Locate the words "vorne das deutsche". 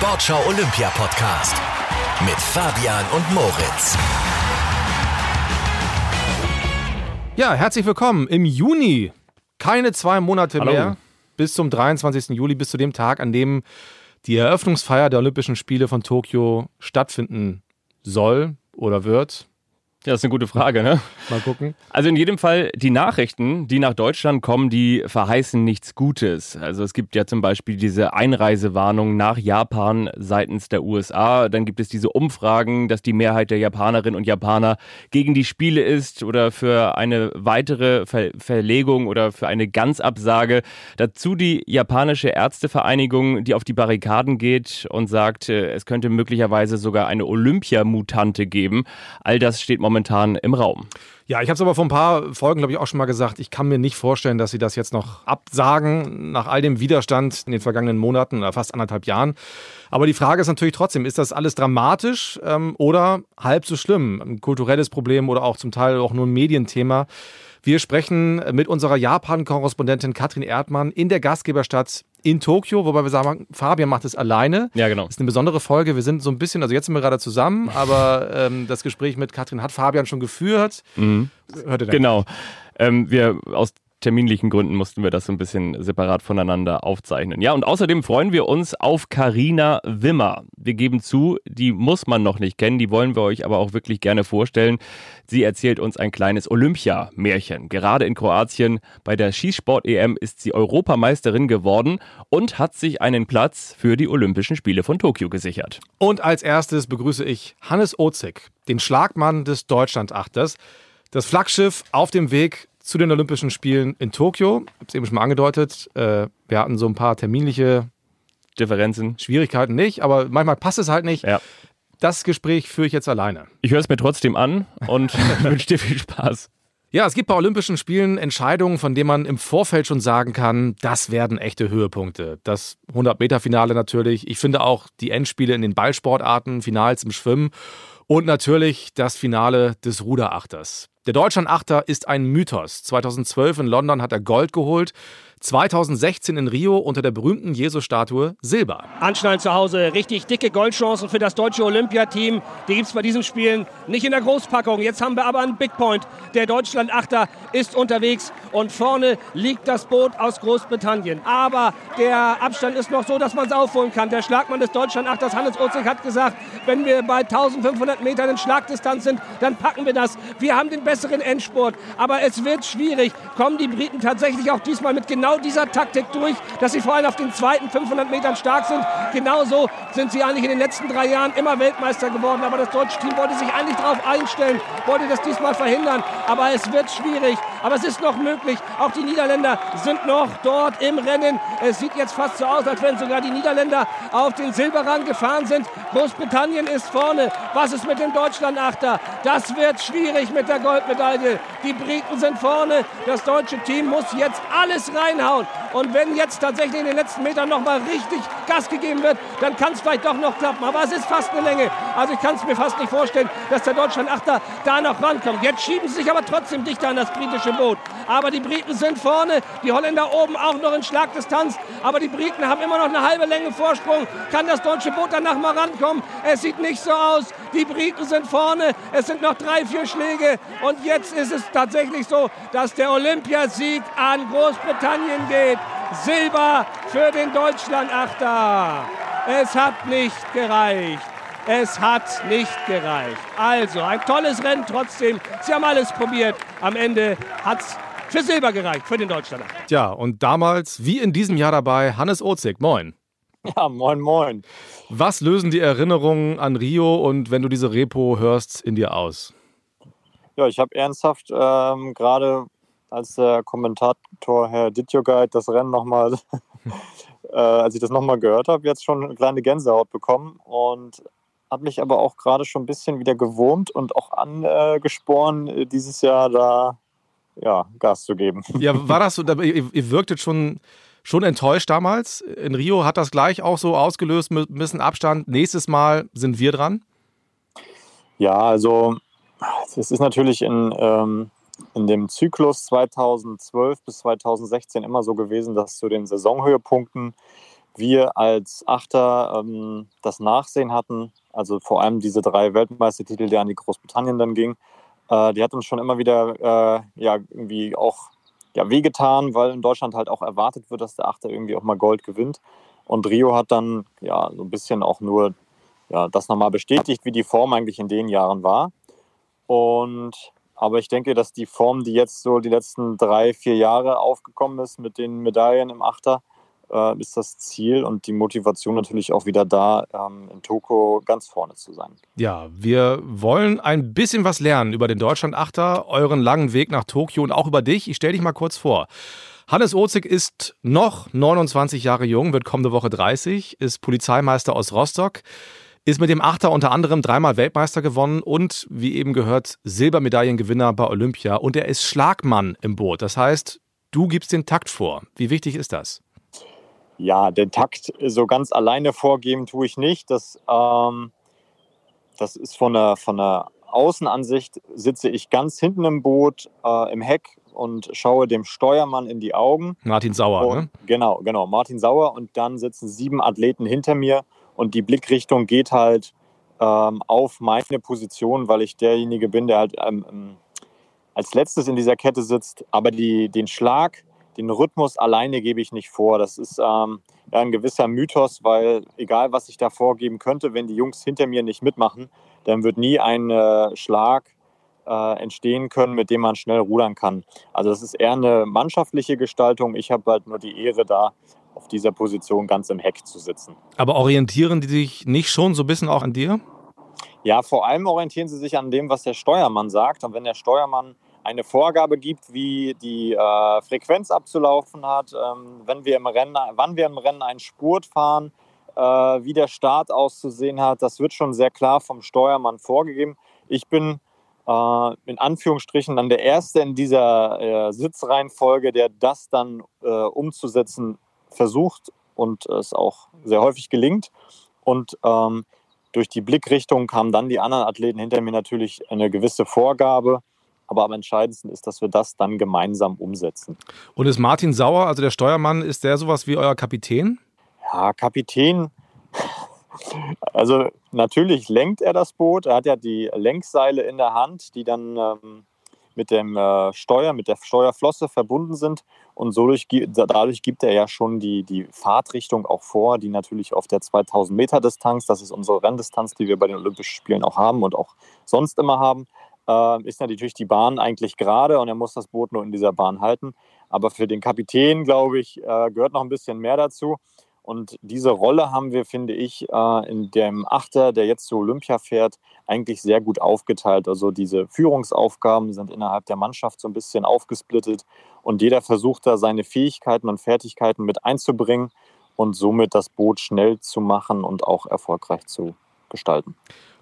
202.38-203.58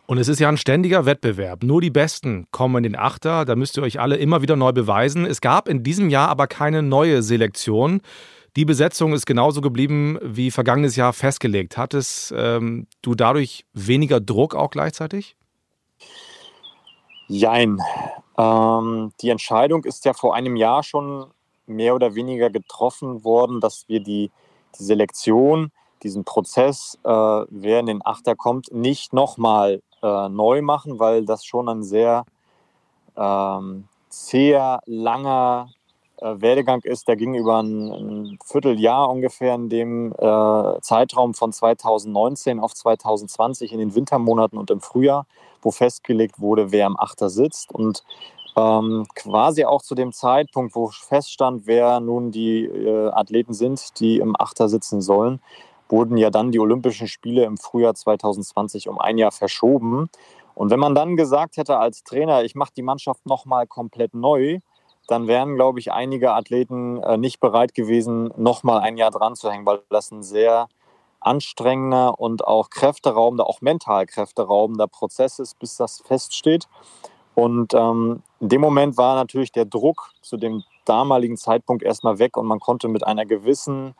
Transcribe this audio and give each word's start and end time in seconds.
Und 0.06 0.18
es 0.18 0.26
ist 0.26 0.40
ja 0.40 0.48
ein 0.48 0.56
ständiger 0.56 1.06
Wettbewerb. 1.06 1.62
Nur 1.62 1.80
die 1.80 1.90
Besten 1.90 2.48
kommen 2.50 2.78
in 2.78 2.82
den 2.82 2.96
Achter. 2.96 3.44
Da 3.44 3.54
müsst 3.54 3.76
ihr 3.76 3.84
euch 3.84 4.00
alle 4.00 4.16
immer 4.16 4.42
wieder 4.42 4.56
neu 4.56 4.72
beweisen. 4.72 5.26
Es 5.26 5.40
gab 5.40 5.68
in 5.68 5.84
diesem 5.84 6.10
Jahr 6.10 6.28
aber 6.28 6.48
keine 6.48 6.82
neue 6.82 7.22
Selektion. 7.22 8.00
Die 8.56 8.64
Besetzung 8.64 9.12
ist 9.12 9.26
genauso 9.26 9.60
geblieben 9.60 10.18
wie 10.22 10.50
vergangenes 10.50 10.96
Jahr 10.96 11.12
festgelegt. 11.12 11.76
Hattest 11.76 12.32
ähm, 12.34 12.86
du 13.02 13.14
dadurch 13.14 13.66
weniger 13.74 14.18
Druck 14.18 14.54
auch 14.54 14.70
gleichzeitig? 14.70 15.36
Jein. 17.28 17.78
Ähm, 18.38 19.12
die 19.20 19.28
Entscheidung 19.28 19.84
ist 19.84 20.06
ja 20.06 20.14
vor 20.14 20.34
einem 20.34 20.56
Jahr 20.56 20.82
schon 20.82 21.26
mehr 21.66 21.94
oder 21.94 22.14
weniger 22.14 22.48
getroffen 22.48 23.24
worden, 23.24 23.60
dass 23.60 23.84
wir 23.88 24.00
die, 24.00 24.30
die 24.78 24.84
Selektion, 24.84 25.70
diesen 26.02 26.24
Prozess, 26.24 26.98
äh, 27.04 27.10
wer 27.10 27.80
in 27.80 27.86
den 27.86 28.06
Achter 28.06 28.36
kommt, 28.36 28.72
nicht 28.72 29.12
nochmal 29.12 29.82
äh, 30.02 30.28
neu 30.30 30.62
machen, 30.62 30.98
weil 30.98 31.26
das 31.26 31.44
schon 31.44 31.68
ein 31.68 31.82
sehr 31.82 32.24
ähm, 33.16 33.88
sehr 34.08 34.80
langer 34.86 35.68
Werdegang 36.20 36.80
ist. 36.82 37.08
Der 37.08 37.16
ging 37.16 37.34
über 37.34 37.62
ein, 37.62 37.90
ein, 37.90 38.38
Vierteljahr 38.44 39.08
ungefähr 39.10 39.54
in 39.54 39.68
dem 39.68 40.12
äh, 40.12 40.80
Zeitraum 40.80 41.34
von 41.34 41.52
2019 41.52 42.60
auf 42.60 42.74
2020 42.74 43.72
in 43.72 43.78
den 43.78 43.94
Wintermonaten 43.94 44.58
und 44.58 44.70
im 44.70 44.80
Frühjahr, 44.80 45.26
wo 45.62 45.70
festgelegt 45.70 46.40
wurde, 46.40 46.72
wer 46.72 46.86
am 46.86 46.96
Achter 46.96 47.28
sitzt. 47.28 47.72
Und 47.72 48.02
ähm, 48.56 49.06
quasi 49.14 49.64
auch 49.64 49.82
zu 49.82 49.94
dem 49.94 50.12
Zeitpunkt, 50.12 50.74
wo 50.74 50.88
feststand, 50.88 51.66
wer 51.66 52.00
nun 52.00 52.30
die 52.30 52.64
äh, 52.64 53.08
Athleten 53.10 53.52
sind, 53.52 54.00
die 54.00 54.18
im 54.18 54.34
Achter 54.38 54.68
sitzen 54.68 55.02
sollen, 55.02 55.40
wurden 55.88 56.16
ja 56.16 56.30
dann 56.30 56.50
die 56.50 56.58
Olympischen 56.58 57.06
Spiele 57.06 57.44
im 57.44 57.58
Frühjahr 57.58 57.94
2020 57.94 58.88
um 58.88 58.98
ein 58.98 59.18
Jahr 59.18 59.32
verschoben. 59.32 60.08
Und 60.54 60.70
wenn 60.70 60.80
man 60.80 60.94
dann 60.94 61.16
gesagt 61.16 61.58
hätte 61.58 61.78
als 61.78 62.02
Trainer, 62.02 62.42
ich 62.44 62.54
mache 62.54 62.72
die 62.74 62.82
Mannschaft 62.82 63.26
nochmal 63.26 63.66
komplett 63.66 64.14
neu, 64.14 64.60
dann 65.06 65.26
wären, 65.28 65.54
glaube 65.54 65.78
ich, 65.78 65.92
einige 65.92 66.32
Athleten 66.32 67.02
äh, 67.02 67.16
nicht 67.16 67.40
bereit 67.40 67.74
gewesen, 67.74 68.32
nochmal 68.36 68.80
ein 68.80 68.96
Jahr 68.96 69.10
dran 69.10 69.36
zu 69.36 69.50
hängen, 69.50 69.66
weil 69.66 69.82
das 69.88 70.10
ein 70.10 70.22
sehr 70.22 70.68
anstrengender 71.20 72.18
und 72.20 72.46
auch 72.46 72.70
kräfteraubender, 72.70 73.46
auch 73.46 73.60
mental 73.60 74.06
kräfteraubender 74.06 74.86
Prozess 74.86 75.38
ist, 75.38 75.58
bis 75.58 75.76
das 75.76 76.00
feststeht. 76.00 76.68
Und 77.34 77.74
ähm, 77.74 78.22
in 78.40 78.48
dem 78.48 78.60
Moment 78.60 78.96
war 78.96 79.14
natürlich 79.14 79.52
der 79.52 79.64
Druck 79.64 80.10
zu 80.22 80.36
dem 80.36 80.62
damaligen 80.84 81.36
Zeitpunkt 81.36 81.82
erstmal 81.82 82.18
weg 82.18 82.36
und 82.36 82.46
man 82.46 82.60
konnte 82.60 82.88
mit 82.88 83.06
einer 83.06 83.26
gewissen 83.26 83.94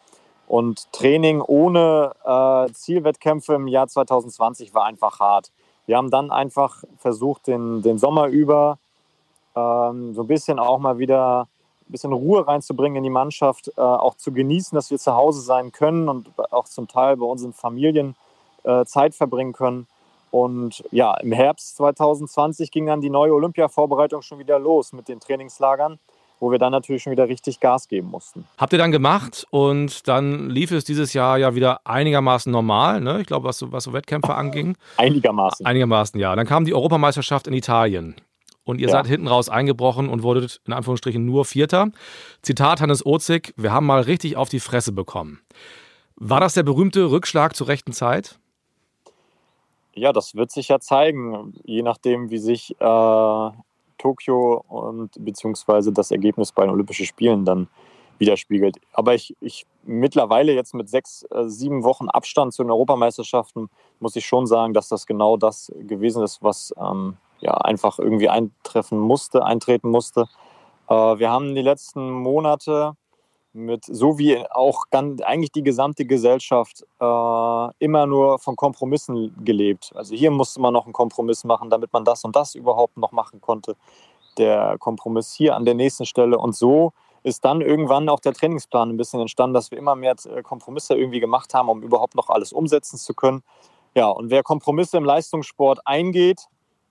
Und 0.48 0.92
Training 0.92 1.42
ohne 1.42 2.14
äh, 2.26 2.72
Zielwettkämpfe 2.74 3.54
im 3.54 3.68
Jahr 3.68 3.88
2020 3.88 4.74
war 4.74 4.86
einfach 4.86 5.20
hart. 5.20 5.52
Wir 5.86 5.98
haben 5.98 6.12
dann 6.12 6.32
einfach 6.32 6.84
versucht, 6.98 7.48
den, 7.48 7.82
den 7.82 7.98
Sommer 7.98 8.28
über 8.28 8.80
ähm, 9.56 10.14
so 10.14 10.22
ein 10.22 10.28
bisschen 10.28 10.60
auch 10.60 10.80
mal 10.80 10.98
wieder 11.00 11.48
ein 11.88 11.92
bisschen 11.92 12.14
Ruhe 12.14 12.48
reinzubringen 12.48 12.98
in 12.98 13.04
die 13.04 13.10
Mannschaft, 13.10 13.72
äh, 13.76 13.82
auch 13.82 14.16
zu 14.16 14.32
genießen, 14.32 14.76
dass 14.76 14.92
wir 14.92 15.00
zu 15.00 15.16
Hause 15.16 15.42
sein 15.42 15.72
können 15.72 16.08
und 16.08 16.28
auch 16.52 16.66
zum 16.66 16.88
Teil 16.88 17.18
bei 17.18 17.26
unseren 17.26 17.54
Familien 17.54 18.16
äh, 18.64 18.86
Zeit 18.86 19.16
verbringen 19.16 19.54
können. 19.54 19.88
Und 20.32 20.84
ja, 20.92 21.16
im 21.16 21.32
Herbst 21.32 21.78
2020 21.78 22.72
ging 22.72 22.86
dann 22.86 23.02
die 23.02 23.10
neue 23.10 23.34
Olympia-Vorbereitung 23.34 24.22
schon 24.22 24.40
wieder 24.40 24.60
los 24.60 24.94
mit 24.94 25.08
den 25.08 25.20
Trainingslagern, 25.20 26.00
wo 26.40 26.52
wir 26.52 26.60
dann 26.60 26.72
natürlich 26.72 27.04
schon 27.04 27.12
wieder 27.12 27.28
richtig 27.28 27.60
Gas 27.60 27.88
geben 27.88 28.10
mussten. 28.10 28.46
Habt 28.58 28.72
ihr 28.74 28.80
dann 28.80 28.92
gemacht 28.92 29.46
und 29.50 30.08
dann 30.08 30.50
lief 30.50 30.72
es 30.72 30.84
dieses 30.84 31.14
Jahr 31.14 31.38
ja 31.38 31.56
wieder 31.56 31.82
einigermaßen 31.86 32.52
normal, 32.52 33.02
ne? 33.02 33.22
Ich 33.22 33.28
glaube, 33.28 33.48
was 33.48 33.58
so, 33.58 33.72
was 33.72 33.84
so 33.84 33.94
Wettkämpfe 33.94 34.36
anging. 34.36 34.78
Einigermaßen. 34.98 35.66
Einigermaßen, 35.66 36.20
ja. 36.20 36.36
Dann 36.36 36.46
kam 36.46 36.66
die 36.66 36.74
Europameisterschaft 36.74 37.48
in 37.48 37.54
Italien. 37.54 38.16
Und 38.64 38.80
ihr 38.80 38.88
ja. 38.88 38.92
seid 38.92 39.08
hinten 39.08 39.28
raus 39.28 39.50
eingebrochen 39.50 40.10
und 40.10 40.22
wurdet 40.22 40.62
in 40.68 40.74
Anführungsstrichen 40.74 41.26
nur 41.26 41.44
Vierter. 41.44 41.88
Zitat 42.44 42.82
Hannes 42.82 43.04
Ozig, 43.04 43.54
wir 43.58 43.74
haben 43.74 43.88
mal 43.88 44.02
richtig 44.02 44.38
auf 44.38 44.48
die 44.48 44.60
Fresse 44.60 44.92
bekommen. 44.92 45.42
War 46.16 46.40
das 46.40 46.54
der 46.54 46.64
berühmte 46.64 47.10
Rückschlag 47.10 47.56
zur 47.56 47.68
rechten 47.68 47.94
Zeit? 47.94 48.38
Ja, 49.94 50.14
das 50.14 50.36
wird 50.36 50.52
sich 50.52 50.70
ja 50.70 50.80
zeigen, 50.80 51.54
je 51.64 51.82
nachdem, 51.82 52.30
wie 52.30 52.38
sich 52.38 52.72
äh, 52.80 53.50
Tokio 53.98 54.64
und 54.68 55.12
beziehungsweise 55.20 55.92
das 55.92 56.12
Ergebnis 56.12 56.52
bei 56.52 56.64
den 56.64 56.72
Olympischen 56.72 57.06
Spielen 57.06 57.46
dann 57.46 57.68
widerspiegelt. 58.18 58.78
Aber 58.94 59.16
ich, 59.16 59.36
ich 59.40 59.66
mittlerweile 59.84 60.54
jetzt 60.54 60.74
mit 60.74 60.90
sechs, 60.90 61.24
äh, 61.32 61.48
sieben 61.48 61.84
Wochen 61.84 62.10
Abstand 62.10 62.54
zu 62.54 62.64
den 62.64 62.72
Europameisterschaften 62.72 63.70
muss 64.00 64.16
ich 64.16 64.26
schon 64.26 64.46
sagen, 64.46 64.74
dass 64.74 64.90
das 64.90 65.06
genau 65.06 65.38
das 65.38 65.72
gewesen 65.80 66.24
ist, 66.24 66.44
was 66.44 66.74
ähm, 66.80 67.18
ja 67.40 67.54
einfach 67.54 68.00
irgendwie 68.00 68.30
eintreffen 68.30 69.00
musste, 69.00 69.44
eintreten 69.44 69.90
musste. 69.90 70.28
Äh, 70.88 70.94
wir 70.94 71.30
haben 71.30 71.56
die 71.56 71.62
letzten 71.62 72.12
Monate 72.12 72.94
mit, 73.54 73.86
so 73.86 74.18
wie 74.20 74.38
auch 74.52 74.86
ganz, 74.90 75.22
eigentlich 75.22 75.52
die 75.52 75.64
gesamte 75.64 76.06
Gesellschaft, 76.06 76.86
äh, 77.00 77.68
immer 77.80 78.06
nur 78.06 78.40
von 78.40 78.56
Kompromissen 78.56 79.36
gelebt. 79.44 79.92
Also 79.96 80.16
hier 80.16 80.32
musste 80.32 80.62
man 80.62 80.74
noch 80.74 80.86
einen 80.86 80.94
Kompromiss 80.94 81.44
machen, 81.44 81.70
damit 81.70 81.92
man 81.94 82.06
das 82.06 82.24
und 82.24 82.36
das 82.36 82.56
überhaupt 82.56 82.98
noch 82.98 83.12
machen 83.12 83.42
konnte. 83.42 83.76
Der 84.38 84.78
Kompromiss 84.78 85.34
hier 85.34 85.56
an 85.56 85.66
der 85.66 85.74
nächsten 85.74 86.06
Stelle. 86.06 86.38
Und 86.38 86.56
so 86.56 86.94
ist 87.24 87.44
dann 87.44 87.62
irgendwann 87.62 88.08
auch 88.10 88.20
der 88.20 88.34
Trainingsplan 88.34 88.90
ein 88.90 88.98
bisschen 88.98 89.20
entstanden, 89.20 89.54
dass 89.54 89.72
wir 89.72 89.78
immer 89.78 89.96
mehr 89.96 90.16
äh, 90.26 90.42
Kompromisse 90.42 90.96
irgendwie 90.96 91.20
gemacht 91.20 91.54
haben, 91.54 91.70
um 91.70 91.82
überhaupt 91.82 92.16
noch 92.16 92.30
alles 92.30 92.54
umsetzen 92.54 92.98
zu 92.98 93.14
können. 93.14 93.44
Ja, 93.96 94.08
und 94.08 94.30
wer 94.30 94.44
Kompromisse 94.44 94.98
im 94.98 95.04
Leistungssport 95.06 95.80
eingeht, 95.86 96.46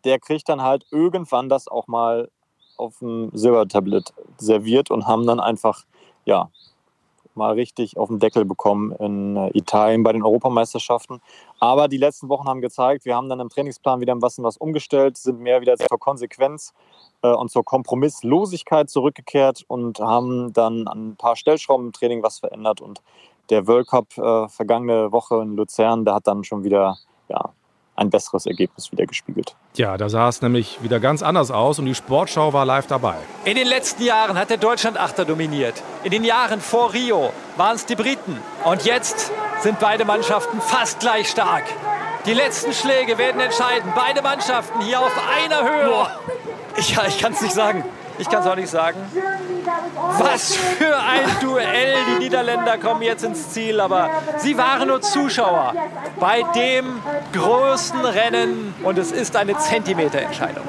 der 0.04 0.18
kriegt 0.18 0.48
dann 0.48 0.62
halt 0.62 0.86
irgendwann 0.90 1.48
das 1.48 1.68
auch 1.68 1.86
mal 1.86 2.28
auf 2.76 2.98
dem 2.98 3.30
Silbertablett 3.32 4.12
serviert 4.38 4.90
und 4.90 5.06
haben 5.06 5.26
dann 5.26 5.40
einfach 5.40 5.84
ja, 6.28 6.50
mal 7.35 7.54
richtig 7.54 7.97
auf 7.97 8.08
den 8.08 8.18
Deckel 8.18 8.44
bekommen 8.44 8.92
in 8.92 9.37
äh, 9.37 9.50
Italien 9.54 10.02
bei 10.02 10.12
den 10.12 10.23
Europameisterschaften. 10.23 11.23
Aber 11.58 11.88
die 11.88 11.97
letzten 11.97 12.28
Wochen 12.28 12.47
haben 12.47 12.61
gezeigt, 12.61 13.06
wir 13.06 13.16
haben 13.16 13.30
dann 13.30 13.40
im 13.40 13.49
Trainingsplan 13.49 14.00
wieder 14.00 14.14
ein 14.14 14.20
bisschen 14.20 14.44
was 14.44 14.58
umgestellt, 14.58 15.16
sind 15.16 15.40
mehr 15.40 15.62
wieder 15.62 15.76
zur 15.78 15.99
Konsequenz 15.99 16.75
äh, 17.23 17.32
und 17.32 17.50
zur 17.50 17.64
Kompromisslosigkeit 17.64 18.90
zurückgekehrt 18.90 19.64
und 19.68 20.00
haben 20.00 20.52
dann 20.52 20.87
an 20.87 21.11
ein 21.11 21.16
paar 21.16 21.37
Stellschrauben 21.37 21.87
im 21.87 21.92
Training 21.92 22.23
was 22.23 22.40
verändert. 22.40 22.82
Und 22.82 23.00
der 23.49 23.66
World 23.66 23.87
Cup 23.87 24.18
äh, 24.18 24.49
vergangene 24.49 25.11
Woche 25.12 25.40
in 25.40 25.56
Luzern, 25.56 26.04
der 26.04 26.14
hat 26.14 26.26
dann 26.26 26.44
schon 26.44 26.62
wieder 26.62 26.99
ja, 27.30 27.54
ein 27.99 28.11
besseres 28.11 28.47
Ergebnis 28.47 28.90
wieder 28.93 29.07
gespiegelt. 29.07 29.55
Ja, 29.75 29.97
da 29.97 30.09
sah 30.09 30.28
es 30.28 30.40
nämlich 30.40 30.78
wieder 30.83 31.00
ganz 31.00 31.23
anders 31.23 31.50
aus 31.50 31.78
und 31.78 31.87
die 31.87 31.95
Sportschau 31.95 32.52
war 32.52 32.64
live 32.64 32.87
dabei. 32.87 33.17
In 33.45 33.57
den 33.57 33.67
letzten 33.67 34.05
Jahren 34.05 34.38
hat 34.38 34.50
der 34.50 34.57
Deutschland 34.57 34.99
Achter 34.99 35.25
dominiert. 35.25 35.83
In 36.05 36.11
den 36.11 36.25
Jahren 36.25 36.61
vor 36.61 36.93
Rio 36.93 37.33
waren 37.57 37.76
es 37.76 37.87
die 37.87 37.97
Briten. 37.97 38.38
Und 38.64 38.85
jetzt 38.85 39.33
sind 39.61 39.78
beide 39.81 40.05
Mannschaften 40.05 40.61
fast 40.61 41.00
gleich 41.00 41.28
stark. 41.28 41.64
Die 42.26 42.35
letzten 42.35 42.73
Schläge 42.73 43.19
werden 43.19 43.40
entscheiden. 43.40 43.93
Beide 43.95 44.23
Mannschaften 44.23 44.81
hier 44.81 45.00
auf 45.00 45.12
einer 45.45 45.62
Höhe. 45.62 46.07
Ich, 46.76 46.95
ja, 46.95 47.07
ich 47.07 47.19
kann 47.19 47.33
es 47.33 47.40
nicht 47.40 47.55
sagen. 47.55 47.85
Ich 48.19 48.28
kann 48.28 48.43
es 48.43 48.49
auch 48.49 48.57
nicht 48.57 48.69
sagen. 48.69 48.99
Was 50.18 50.56
für 50.56 50.96
ein 50.96 51.28
Duell. 51.40 51.94
Die 52.14 52.25
Niederländer 52.25 52.78
kommen 52.78 53.02
jetzt 53.02 53.25
ins 53.25 53.50
Ziel, 53.50 53.80
aber 53.80 54.10
sie 54.38 54.56
waren 54.56 54.88
nur 54.88 55.00
Zuschauer 55.00 55.75
bei 56.18 56.42
dem 56.54 57.00
größten 57.32 58.04
Rennen 58.04 58.75
und 58.82 58.98
es 58.98 59.12
ist 59.12 59.37
eine 59.37 59.56
Zentimeterentscheidung. 59.56 60.64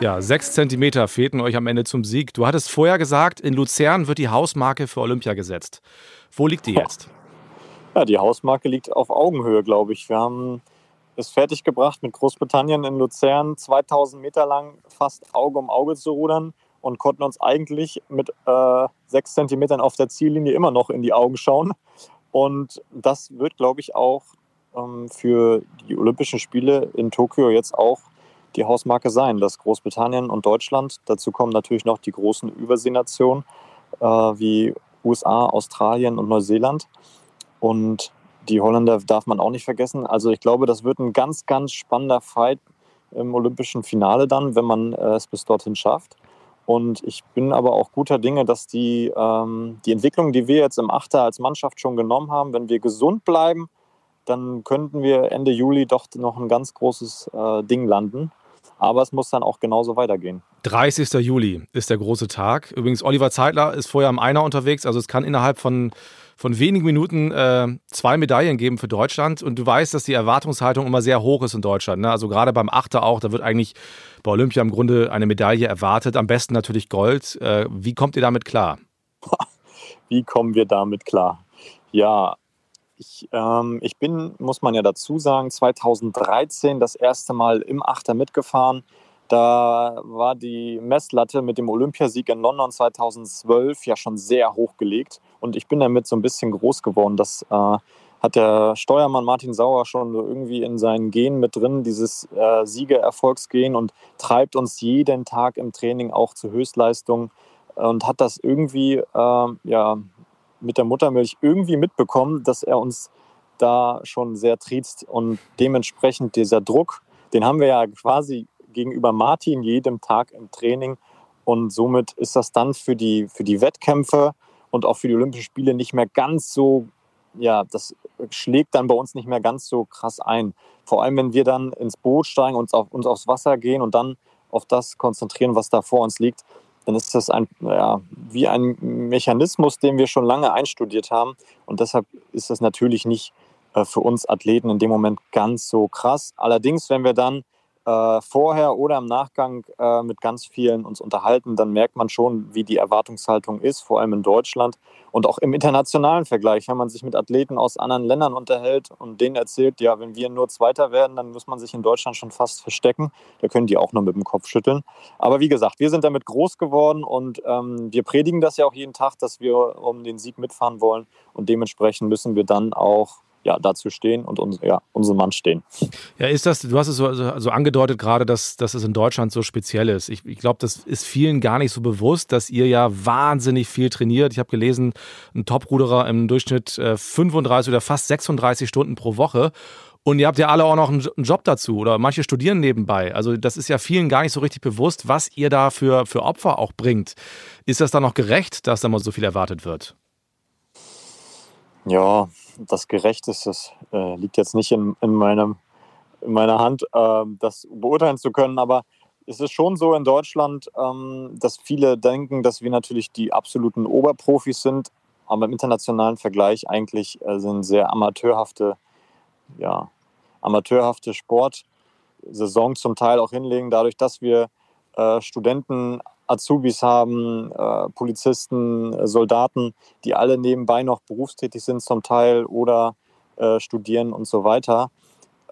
Ja, 0.00 0.20
sechs 0.20 0.52
Zentimeter 0.52 1.08
fehlten 1.08 1.40
euch 1.40 1.56
am 1.56 1.66
Ende 1.66 1.84
zum 1.84 2.04
Sieg. 2.04 2.32
Du 2.34 2.46
hattest 2.46 2.70
vorher 2.70 2.98
gesagt, 2.98 3.40
in 3.40 3.54
Luzern 3.54 4.06
wird 4.06 4.18
die 4.18 4.28
Hausmarke 4.28 4.86
für 4.86 5.00
Olympia 5.00 5.34
gesetzt. 5.34 5.82
Wo 6.30 6.46
liegt 6.46 6.66
die 6.66 6.74
jetzt? 6.74 7.08
Ja, 7.94 8.04
die 8.04 8.18
Hausmarke 8.18 8.68
liegt 8.68 8.92
auf 8.92 9.10
Augenhöhe, 9.10 9.64
glaube 9.64 9.92
ich. 9.92 10.08
Wir 10.08 10.18
haben 10.18 10.62
es 11.16 11.30
fertiggebracht, 11.30 12.02
mit 12.02 12.12
Großbritannien 12.12 12.84
in 12.84 12.96
Luzern 12.96 13.56
2000 13.56 14.22
Meter 14.22 14.46
lang 14.46 14.78
fast 14.86 15.34
Auge 15.34 15.58
um 15.58 15.68
Auge 15.68 15.96
zu 15.96 16.12
rudern 16.12 16.54
und 16.88 16.98
konnten 16.98 17.22
uns 17.22 17.38
eigentlich 17.38 18.02
mit 18.08 18.30
äh, 18.46 18.88
sechs 19.06 19.34
Zentimetern 19.34 19.80
auf 19.80 19.96
der 19.96 20.08
Ziellinie 20.08 20.54
immer 20.54 20.70
noch 20.70 20.88
in 20.88 21.02
die 21.02 21.12
Augen 21.12 21.36
schauen. 21.36 21.74
Und 22.32 22.82
das 22.90 23.30
wird, 23.38 23.58
glaube 23.58 23.80
ich, 23.80 23.94
auch 23.94 24.22
ähm, 24.74 25.10
für 25.10 25.60
die 25.86 25.98
Olympischen 25.98 26.38
Spiele 26.38 26.90
in 26.94 27.10
Tokio 27.10 27.50
jetzt 27.50 27.74
auch 27.74 28.00
die 28.56 28.64
Hausmarke 28.64 29.10
sein, 29.10 29.36
dass 29.36 29.58
Großbritannien 29.58 30.30
und 30.30 30.46
Deutschland, 30.46 30.96
dazu 31.04 31.30
kommen 31.30 31.52
natürlich 31.52 31.84
noch 31.84 31.98
die 31.98 32.12
großen 32.12 32.48
Überseenationen 32.48 33.44
äh, 34.00 34.06
wie 34.06 34.72
USA, 35.04 35.44
Australien 35.44 36.18
und 36.18 36.26
Neuseeland. 36.26 36.88
Und 37.60 38.12
die 38.48 38.62
Holländer 38.62 38.98
darf 39.06 39.26
man 39.26 39.40
auch 39.40 39.50
nicht 39.50 39.66
vergessen. 39.66 40.06
Also 40.06 40.30
ich 40.30 40.40
glaube, 40.40 40.64
das 40.64 40.84
wird 40.84 41.00
ein 41.00 41.12
ganz, 41.12 41.44
ganz 41.44 41.72
spannender 41.72 42.22
Fight 42.22 42.60
im 43.10 43.34
olympischen 43.34 43.82
Finale 43.82 44.26
dann, 44.26 44.54
wenn 44.54 44.64
man 44.64 44.94
äh, 44.94 45.16
es 45.16 45.26
bis 45.26 45.44
dorthin 45.44 45.76
schafft. 45.76 46.16
Und 46.68 47.02
ich 47.04 47.24
bin 47.32 47.54
aber 47.54 47.72
auch 47.72 47.92
guter 47.92 48.18
Dinge, 48.18 48.44
dass 48.44 48.66
die, 48.66 49.10
ähm, 49.16 49.80
die 49.86 49.92
Entwicklung, 49.92 50.32
die 50.32 50.48
wir 50.48 50.56
jetzt 50.56 50.78
im 50.78 50.90
Achter 50.90 51.22
als 51.22 51.38
Mannschaft 51.38 51.80
schon 51.80 51.96
genommen 51.96 52.30
haben, 52.30 52.52
wenn 52.52 52.68
wir 52.68 52.78
gesund 52.78 53.24
bleiben, 53.24 53.70
dann 54.26 54.64
könnten 54.64 55.00
wir 55.00 55.32
Ende 55.32 55.50
Juli 55.50 55.86
doch 55.86 56.08
noch 56.16 56.36
ein 56.36 56.46
ganz 56.46 56.74
großes 56.74 57.30
äh, 57.32 57.62
Ding 57.62 57.86
landen. 57.86 58.32
Aber 58.78 59.00
es 59.00 59.12
muss 59.12 59.30
dann 59.30 59.42
auch 59.42 59.60
genauso 59.60 59.96
weitergehen. 59.96 60.42
30. 60.64 61.10
Juli 61.24 61.62
ist 61.72 61.88
der 61.88 61.96
große 61.96 62.28
Tag. 62.28 62.70
Übrigens, 62.72 63.02
Oliver 63.02 63.30
Zeitler 63.30 63.72
ist 63.72 63.86
vorher 63.86 64.10
am 64.10 64.18
Einer 64.18 64.44
unterwegs. 64.44 64.84
Also 64.84 64.98
es 64.98 65.08
kann 65.08 65.24
innerhalb 65.24 65.56
von 65.56 65.90
von 66.38 66.56
wenigen 66.60 66.86
Minuten 66.86 67.32
äh, 67.32 67.66
zwei 67.88 68.16
Medaillen 68.16 68.58
geben 68.58 68.78
für 68.78 68.86
Deutschland. 68.86 69.42
Und 69.42 69.58
du 69.58 69.66
weißt, 69.66 69.92
dass 69.92 70.04
die 70.04 70.12
Erwartungshaltung 70.12 70.86
immer 70.86 71.02
sehr 71.02 71.20
hoch 71.20 71.42
ist 71.42 71.54
in 71.54 71.62
Deutschland. 71.62 72.00
Ne? 72.00 72.10
Also 72.10 72.28
gerade 72.28 72.52
beim 72.52 72.68
Achter 72.68 73.02
auch, 73.02 73.18
da 73.18 73.32
wird 73.32 73.42
eigentlich 73.42 73.74
bei 74.22 74.30
Olympia 74.30 74.62
im 74.62 74.70
Grunde 74.70 75.10
eine 75.10 75.26
Medaille 75.26 75.66
erwartet. 75.66 76.16
Am 76.16 76.28
besten 76.28 76.54
natürlich 76.54 76.88
Gold. 76.88 77.40
Äh, 77.42 77.66
wie 77.70 77.92
kommt 77.92 78.14
ihr 78.14 78.22
damit 78.22 78.44
klar? 78.44 78.78
Wie 80.10 80.22
kommen 80.22 80.54
wir 80.54 80.64
damit 80.64 81.04
klar? 81.04 81.44
Ja, 81.90 82.36
ich, 82.96 83.28
ähm, 83.32 83.78
ich 83.82 83.98
bin, 83.98 84.34
muss 84.38 84.62
man 84.62 84.72
ja 84.72 84.80
dazu 84.80 85.18
sagen, 85.18 85.50
2013 85.50 86.80
das 86.80 86.94
erste 86.94 87.34
Mal 87.34 87.60
im 87.60 87.82
Achter 87.82 88.14
mitgefahren. 88.14 88.84
Da 89.28 90.00
war 90.04 90.34
die 90.34 90.80
Messlatte 90.80 91.42
mit 91.42 91.58
dem 91.58 91.68
Olympiasieg 91.68 92.30
in 92.30 92.40
London 92.40 92.70
2012 92.70 93.84
ja 93.86 93.94
schon 93.94 94.16
sehr 94.16 94.54
hoch 94.54 94.76
gelegt. 94.78 95.20
Und 95.40 95.54
ich 95.54 95.66
bin 95.66 95.80
damit 95.80 96.06
so 96.06 96.16
ein 96.16 96.22
bisschen 96.22 96.50
groß 96.50 96.82
geworden. 96.82 97.16
Das 97.16 97.44
äh, 97.50 97.76
hat 98.20 98.36
der 98.36 98.74
Steuermann 98.74 99.24
Martin 99.24 99.52
Sauer 99.52 99.84
schon 99.84 100.14
irgendwie 100.14 100.62
in 100.62 100.78
seinen 100.78 101.10
Gen 101.10 101.38
mit 101.40 101.56
drin, 101.56 101.82
dieses 101.82 102.26
äh, 102.34 102.64
Siegererfolgsgen 102.64 103.76
und 103.76 103.92
treibt 104.16 104.56
uns 104.56 104.80
jeden 104.80 105.24
Tag 105.24 105.56
im 105.58 105.72
Training 105.72 106.10
auch 106.10 106.34
zu 106.34 106.50
Höchstleistungen 106.50 107.30
und 107.74 108.06
hat 108.06 108.20
das 108.20 108.38
irgendwie 108.42 108.94
äh, 108.94 109.48
ja, 109.64 109.98
mit 110.60 110.78
der 110.78 110.84
Muttermilch 110.84 111.36
irgendwie 111.40 111.76
mitbekommen, 111.76 112.42
dass 112.42 112.62
er 112.62 112.78
uns 112.78 113.10
da 113.58 114.00
schon 114.04 114.36
sehr 114.36 114.58
triezt 114.58 115.04
und 115.08 115.38
dementsprechend 115.60 116.36
dieser 116.36 116.60
Druck, 116.60 117.02
den 117.32 117.44
haben 117.44 117.60
wir 117.60 117.66
ja 117.66 117.86
quasi 117.86 118.46
gegenüber 118.72 119.12
Martin 119.12 119.62
jedem 119.62 120.00
Tag 120.00 120.32
im 120.32 120.50
Training. 120.50 120.96
Und 121.44 121.70
somit 121.70 122.12
ist 122.12 122.36
das 122.36 122.52
dann 122.52 122.74
für 122.74 122.96
die, 122.96 123.28
für 123.28 123.44
die 123.44 123.60
Wettkämpfe 123.60 124.32
und 124.70 124.84
auch 124.84 124.96
für 124.96 125.08
die 125.08 125.14
Olympischen 125.14 125.44
Spiele 125.44 125.74
nicht 125.74 125.94
mehr 125.94 126.06
ganz 126.06 126.52
so, 126.52 126.86
ja, 127.38 127.64
das 127.64 127.94
schlägt 128.30 128.74
dann 128.74 128.86
bei 128.86 128.94
uns 128.94 129.14
nicht 129.14 129.26
mehr 129.26 129.40
ganz 129.40 129.66
so 129.66 129.84
krass 129.84 130.20
ein. 130.20 130.54
Vor 130.84 131.02
allem, 131.02 131.16
wenn 131.16 131.32
wir 131.32 131.44
dann 131.44 131.72
ins 131.72 131.96
Boot 131.96 132.26
steigen 132.26 132.56
und 132.56 132.72
auf, 132.74 132.88
uns 132.90 133.06
aufs 133.06 133.26
Wasser 133.26 133.56
gehen 133.56 133.82
und 133.82 133.94
dann 133.94 134.16
auf 134.50 134.64
das 134.64 134.98
konzentrieren, 134.98 135.54
was 135.54 135.68
da 135.68 135.82
vor 135.82 136.00
uns 136.00 136.18
liegt, 136.18 136.44
dann 136.84 136.94
ist 136.94 137.14
das 137.14 137.28
ein, 137.28 137.46
ja, 137.60 138.00
wie 138.10 138.48
ein 138.48 138.76
Mechanismus, 138.80 139.78
den 139.78 139.98
wir 139.98 140.06
schon 140.06 140.24
lange 140.24 140.52
einstudiert 140.52 141.10
haben. 141.10 141.36
Und 141.66 141.80
deshalb 141.80 142.06
ist 142.32 142.48
das 142.48 142.60
natürlich 142.62 143.04
nicht 143.04 143.34
äh, 143.74 143.84
für 143.84 144.00
uns 144.00 144.26
Athleten 144.26 144.70
in 144.70 144.78
dem 144.78 144.90
Moment 144.90 145.18
ganz 145.30 145.68
so 145.68 145.88
krass. 145.88 146.32
Allerdings, 146.36 146.88
wenn 146.88 147.04
wir 147.04 147.12
dann 147.12 147.44
äh, 147.88 148.20
vorher 148.20 148.76
oder 148.76 148.98
im 148.98 149.06
Nachgang 149.06 149.64
äh, 149.78 150.02
mit 150.02 150.20
ganz 150.20 150.44
vielen 150.44 150.84
uns 150.84 151.00
unterhalten, 151.00 151.56
dann 151.56 151.72
merkt 151.72 151.96
man 151.96 152.10
schon, 152.10 152.54
wie 152.54 152.62
die 152.62 152.76
Erwartungshaltung 152.76 153.60
ist, 153.62 153.80
vor 153.80 154.00
allem 154.00 154.12
in 154.12 154.22
Deutschland 154.22 154.78
und 155.10 155.24
auch 155.24 155.38
im 155.38 155.54
internationalen 155.54 156.26
Vergleich, 156.26 156.68
wenn 156.68 156.76
man 156.76 156.90
sich 156.90 157.02
mit 157.02 157.16
Athleten 157.16 157.56
aus 157.56 157.78
anderen 157.78 158.04
Ländern 158.04 158.34
unterhält 158.34 158.90
und 158.98 159.22
denen 159.22 159.36
erzählt, 159.36 159.80
ja, 159.80 159.98
wenn 159.98 160.14
wir 160.16 160.28
nur 160.28 160.48
Zweiter 160.48 160.92
werden, 160.92 161.16
dann 161.16 161.30
muss 161.30 161.46
man 161.46 161.58
sich 161.58 161.72
in 161.72 161.80
Deutschland 161.80 162.14
schon 162.14 162.30
fast 162.30 162.60
verstecken. 162.60 163.10
Da 163.40 163.48
können 163.48 163.66
die 163.66 163.78
auch 163.78 163.94
nur 163.94 164.02
mit 164.02 164.14
dem 164.14 164.24
Kopf 164.24 164.46
schütteln. 164.48 164.82
Aber 165.18 165.40
wie 165.40 165.48
gesagt, 165.48 165.80
wir 165.80 165.88
sind 165.88 166.04
damit 166.04 166.26
groß 166.26 166.58
geworden 166.58 167.04
und 167.04 167.40
ähm, 167.46 167.90
wir 167.90 168.02
predigen 168.02 168.42
das 168.42 168.58
ja 168.58 168.66
auch 168.66 168.74
jeden 168.74 168.92
Tag, 168.92 169.18
dass 169.18 169.40
wir 169.40 169.78
um 169.78 170.04
den 170.04 170.18
Sieg 170.18 170.36
mitfahren 170.36 170.82
wollen 170.82 171.06
und 171.32 171.48
dementsprechend 171.48 172.10
müssen 172.10 172.36
wir 172.36 172.44
dann 172.44 172.74
auch 172.74 173.22
ja, 173.44 173.58
dazu 173.58 173.90
stehen 173.90 174.24
und 174.24 174.38
uns, 174.38 174.58
ja, 174.62 174.82
unseren 174.92 175.16
Mann 175.16 175.32
stehen. 175.32 175.62
Ja, 176.18 176.26
ist 176.26 176.46
das, 176.46 176.60
du 176.60 176.78
hast 176.78 176.88
es 176.88 176.96
so, 176.96 177.38
so 177.38 177.50
angedeutet 177.50 177.98
gerade, 177.98 178.26
dass, 178.26 178.56
dass 178.56 178.74
es 178.74 178.84
in 178.84 178.92
Deutschland 178.92 179.32
so 179.32 179.42
speziell 179.42 179.88
ist. 179.88 180.08
Ich, 180.08 180.24
ich 180.24 180.38
glaube, 180.38 180.58
das 180.60 180.76
ist 180.76 181.04
vielen 181.04 181.40
gar 181.40 181.58
nicht 181.58 181.72
so 181.72 181.80
bewusst, 181.80 182.32
dass 182.32 182.50
ihr 182.50 182.66
ja 182.66 182.88
wahnsinnig 182.90 183.68
viel 183.68 183.90
trainiert. 183.90 184.32
Ich 184.32 184.38
habe 184.38 184.50
gelesen, 184.50 184.92
ein 185.34 185.44
Topruderer 185.44 186.08
im 186.08 186.28
Durchschnitt 186.28 186.70
35 186.70 187.68
äh, 187.68 187.70
oder 187.70 187.80
fast 187.80 188.08
36 188.08 188.68
Stunden 188.68 188.94
pro 188.94 189.16
Woche. 189.16 189.52
Und 190.04 190.18
ihr 190.18 190.26
habt 190.26 190.38
ja 190.38 190.48
alle 190.48 190.64
auch 190.64 190.76
noch 190.76 190.88
einen 190.88 191.02
Job 191.18 191.44
dazu 191.44 191.76
oder 191.78 191.98
manche 191.98 192.22
studieren 192.22 192.60
nebenbei. 192.60 193.14
Also 193.14 193.36
das 193.36 193.56
ist 193.56 193.68
ja 193.68 193.76
vielen 193.78 194.08
gar 194.08 194.22
nicht 194.22 194.32
so 194.32 194.40
richtig 194.40 194.62
bewusst, 194.62 195.06
was 195.06 195.28
ihr 195.36 195.50
da 195.50 195.70
für, 195.70 196.06
für 196.06 196.22
Opfer 196.22 196.58
auch 196.58 196.72
bringt. 196.74 197.12
Ist 197.66 197.80
das 197.80 197.90
dann 197.90 198.02
noch 198.02 198.14
gerecht, 198.14 198.66
dass 198.66 198.80
da 198.80 198.88
mal 198.88 199.00
so 199.00 199.12
viel 199.12 199.24
erwartet 199.24 199.66
wird? 199.66 199.96
Ja, 201.88 202.28
das 202.58 202.86
gerecht 202.86 203.28
ist, 203.28 203.46
das 203.46 203.72
äh, 203.92 204.14
liegt 204.16 204.36
jetzt 204.36 204.54
nicht 204.54 204.72
in, 204.72 204.94
in, 205.00 205.14
meinem, 205.14 205.56
in 206.20 206.32
meiner 206.32 206.58
Hand, 206.58 206.82
äh, 206.92 207.24
das 207.38 207.66
beurteilen 207.70 208.18
zu 208.18 208.30
können. 208.30 208.58
Aber 208.58 208.84
es 209.26 209.40
ist 209.40 209.52
schon 209.52 209.76
so 209.76 209.94
in 209.94 210.04
Deutschland, 210.04 210.70
ähm, 210.76 211.36
dass 211.40 211.56
viele 211.56 211.96
denken, 211.96 212.42
dass 212.42 212.60
wir 212.60 212.70
natürlich 212.70 213.10
die 213.10 213.32
absoluten 213.32 213.86
Oberprofis 213.86 214.60
sind, 214.60 214.90
aber 215.26 215.46
im 215.46 215.52
internationalen 215.52 216.18
Vergleich 216.18 216.68
eigentlich 216.68 217.20
äh, 217.22 217.38
sind 217.38 217.62
sehr 217.62 217.90
amateurhafte, 217.90 218.76
ja, 219.56 219.90
amateurhafte 220.42 221.14
Sportsaison 221.14 222.76
zum 222.76 222.96
Teil 222.96 223.18
auch 223.18 223.30
hinlegen, 223.30 223.70
dadurch, 223.70 223.96
dass 223.96 224.20
wir 224.20 224.50
äh, 224.96 225.22
Studenten 225.22 226.00
Azubis 226.28 226.82
haben, 226.82 227.50
äh, 227.52 227.88
Polizisten, 227.90 228.92
äh, 228.92 229.06
Soldaten, 229.06 229.74
die 230.04 230.14
alle 230.14 230.38
nebenbei 230.38 230.82
noch 230.82 231.00
berufstätig 231.00 231.64
sind 231.64 231.82
zum 231.82 232.02
Teil 232.02 232.44
oder 232.44 232.94
äh, 233.36 233.58
studieren 233.60 234.12
und 234.12 234.26
so 234.26 234.44
weiter. 234.44 234.90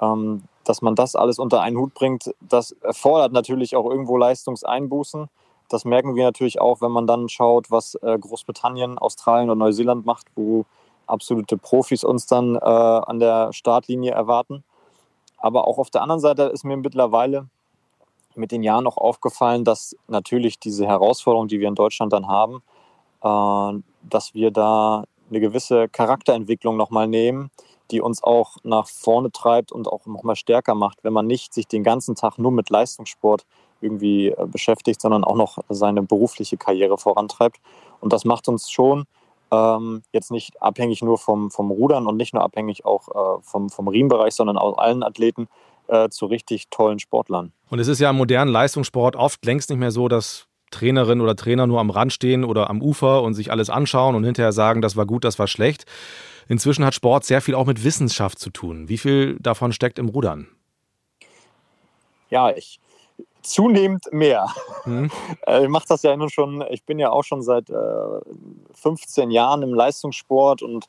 Ähm, 0.01 0.45
dass 0.65 0.83
man 0.83 0.95
das 0.95 1.15
alles 1.15 1.39
unter 1.39 1.61
einen 1.61 1.79
Hut 1.79 1.95
bringt, 1.95 2.35
das 2.41 2.73
erfordert 2.83 3.33
natürlich 3.33 3.77
auch 3.77 3.89
irgendwo 3.89 4.17
Leistungseinbußen. 4.17 5.29
Das 5.69 5.85
merken 5.85 6.15
wir 6.15 6.25
natürlich 6.25 6.61
auch, 6.61 6.81
wenn 6.81 6.91
man 6.91 7.07
dann 7.07 7.29
schaut, 7.29 7.71
was 7.71 7.95
äh, 8.03 8.19
Großbritannien, 8.19 8.99
Australien 8.99 9.51
und 9.51 9.59
Neuseeland 9.59 10.05
macht, 10.07 10.27
wo 10.35 10.65
absolute 11.07 11.57
Profis 11.57 12.05
uns 12.05 12.27
dann 12.27 12.57
äh, 12.57 12.59
an 12.61 13.21
der 13.21 13.53
Startlinie 13.53 14.13
erwarten. 14.13 14.65
Aber 15.39 15.67
auch 15.67 15.79
auf 15.79 15.91
der 15.91 16.03
anderen 16.03 16.21
Seite 16.21 16.45
ist 16.45 16.65
mir 16.65 16.77
mittlerweile 16.77 17.49
mit 18.37 18.53
den 18.53 18.63
Jahren 18.63 18.87
auch 18.87 18.97
aufgefallen, 18.97 19.65
dass 19.65 19.97
natürlich 20.09 20.59
diese 20.59 20.87
Herausforderung, 20.87 21.49
die 21.49 21.61
wir 21.61 21.69
in 21.69 21.75
Deutschland 21.75 22.13
dann 22.13 22.29
haben, 22.29 22.63
äh, 23.23 23.83
dass 24.03 24.35
wir 24.35 24.51
da 24.51 25.05
eine 25.29 25.41
gewisse 25.41 25.89
Charakterentwicklung 25.89 26.77
nochmal 26.77 27.09
nehmen, 27.09 27.51
die 27.91 28.01
uns 28.01 28.23
auch 28.23 28.57
nach 28.63 28.89
vorne 28.89 29.31
treibt 29.31 29.73
und 29.73 29.89
auch 29.89 30.07
nochmal 30.07 30.37
stärker 30.37 30.75
macht, 30.75 31.03
wenn 31.03 31.13
man 31.13 31.27
nicht 31.27 31.55
sich 31.55 31.67
den 31.67 31.85
ganzen 31.85 32.15
Tag 32.15 32.39
nur 32.39 32.53
mit 32.53 32.71
Leistungssport 32.71 33.47
irgendwie 33.81 34.29
äh, 34.29 34.47
beschäftigt, 34.47 35.01
sondern 35.01 35.25
auch 35.25 35.37
noch 35.37 35.59
seine 35.69 36.03
berufliche 36.03 36.57
Karriere 36.57 36.99
vorantreibt. 36.99 37.61
Und 38.01 38.13
das 38.13 38.25
macht 38.25 38.49
uns 38.49 38.71
schon 38.71 39.05
ähm, 39.53 40.03
jetzt 40.13 40.31
nicht 40.31 40.61
abhängig 40.61 41.03
nur 41.03 41.19
vom, 41.19 41.51
vom 41.51 41.71
Rudern 41.71 42.07
und 42.07 42.17
nicht 42.17 42.35
nur 42.35 42.43
abhängig 42.43 42.85
auch 42.85 43.09
äh, 43.09 43.43
vom, 43.43 43.69
vom 43.71 43.89
Riemenbereich, 43.89 44.35
sondern 44.35 44.59
auch 44.59 44.79
allen 44.79 45.03
Athleten 45.03 45.49
äh, 45.89 46.09
zu 46.09 46.27
richtig 46.27 46.69
tollen 46.71 46.99
Sportlern. 46.99 47.53
Und 47.69 47.79
es 47.79 47.89
ist 47.89 48.01
ja 48.01 48.11
im 48.11 48.17
modernen 48.17 48.51
Leistungssport 48.51 49.17
oft 49.17 49.45
längst 49.45 49.71
nicht 49.71 49.79
mehr 49.79 49.91
so, 49.91 50.09
dass 50.09 50.47
Trainerinnen 50.71 51.23
oder 51.23 51.37
Trainer 51.37 51.67
nur 51.67 51.81
am 51.81 51.91
Rand 51.91 52.13
stehen 52.13 52.45
oder 52.45 52.71
am 52.71 52.83
Ufer 52.83 53.23
und 53.23 53.35
sich 53.35 53.51
alles 53.51 53.71
anschauen 53.71 54.15
und 54.15 54.25
hinterher 54.25 54.53
sagen, 54.53 54.83
das 54.83 54.97
war 54.97 55.07
gut, 55.07 55.25
das 55.25 55.39
war 55.39 55.47
schlecht. 55.47 55.85
Inzwischen 56.49 56.85
hat 56.85 56.95
Sport 56.95 57.25
sehr 57.25 57.41
viel 57.41 57.55
auch 57.55 57.67
mit 57.67 57.85
Wissenschaft 57.85 58.39
zu 58.39 58.51
tun. 58.51 58.89
Wie 58.89 58.99
viel 58.99 59.37
davon 59.41 59.73
steckt 59.73 59.99
im 59.99 60.09
Rudern? 60.09 60.49
Ja, 62.31 62.51
ich 62.51 62.81
zunehmend 63.43 64.05
mehr. 64.13 64.49
Hm. 64.85 65.11
Ich 65.63 65.69
mache 65.69 65.87
das 65.89 66.03
ja 66.03 66.17
nun 66.17 66.31
schon, 66.31 66.65
ich 66.71 66.85
bin 66.85 66.99
ja 66.99 67.11
auch 67.11 67.23
schon 67.23 67.43
seit 67.43 67.71
äh, 67.71 67.75
15 68.75 69.31
Jahren 69.31 69.63
im 69.63 69.73
Leistungssport 69.73 70.63
und 70.63 70.87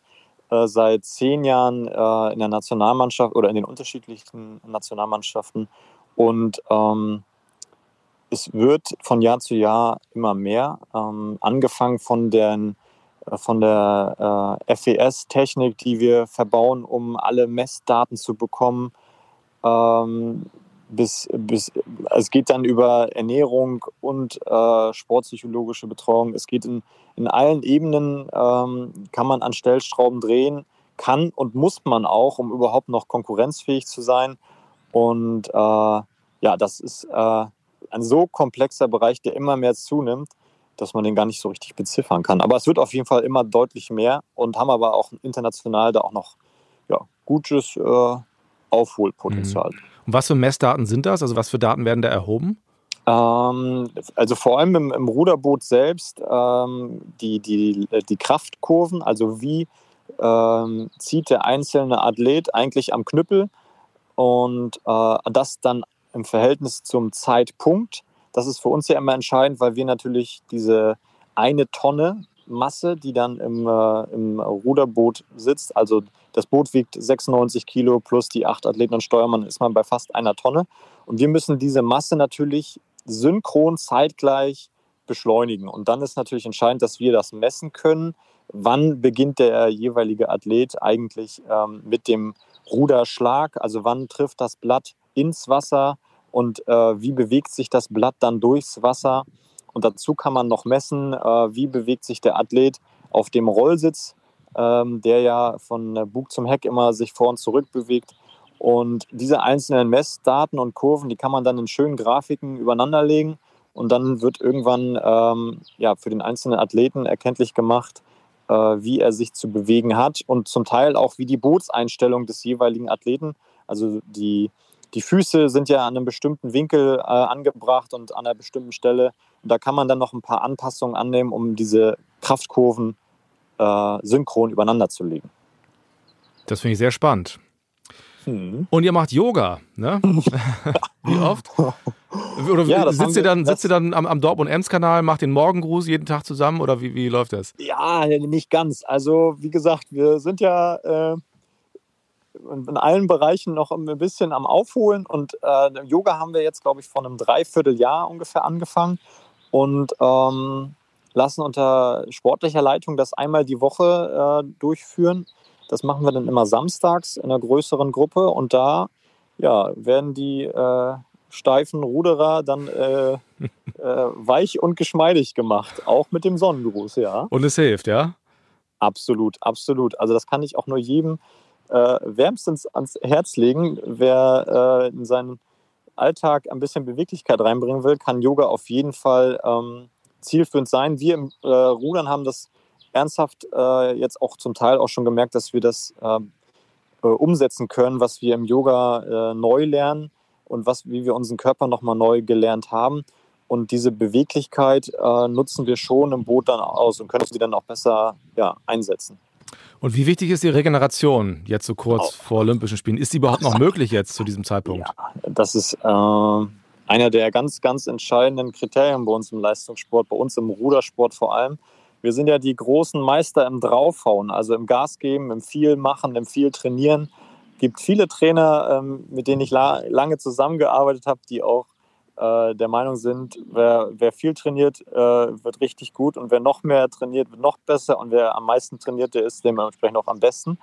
äh, 0.49 0.67
seit 0.67 1.05
zehn 1.05 1.43
Jahren 1.43 1.87
äh, 1.87 2.33
in 2.33 2.39
der 2.39 2.47
Nationalmannschaft 2.47 3.35
oder 3.35 3.49
in 3.49 3.55
den 3.55 3.65
unterschiedlichen 3.65 4.61
Nationalmannschaften. 4.65 5.67
Und 6.15 6.61
ähm, 6.69 7.23
es 8.29 8.53
wird 8.53 8.89
von 9.01 9.21
Jahr 9.21 9.39
zu 9.39 9.55
Jahr 9.55 9.99
immer 10.13 10.33
mehr, 10.33 10.79
ähm, 10.93 11.37
angefangen 11.41 11.99
von, 11.99 12.29
den, 12.29 12.75
äh, 13.25 13.37
von 13.37 13.61
der 13.61 14.57
äh, 14.67 14.75
FES-Technik, 14.75 15.77
die 15.77 15.99
wir 15.99 16.27
verbauen, 16.27 16.83
um 16.83 17.15
alle 17.15 17.47
Messdaten 17.47 18.17
zu 18.17 18.35
bekommen. 18.35 18.91
Ähm, 19.63 20.47
bis, 20.89 21.27
bis, 21.33 21.71
es 22.11 22.31
geht 22.31 22.49
dann 22.49 22.63
über 22.63 23.15
Ernährung 23.15 23.85
und 24.01 24.39
äh, 24.45 24.93
sportpsychologische 24.93 25.87
Betreuung. 25.87 26.33
Es 26.33 26.47
geht 26.47 26.65
in, 26.65 26.83
in 27.15 27.27
allen 27.27 27.63
Ebenen, 27.63 28.29
ähm, 28.33 28.93
kann 29.11 29.27
man 29.27 29.41
an 29.41 29.53
Stellschrauben 29.53 30.21
drehen, 30.21 30.65
kann 30.95 31.31
und 31.35 31.55
muss 31.55 31.81
man 31.85 32.05
auch, 32.05 32.39
um 32.39 32.51
überhaupt 32.51 32.89
noch 32.89 33.07
konkurrenzfähig 33.07 33.85
zu 33.85 34.01
sein. 34.01 34.37
Und 34.91 35.49
äh, 35.49 35.53
ja, 35.53 36.57
das 36.57 36.79
ist 36.79 37.05
äh, 37.05 37.45
ein 37.89 38.01
so 38.01 38.27
komplexer 38.27 38.87
Bereich, 38.87 39.21
der 39.21 39.35
immer 39.35 39.57
mehr 39.57 39.75
zunimmt, 39.75 40.29
dass 40.77 40.93
man 40.93 41.03
den 41.03 41.15
gar 41.15 41.25
nicht 41.25 41.41
so 41.41 41.49
richtig 41.49 41.75
beziffern 41.75 42.23
kann. 42.23 42.41
Aber 42.41 42.55
es 42.55 42.67
wird 42.67 42.79
auf 42.79 42.93
jeden 42.93 43.05
Fall 43.05 43.23
immer 43.23 43.43
deutlich 43.43 43.89
mehr 43.89 44.23
und 44.35 44.57
haben 44.57 44.69
aber 44.69 44.93
auch 44.93 45.11
international 45.23 45.91
da 45.91 46.01
auch 46.01 46.11
noch 46.11 46.35
ja, 46.89 46.99
gutes 47.25 47.75
äh, 47.75 48.15
Aufholpotenzial. 48.69 49.71
Mhm. 49.71 49.96
Und 50.07 50.13
was 50.13 50.27
für 50.27 50.35
Messdaten 50.35 50.85
sind 50.85 51.05
das? 51.05 51.21
Also 51.21 51.35
was 51.35 51.49
für 51.49 51.59
Daten 51.59 51.85
werden 51.85 52.01
da 52.01 52.07
erhoben? 52.07 52.57
Ähm, 53.05 53.89
also 54.15 54.35
vor 54.35 54.57
allem 54.57 54.75
im, 54.75 54.93
im 54.93 55.07
Ruderboot 55.07 55.63
selbst 55.63 56.21
ähm, 56.27 57.01
die, 57.19 57.39
die, 57.39 57.87
die 58.09 58.17
Kraftkurven, 58.17 59.03
also 59.03 59.41
wie 59.41 59.67
ähm, 60.19 60.89
zieht 60.97 61.29
der 61.29 61.45
einzelne 61.45 62.01
Athlet 62.01 62.55
eigentlich 62.55 62.93
am 62.93 63.03
Knüppel 63.03 63.49
und 64.15 64.79
äh, 64.85 65.17
das 65.31 65.59
dann 65.59 65.83
im 66.13 66.23
Verhältnis 66.23 66.83
zum 66.83 67.11
Zeitpunkt. 67.11 68.03
Das 68.31 68.47
ist 68.47 68.59
für 68.59 68.69
uns 68.69 68.87
ja 68.87 68.97
immer 68.97 69.13
entscheidend, 69.13 69.59
weil 69.59 69.75
wir 69.75 69.85
natürlich 69.85 70.41
diese 70.51 70.97
eine 71.35 71.69
Tonne 71.69 72.23
Masse, 72.47 72.95
die 72.95 73.13
dann 73.13 73.39
im, 73.39 73.67
äh, 73.67 74.03
im 74.13 74.39
Ruderboot 74.39 75.23
sitzt, 75.35 75.75
also 75.75 76.01
das 76.33 76.45
Boot 76.45 76.73
wiegt 76.73 76.95
96 77.01 77.65
Kilo 77.65 77.99
plus 77.99 78.29
die 78.29 78.45
acht 78.45 78.65
Athleten 78.65 78.93
und 78.93 79.01
Steuermann, 79.01 79.43
ist 79.43 79.59
man 79.59 79.73
bei 79.73 79.83
fast 79.83 80.13
einer 80.15 80.35
Tonne. 80.35 80.65
Und 81.05 81.19
wir 81.19 81.27
müssen 81.27 81.59
diese 81.59 81.81
Masse 81.81 82.15
natürlich 82.15 82.79
synchron 83.05 83.77
zeitgleich 83.77 84.69
beschleunigen. 85.07 85.67
Und 85.67 85.87
dann 85.87 86.01
ist 86.01 86.17
natürlich 86.17 86.45
entscheidend, 86.45 86.81
dass 86.81 86.99
wir 86.99 87.11
das 87.11 87.31
messen 87.31 87.71
können. 87.71 88.13
Wann 88.49 89.01
beginnt 89.01 89.39
der 89.39 89.69
jeweilige 89.69 90.29
Athlet 90.29 90.81
eigentlich 90.81 91.41
ähm, 91.49 91.81
mit 91.85 92.07
dem 92.07 92.33
Ruderschlag? 92.69 93.59
Also 93.61 93.83
wann 93.83 94.07
trifft 94.07 94.41
das 94.41 94.55
Blatt 94.55 94.93
ins 95.13 95.47
Wasser 95.47 95.97
und 96.31 96.67
äh, 96.67 97.01
wie 97.01 97.13
bewegt 97.13 97.51
sich 97.51 97.69
das 97.69 97.87
Blatt 97.87 98.15
dann 98.19 98.39
durchs 98.39 98.81
Wasser. 98.83 99.23
Und 99.77 99.85
dazu 99.85 100.15
kann 100.15 100.33
man 100.33 100.47
noch 100.47 100.65
messen, 100.65 101.13
äh, 101.13 101.19
wie 101.53 101.67
bewegt 101.67 102.03
sich 102.03 102.19
der 102.19 102.35
Athlet 102.39 102.79
auf 103.11 103.29
dem 103.29 103.47
Rollsitz, 103.47 104.15
ähm, 104.55 105.01
der 105.01 105.21
ja 105.21 105.59
von 105.59 106.09
Bug 106.11 106.31
zum 106.31 106.47
Heck 106.47 106.65
immer 106.65 106.93
sich 106.93 107.13
vor 107.13 107.29
und 107.29 107.37
zurück 107.37 107.71
bewegt. 107.71 108.15
Und 108.57 109.05
diese 109.11 109.43
einzelnen 109.43 109.87
Messdaten 109.87 110.57
und 110.57 110.73
Kurven, 110.73 111.09
die 111.09 111.15
kann 111.15 111.29
man 111.29 111.43
dann 111.43 111.59
in 111.59 111.67
schönen 111.67 111.95
Grafiken 111.95 112.57
übereinander 112.57 113.03
legen. 113.03 113.37
Und 113.75 113.91
dann 113.91 114.19
wird 114.19 114.41
irgendwann 114.41 114.99
ähm, 114.99 115.61
ja, 115.77 115.95
für 115.95 116.09
den 116.09 116.23
einzelnen 116.23 116.57
Athleten 116.57 117.05
erkenntlich 117.05 117.53
gemacht, 117.53 118.01
äh, 118.47 118.53
wie 118.55 118.99
er 118.99 119.11
sich 119.11 119.33
zu 119.33 119.47
bewegen 119.47 119.95
hat 119.95 120.21
und 120.25 120.47
zum 120.47 120.65
Teil 120.65 120.95
auch 120.95 121.19
wie 121.19 121.27
die 121.27 121.37
Bootseinstellung 121.37 122.25
des 122.25 122.43
jeweiligen 122.43 122.89
Athleten, 122.89 123.35
also 123.67 123.99
die, 124.07 124.49
die 124.93 125.01
Füße 125.01 125.49
sind 125.49 125.69
ja 125.69 125.85
an 125.85 125.95
einem 125.95 126.05
bestimmten 126.05 126.53
Winkel 126.53 126.97
äh, 126.99 127.01
angebracht 127.01 127.93
und 127.93 128.15
an 128.15 128.25
einer 128.25 128.35
bestimmten 128.35 128.71
Stelle. 128.71 129.11
Und 129.43 129.51
da 129.51 129.57
kann 129.57 129.75
man 129.75 129.87
dann 129.87 129.99
noch 129.99 130.13
ein 130.13 130.21
paar 130.21 130.41
Anpassungen 130.41 130.95
annehmen, 130.95 131.31
um 131.31 131.55
diese 131.55 131.97
Kraftkurven 132.21 132.95
äh, 133.57 133.97
synchron 134.03 134.51
übereinander 134.51 134.89
zu 134.89 135.03
legen. 135.03 135.29
Das 136.45 136.61
finde 136.61 136.73
ich 136.73 136.77
sehr 136.77 136.91
spannend. 136.91 137.39
Hm. 138.23 138.67
Und 138.69 138.83
ihr 138.83 138.91
macht 138.91 139.11
Yoga, 139.11 139.59
ne? 139.75 140.01
Wie 141.03 141.17
oft? 141.17 141.49
Oder 142.51 142.63
ja, 142.63 142.91
sitzt, 142.91 143.15
ihr 143.15 143.23
dann, 143.23 143.45
sitzt 143.45 143.63
ihr 143.63 143.69
dann 143.69 143.93
am, 143.93 144.05
am 144.05 144.19
Dortmund-Ems-Kanal, 144.19 145.01
macht 145.01 145.21
den 145.21 145.31
Morgengruß 145.31 145.87
jeden 145.87 146.05
Tag 146.05 146.25
zusammen 146.25 146.59
oder 146.59 146.81
wie, 146.81 146.93
wie 146.93 147.07
läuft 147.07 147.33
das? 147.33 147.53
Ja, 147.57 148.05
nicht 148.05 148.49
ganz. 148.49 148.83
Also, 148.85 149.35
wie 149.39 149.49
gesagt, 149.49 149.87
wir 149.91 150.19
sind 150.19 150.41
ja 150.41 150.75
äh, 150.75 151.15
in 152.67 152.77
allen 152.77 153.07
Bereichen 153.07 153.53
noch 153.53 153.71
ein 153.71 153.85
bisschen 153.97 154.33
am 154.33 154.45
Aufholen. 154.45 155.05
Und 155.05 155.37
äh, 155.41 155.83
Yoga 155.83 156.19
haben 156.19 156.33
wir 156.33 156.41
jetzt, 156.41 156.61
glaube 156.61 156.81
ich, 156.81 156.87
vor 156.87 157.05
einem 157.05 157.17
Dreivierteljahr 157.17 158.09
ungefähr 158.09 158.45
angefangen 158.45 158.99
und 159.51 159.93
ähm, 159.99 160.75
lassen 161.13 161.41
unter 161.41 162.05
sportlicher 162.09 162.61
Leitung 162.61 162.97
das 162.97 163.13
einmal 163.13 163.45
die 163.45 163.59
Woche 163.59 164.43
äh, 164.43 164.53
durchführen. 164.59 165.25
Das 165.69 165.83
machen 165.83 166.05
wir 166.05 166.11
dann 166.11 166.27
immer 166.27 166.45
samstags 166.45 167.17
in 167.17 167.25
einer 167.25 167.39
größeren 167.39 167.91
Gruppe 167.91 168.29
und 168.29 168.53
da 168.53 168.87
ja, 169.37 169.71
werden 169.75 170.13
die 170.13 170.43
äh, 170.43 170.93
steifen 171.29 171.83
Ruderer 171.83 172.43
dann 172.43 172.67
äh, 172.67 173.13
äh, 173.43 173.49
weich 173.79 174.61
und 174.61 174.75
geschmeidig 174.75 175.35
gemacht, 175.35 175.85
auch 175.85 176.07
mit 176.11 176.23
dem 176.23 176.37
Sonnengruß, 176.37 176.95
ja. 176.95 177.27
Und 177.29 177.43
es 177.43 177.55
hilft, 177.55 177.87
ja? 177.87 178.15
Absolut, 178.79 179.37
absolut. 179.41 179.99
Also 179.99 180.13
das 180.13 180.27
kann 180.27 180.43
ich 180.43 180.57
auch 180.57 180.67
nur 180.67 180.77
jedem 180.77 181.19
äh, 181.69 181.99
wärmstens 182.03 182.65
ans 182.67 182.97
Herz 183.01 183.37
legen. 183.37 183.79
Wer 183.83 184.45
äh, 184.83 184.87
in 184.89 185.05
seinen 185.05 185.39
Alltag 185.95 186.47
ein 186.51 186.59
bisschen 186.59 186.85
Beweglichkeit 186.85 187.41
reinbringen 187.41 187.83
will, 187.83 187.97
kann 187.97 188.21
Yoga 188.21 188.45
auf 188.45 188.69
jeden 188.69 188.93
Fall 188.93 189.39
ähm, 189.43 189.89
zielführend 190.21 190.69
sein. 190.69 190.99
Wir 190.99 191.15
im 191.15 191.31
äh, 191.43 191.47
Rudern 191.47 192.07
haben 192.07 192.23
das 192.23 192.49
ernsthaft 192.93 193.47
äh, 193.53 193.93
jetzt 193.93 194.21
auch 194.21 194.37
zum 194.37 194.53
Teil 194.53 194.77
auch 194.77 194.87
schon 194.87 195.05
gemerkt, 195.05 195.35
dass 195.35 195.53
wir 195.53 195.61
das 195.61 195.93
ähm, 196.01 196.31
äh, 197.03 197.07
umsetzen 197.07 197.67
können, 197.67 197.99
was 197.99 198.21
wir 198.21 198.35
im 198.35 198.45
Yoga 198.45 199.31
äh, 199.31 199.33
neu 199.33 199.65
lernen 199.65 200.11
und 200.45 200.65
was, 200.65 200.85
wie 200.85 201.05
wir 201.05 201.15
unseren 201.15 201.37
Körper 201.37 201.67
nochmal 201.67 201.95
neu 201.95 202.21
gelernt 202.21 202.71
haben. 202.71 203.03
Und 203.49 203.71
diese 203.71 203.93
Beweglichkeit 203.93 204.91
nutzen 205.29 205.67
wir 205.67 205.77
schon 205.77 206.11
im 206.11 206.25
Boot 206.25 206.49
dann 206.49 206.59
aus 206.59 206.99
und 206.99 207.07
können 207.07 207.25
sie 207.31 207.39
dann 207.39 207.53
auch 207.53 207.63
besser 207.63 208.17
ja, 208.35 208.57
einsetzen. 208.65 209.17
Und 209.79 209.95
wie 209.95 210.05
wichtig 210.05 210.31
ist 210.31 210.43
die 210.43 210.49
Regeneration 210.49 211.43
jetzt 211.45 211.65
so 211.65 211.75
kurz 211.75 212.17
oh. 212.19 212.23
vor 212.23 212.39
Olympischen 212.39 212.77
Spielen? 212.77 212.97
Ist 212.97 213.13
die 213.13 213.17
überhaupt 213.17 213.41
noch 213.41 213.57
möglich 213.59 213.91
jetzt 213.91 214.13
zu 214.13 214.23
diesem 214.23 214.43
Zeitpunkt? 214.43 214.87
Ja, 214.87 215.29
das 215.29 215.55
ist 215.55 215.73
äh, 215.73 216.47
einer 216.87 217.09
der 217.09 217.31
ganz, 217.31 217.61
ganz 217.61 217.87
entscheidenden 217.87 218.51
Kriterien 218.51 219.05
bei 219.05 219.11
uns 219.11 219.31
im 219.31 219.39
Leistungssport, 219.39 220.09
bei 220.09 220.15
uns 220.15 220.37
im 220.37 220.49
Rudersport 220.49 221.13
vor 221.13 221.35
allem. 221.35 221.59
Wir 222.01 222.13
sind 222.13 222.27
ja 222.27 222.39
die 222.39 222.55
großen 222.55 223.01
Meister 223.01 223.45
im 223.47 223.59
Draufhauen, 223.59 224.31
also 224.31 224.53
im 224.55 224.65
Gas 224.65 224.99
geben, 224.99 225.31
im 225.31 225.41
viel 225.41 225.75
machen, 225.75 226.15
im 226.15 226.25
viel 226.25 226.51
trainieren. 226.51 227.11
Es 227.55 227.59
gibt 227.59 227.81
viele 227.81 228.07
Trainer, 228.07 228.79
ähm, 228.79 229.05
mit 229.09 229.27
denen 229.27 229.41
ich 229.41 229.49
la 229.49 229.81
lange 229.89 230.17
zusammengearbeitet 230.17 231.07
habe, 231.07 231.19
die 231.29 231.41
auch 231.41 231.65
äh, 232.17 232.55
der 232.55 232.67
Meinung 232.67 232.95
sind, 232.95 233.37
wer, 233.51 233.89
wer 233.91 234.11
viel 234.11 234.33
trainiert, 234.33 234.81
äh, 234.87 234.95
wird 234.95 235.61
richtig 235.61 235.93
gut 235.93 236.17
und 236.17 236.31
wer 236.31 236.39
noch 236.39 236.63
mehr 236.63 236.89
trainiert, 236.89 237.31
wird 237.31 237.41
noch 237.41 237.57
besser 237.57 237.99
und 237.99 238.11
wer 238.11 238.35
am 238.35 238.45
meisten 238.45 238.79
trainiert, 238.79 239.13
der 239.13 239.25
ist 239.25 239.45
dementsprechend 239.45 239.97
auch 239.97 240.07
am 240.07 240.19
besten. 240.19 240.57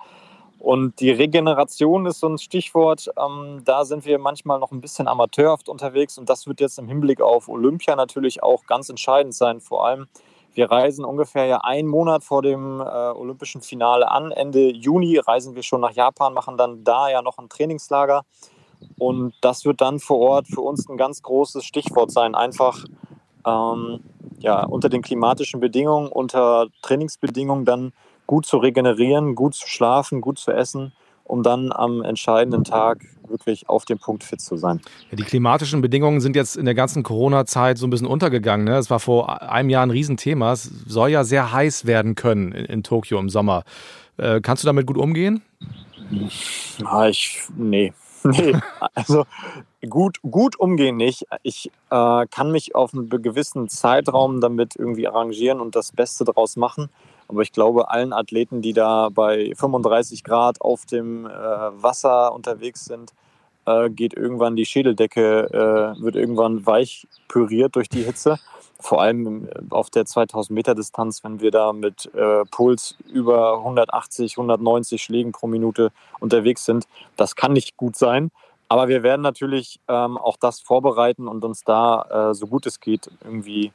Und 0.59 0.99
die 0.99 1.11
Regeneration 1.11 2.05
ist 2.05 2.21
so 2.21 2.27
ein 2.27 2.37
Stichwort. 2.37 3.09
Ähm, 3.17 3.61
da 3.65 3.85
sind 3.85 4.05
wir 4.05 4.17
manchmal 4.19 4.59
noch 4.59 4.71
ein 4.71 4.81
bisschen 4.81 5.07
amateurhaft 5.07 5.69
unterwegs 5.69 6.17
und 6.17 6.29
das 6.29 6.47
wird 6.47 6.59
jetzt 6.59 6.79
im 6.79 6.87
Hinblick 6.87 7.21
auf 7.21 7.47
Olympia 7.49 7.95
natürlich 7.95 8.41
auch 8.41 8.65
ganz 8.65 8.89
entscheidend 8.89 9.35
sein. 9.35 9.59
Vor 9.59 9.85
allem, 9.85 10.07
wir 10.53 10.71
reisen 10.71 11.05
ungefähr 11.05 11.45
ja 11.45 11.57
einen 11.59 11.87
Monat 11.87 12.23
vor 12.23 12.41
dem 12.41 12.79
äh, 12.79 12.83
olympischen 12.83 13.61
Finale 13.61 14.09
an. 14.09 14.31
Ende 14.31 14.71
Juni 14.71 15.17
reisen 15.17 15.55
wir 15.55 15.63
schon 15.63 15.81
nach 15.81 15.91
Japan, 15.91 16.33
machen 16.33 16.57
dann 16.57 16.83
da 16.83 17.09
ja 17.09 17.21
noch 17.21 17.37
ein 17.37 17.49
Trainingslager. 17.49 18.23
Und 18.97 19.33
das 19.41 19.65
wird 19.65 19.81
dann 19.81 19.99
vor 19.99 20.19
Ort 20.19 20.47
für 20.47 20.61
uns 20.61 20.87
ein 20.89 20.97
ganz 20.97 21.21
großes 21.21 21.63
Stichwort 21.65 22.11
sein. 22.11 22.35
Einfach 22.35 22.85
ähm, 23.45 23.99
ja, 24.39 24.63
unter 24.65 24.89
den 24.89 25.01
klimatischen 25.01 25.59
Bedingungen, 25.59 26.07
unter 26.07 26.67
Trainingsbedingungen 26.81 27.65
dann 27.65 27.93
gut 28.27 28.45
zu 28.45 28.57
regenerieren, 28.57 29.35
gut 29.35 29.53
zu 29.55 29.67
schlafen, 29.67 30.21
gut 30.21 30.39
zu 30.39 30.51
essen, 30.51 30.93
um 31.23 31.43
dann 31.43 31.71
am 31.71 32.01
entscheidenden 32.01 32.63
Tag 32.63 32.99
wirklich 33.27 33.69
auf 33.69 33.85
dem 33.85 33.97
Punkt 33.97 34.23
fit 34.23 34.41
zu 34.41 34.57
sein. 34.57 34.81
Ja, 35.09 35.17
die 35.17 35.23
klimatischen 35.23 35.81
Bedingungen 35.81 36.21
sind 36.21 36.35
jetzt 36.35 36.57
in 36.57 36.65
der 36.65 36.75
ganzen 36.75 37.03
Corona-Zeit 37.03 37.77
so 37.77 37.87
ein 37.87 37.89
bisschen 37.89 38.07
untergegangen. 38.07 38.65
Ne? 38.65 38.77
Es 38.77 38.89
war 38.89 38.99
vor 38.99 39.41
einem 39.41 39.69
Jahr 39.69 39.83
ein 39.83 39.91
Riesenthema. 39.91 40.53
Es 40.53 40.63
soll 40.63 41.09
ja 41.09 41.23
sehr 41.23 41.51
heiß 41.51 41.85
werden 41.85 42.15
können 42.15 42.51
in, 42.51 42.65
in 42.65 42.83
Tokio 42.83 43.19
im 43.19 43.29
Sommer. 43.29 43.63
Äh, 44.17 44.41
kannst 44.41 44.63
du 44.63 44.67
damit 44.67 44.85
gut 44.85 44.97
umgehen? 44.97 45.41
Ja, 46.79 47.07
ich, 47.07 47.41
nee, 47.57 47.93
Nee, 48.37 48.55
also 48.95 49.25
gut, 49.87 50.17
gut 50.23 50.59
umgehen 50.59 50.97
nicht. 50.97 51.27
Ich 51.43 51.71
äh, 51.91 52.25
kann 52.25 52.51
mich 52.51 52.73
auf 52.73 52.93
einen 52.93 53.07
gewissen 53.09 53.69
Zeitraum 53.69 54.41
damit 54.41 54.75
irgendwie 54.75 55.07
arrangieren 55.07 55.59
und 55.59 55.75
das 55.75 55.91
Beste 55.91 56.25
daraus 56.25 56.55
machen. 56.55 56.89
Aber 57.27 57.41
ich 57.41 57.51
glaube, 57.51 57.89
allen 57.89 58.13
Athleten, 58.13 58.61
die 58.61 58.73
da 58.73 59.09
bei 59.09 59.53
35 59.55 60.23
Grad 60.23 60.61
auf 60.61 60.85
dem 60.85 61.25
äh, 61.25 61.29
Wasser 61.29 62.33
unterwegs 62.33 62.85
sind, 62.85 63.13
äh, 63.65 63.89
geht 63.89 64.15
irgendwann 64.15 64.55
die 64.55 64.65
Schädeldecke, 64.65 65.95
äh, 65.97 66.01
wird 66.01 66.15
irgendwann 66.15 66.65
weich 66.65 67.07
püriert 67.27 67.75
durch 67.75 67.89
die 67.89 68.03
Hitze. 68.03 68.39
Vor 68.79 69.01
allem 69.01 69.49
auf 69.69 69.89
der 69.89 70.05
2000 70.05 70.53
Meter 70.53 70.75
Distanz, 70.75 71.23
wenn 71.23 71.39
wir 71.39 71.51
da 71.51 71.73
mit 71.73 72.13
äh, 72.13 72.43
Puls 72.51 72.95
über 73.07 73.57
180, 73.59 74.37
190 74.37 75.01
Schlägen 75.01 75.31
pro 75.31 75.47
Minute 75.47 75.91
unterwegs 76.19 76.65
sind. 76.65 76.85
Das 77.15 77.35
kann 77.35 77.53
nicht 77.53 77.77
gut 77.77 77.95
sein. 77.95 78.31
Aber 78.67 78.87
wir 78.87 79.03
werden 79.03 79.21
natürlich 79.21 79.79
ähm, 79.87 80.17
auch 80.17 80.37
das 80.37 80.59
vorbereiten 80.59 81.27
und 81.27 81.45
uns 81.45 81.63
da, 81.63 82.29
äh, 82.29 82.33
so 82.33 82.47
gut 82.47 82.65
es 82.65 82.79
geht, 82.79 83.09
irgendwie 83.23 83.71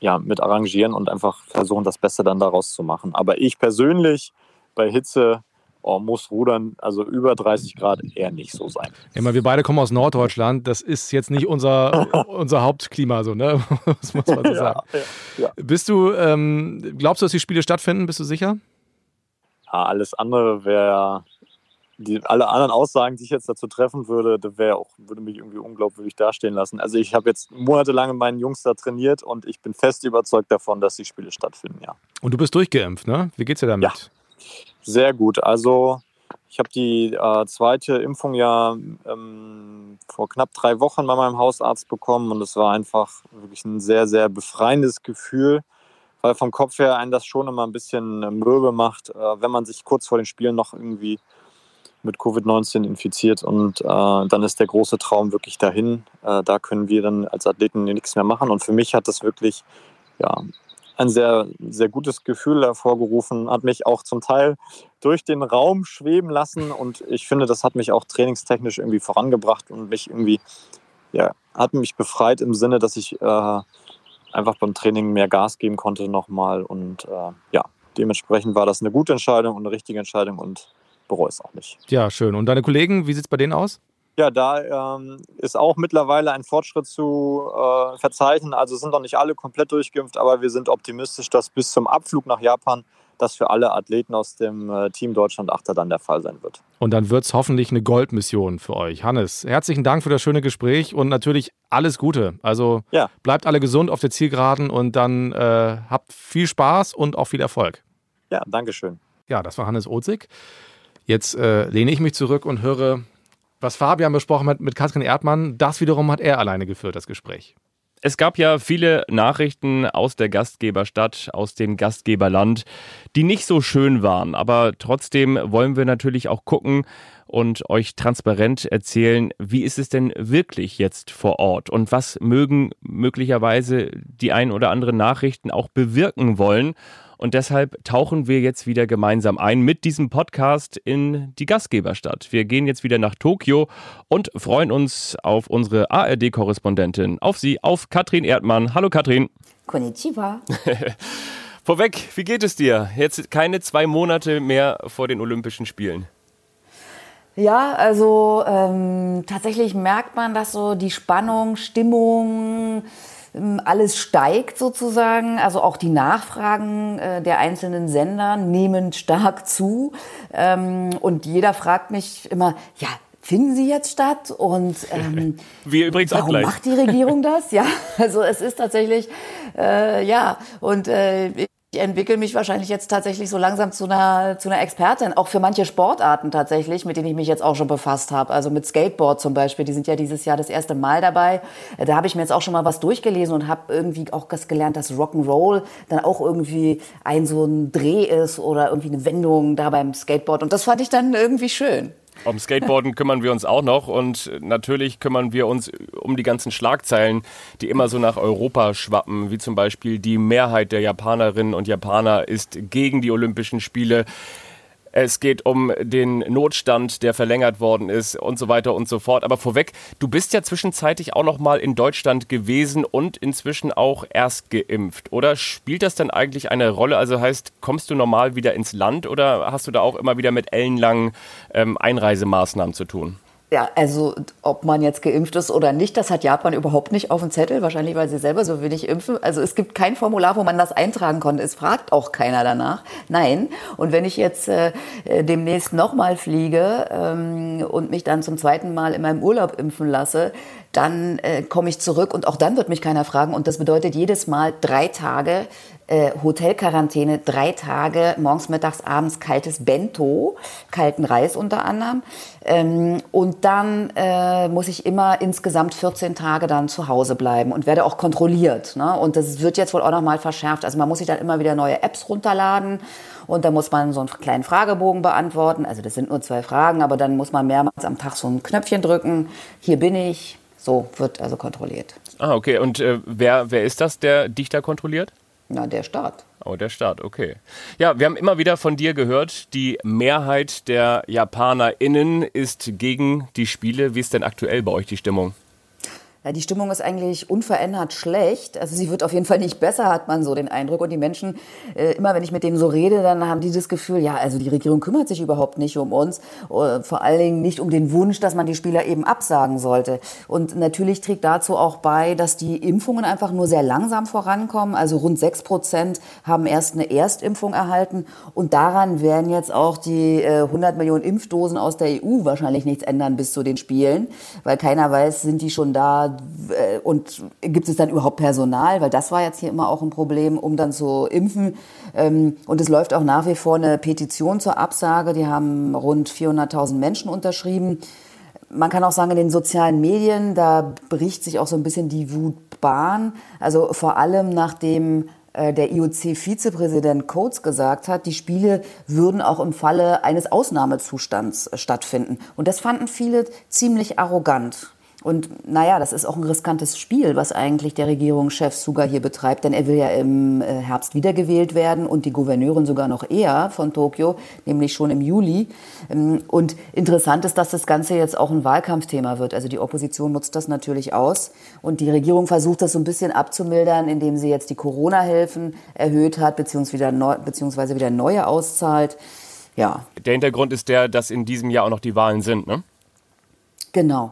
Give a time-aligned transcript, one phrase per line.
[0.00, 3.14] ja, mit arrangieren und einfach versuchen, das Beste dann daraus zu machen.
[3.14, 4.32] Aber ich persönlich
[4.74, 5.42] bei Hitze
[5.86, 8.90] oh, muss Rudern, also über 30 Grad, eher nicht so sein.
[9.14, 10.66] Ja, wir beide kommen aus Norddeutschland.
[10.66, 13.62] Das ist jetzt nicht unser, unser Hauptklima, so, ne?
[14.00, 14.80] Das muss man so sagen.
[14.92, 15.00] Ja,
[15.38, 18.06] ja, Bist du, ähm, glaubst du, dass die Spiele stattfinden?
[18.06, 18.58] Bist du sicher?
[19.72, 21.24] Ja, alles andere wäre
[21.98, 25.38] die, alle anderen Aussagen, die ich jetzt dazu treffen würde, das wäre auch, würde mich
[25.38, 26.80] irgendwie unglaubwürdig dastehen lassen.
[26.80, 30.50] Also ich habe jetzt monatelang mit meinen Jungs da trainiert und ich bin fest überzeugt
[30.50, 31.94] davon, dass die Spiele stattfinden, ja.
[32.20, 33.30] Und du bist durchgeimpft, ne?
[33.36, 33.84] Wie geht's dir damit?
[33.84, 33.94] Ja,
[34.86, 35.42] sehr gut.
[35.42, 36.00] Also
[36.48, 41.88] ich habe die äh, zweite Impfung ja ähm, vor knapp drei Wochen bei meinem Hausarzt
[41.88, 45.60] bekommen und es war einfach wirklich ein sehr, sehr befreiendes Gefühl,
[46.22, 49.64] weil vom Kopf her einen das schon immer ein bisschen mürbe macht, äh, wenn man
[49.64, 51.18] sich kurz vor den Spielen noch irgendwie
[52.02, 56.04] mit Covid-19 infiziert und äh, dann ist der große Traum wirklich dahin.
[56.22, 58.50] Äh, da können wir dann als Athleten nichts mehr machen.
[58.50, 59.64] Und für mich hat das wirklich
[60.18, 60.42] ja,
[60.96, 64.56] ein sehr, sehr gutes Gefühl hervorgerufen, hat mich auch zum Teil
[65.00, 69.70] durch den Raum schweben lassen und ich finde, das hat mich auch trainingstechnisch irgendwie vorangebracht
[69.70, 70.40] und mich irgendwie,
[71.12, 73.60] ja, hat mich befreit im Sinne, dass ich äh,
[74.32, 77.64] einfach beim Training mehr Gas geben konnte nochmal und äh, ja,
[77.96, 80.68] dementsprechend war das eine gute Entscheidung und eine richtige Entscheidung und
[81.08, 81.78] bereue es auch nicht.
[81.88, 82.34] Ja, schön.
[82.34, 83.80] Und deine Kollegen, wie sieht es bei denen aus?
[84.18, 88.54] Ja, da ähm, ist auch mittlerweile ein Fortschritt zu äh, verzeichnen.
[88.54, 92.24] Also sind noch nicht alle komplett durchgeimpft, aber wir sind optimistisch, dass bis zum Abflug
[92.24, 92.84] nach Japan
[93.18, 96.62] das für alle Athleten aus dem äh, Team Deutschland Achter dann der Fall sein wird.
[96.78, 99.04] Und dann wird es hoffentlich eine Goldmission für euch.
[99.04, 102.38] Hannes, herzlichen Dank für das schöne Gespräch und natürlich alles Gute.
[102.42, 103.10] Also ja.
[103.22, 107.40] bleibt alle gesund auf der Zielgeraden und dann äh, habt viel Spaß und auch viel
[107.40, 107.82] Erfolg.
[108.30, 108.98] Ja, Dankeschön.
[109.28, 110.28] Ja, das war Hannes Ozig.
[111.04, 113.00] Jetzt äh, lehne ich mich zurück und höre,
[113.66, 115.58] was Fabian besprochen hat mit Katrin Erdmann.
[115.58, 117.56] Das wiederum hat er alleine geführt, das Gespräch.
[118.00, 122.62] Es gab ja viele Nachrichten aus der Gastgeberstadt, aus dem Gastgeberland,
[123.16, 124.36] die nicht so schön waren.
[124.36, 126.84] Aber trotzdem wollen wir natürlich auch gucken
[127.26, 132.70] und euch transparent erzählen, wie ist es denn wirklich jetzt vor Ort und was mögen
[132.82, 136.74] möglicherweise die ein oder anderen Nachrichten auch bewirken wollen.
[137.18, 142.28] Und deshalb tauchen wir jetzt wieder gemeinsam ein mit diesem Podcast in die Gastgeberstadt.
[142.30, 143.68] Wir gehen jetzt wieder nach Tokio
[144.08, 148.74] und freuen uns auf unsere ARD-Korrespondentin, auf sie, auf Katrin Erdmann.
[148.74, 149.30] Hallo Katrin.
[149.66, 150.40] Konnichiwa.
[151.64, 152.90] Vorweg, wie geht es dir?
[152.96, 156.06] Jetzt keine zwei Monate mehr vor den Olympischen Spielen.
[157.34, 162.84] Ja, also ähm, tatsächlich merkt man, dass so die Spannung, Stimmung,
[163.64, 165.38] alles steigt sozusagen.
[165.38, 169.92] Also auch die Nachfragen äh, der einzelnen Sender nehmen stark zu.
[170.32, 172.88] Ähm, und jeder fragt mich immer, ja,
[173.20, 174.30] finden sie jetzt statt?
[174.30, 176.46] Und ähm, Wir übrigens warum auch gleich.
[176.46, 177.50] macht die Regierung das?
[177.50, 177.64] Ja,
[177.98, 179.08] also es ist tatsächlich,
[179.56, 181.30] äh, ja, und äh,
[181.76, 185.40] ich entwickle mich wahrscheinlich jetzt tatsächlich so langsam zu einer, zu einer Expertin, auch für
[185.40, 188.32] manche Sportarten tatsächlich, mit denen ich mich jetzt auch schon befasst habe.
[188.32, 191.42] Also mit Skateboard zum Beispiel, die sind ja dieses Jahr das erste Mal dabei.
[191.78, 194.48] Da habe ich mir jetzt auch schon mal was durchgelesen und habe irgendwie auch das
[194.48, 199.56] gelernt, dass Rock'n'Roll dann auch irgendwie ein so ein Dreh ist oder irgendwie eine Wendung
[199.56, 200.42] da beim Skateboard.
[200.42, 201.92] Und das fand ich dann irgendwie schön.
[202.24, 206.50] Um Skateboarden kümmern wir uns auch noch und natürlich kümmern wir uns um die ganzen
[206.50, 207.22] Schlagzeilen,
[207.60, 212.26] die immer so nach Europa schwappen, wie zum Beispiel die Mehrheit der Japanerinnen und Japaner
[212.26, 214.04] ist gegen die Olympischen Spiele.
[214.98, 219.24] Es geht um den Notstand, der verlängert worden ist und so weiter und so fort.
[219.24, 224.06] Aber vorweg, du bist ja zwischenzeitlich auch noch mal in Deutschland gewesen und inzwischen auch
[224.08, 225.12] erst geimpft.
[225.12, 226.96] Oder spielt das dann eigentlich eine Rolle?
[226.96, 230.30] Also heißt, kommst du normal wieder ins Land oder hast du da auch immer wieder
[230.30, 231.12] mit ellenlangen
[231.52, 233.18] ähm, Einreisemaßnahmen zu tun?
[233.48, 237.20] Ja, also ob man jetzt geimpft ist oder nicht, das hat Japan überhaupt nicht auf
[237.20, 239.22] dem Zettel, wahrscheinlich weil sie selber so wenig impfen.
[239.22, 241.44] Also es gibt kein Formular, wo man das eintragen konnte.
[241.44, 242.82] Es fragt auch keiner danach.
[243.08, 243.48] Nein.
[243.76, 244.72] Und wenn ich jetzt äh,
[245.04, 250.32] demnächst nochmal fliege ähm, und mich dann zum zweiten Mal in meinem Urlaub impfen lasse,
[250.72, 253.32] dann äh, komme ich zurück und auch dann wird mich keiner fragen.
[253.32, 255.46] Und das bedeutet jedes Mal drei Tage
[255.88, 260.36] äh, Hotelquarantäne, drei Tage, morgens, mittags, abends kaltes Bento,
[260.70, 262.02] kalten Reis unter anderem.
[262.44, 267.66] Ähm, und dann äh, muss ich immer insgesamt 14 Tage dann zu Hause bleiben und
[267.66, 268.76] werde auch kontrolliert.
[268.76, 268.98] Ne?
[268.98, 270.64] Und das wird jetzt wohl auch nochmal verschärft.
[270.64, 272.80] Also man muss sich dann immer wieder neue Apps runterladen
[273.26, 275.66] und da muss man so einen kleinen Fragebogen beantworten.
[275.66, 278.42] Also das sind nur zwei Fragen, aber dann muss man mehrmals am Tag so ein
[278.42, 279.28] Knöpfchen drücken.
[279.60, 280.38] Hier bin ich.
[280.58, 281.94] So wird also kontrolliert.
[282.18, 282.58] Ah, okay.
[282.58, 285.12] Und äh, wer, wer ist das, der dich da kontrolliert?
[285.48, 286.24] Na, der Staat.
[286.44, 287.36] Oh, der Staat, okay.
[287.78, 293.46] Ja, wir haben immer wieder von dir gehört, die Mehrheit der JapanerInnen ist gegen die
[293.46, 293.94] Spiele.
[293.94, 295.34] Wie ist denn aktuell bei euch die Stimmung?
[296.26, 298.58] Ja, die Stimmung ist eigentlich unverändert schlecht.
[298.58, 300.80] Also sie wird auf jeden Fall nicht besser, hat man so den Eindruck.
[300.80, 301.36] Und die Menschen,
[301.76, 304.36] äh, immer wenn ich mit denen so rede, dann haben die das Gefühl, ja, also
[304.36, 306.18] die Regierung kümmert sich überhaupt nicht um uns.
[306.50, 310.00] Äh, vor allen Dingen nicht um den Wunsch, dass man die Spieler eben absagen sollte.
[310.26, 314.74] Und natürlich trägt dazu auch bei, dass die Impfungen einfach nur sehr langsam vorankommen.
[314.74, 318.04] Also rund sechs Prozent haben erst eine Erstimpfung erhalten.
[318.34, 322.82] Und daran werden jetzt auch die äh, 100 Millionen Impfdosen aus der EU wahrscheinlich nichts
[322.82, 324.08] ändern bis zu den Spielen.
[324.42, 326.15] Weil keiner weiß, sind die schon da, äh,
[326.84, 328.80] und gibt es dann überhaupt Personal?
[328.80, 331.56] Weil das war jetzt hier immer auch ein Problem, um dann zu impfen.
[331.94, 335.12] Ähm, und es läuft auch nach wie vor eine Petition zur Absage.
[335.12, 337.78] Die haben rund 400.000 Menschen unterschrieben.
[338.48, 341.88] Man kann auch sagen, in den sozialen Medien, da bricht sich auch so ein bisschen
[341.88, 343.12] die Wut Bahn.
[343.40, 349.52] Also vor allem nachdem äh, der IOC-Vizepräsident Coates gesagt hat, die Spiele würden auch im
[349.52, 352.18] Falle eines Ausnahmezustands stattfinden.
[352.36, 354.72] Und das fanden viele ziemlich arrogant.
[355.06, 359.44] Und naja, das ist auch ein riskantes Spiel, was eigentlich der Regierungschef Suga hier betreibt,
[359.44, 363.50] denn er will ja im äh, Herbst wiedergewählt werden und die Gouverneurin sogar noch eher
[363.50, 364.16] von Tokio,
[364.46, 365.46] nämlich schon im Juli.
[365.90, 369.32] Ähm, und interessant ist, dass das Ganze jetzt auch ein Wahlkampfthema wird.
[369.32, 371.30] Also die Opposition nutzt das natürlich aus
[371.62, 376.18] und die Regierung versucht das so ein bisschen abzumildern, indem sie jetzt die Corona-Hilfen erhöht
[376.18, 378.96] hat, beziehungsweise wieder neue auszahlt.
[379.54, 379.86] Ja.
[380.04, 382.64] Der Hintergrund ist der, dass in diesem Jahr auch noch die Wahlen sind, ne?
[383.70, 384.10] Genau.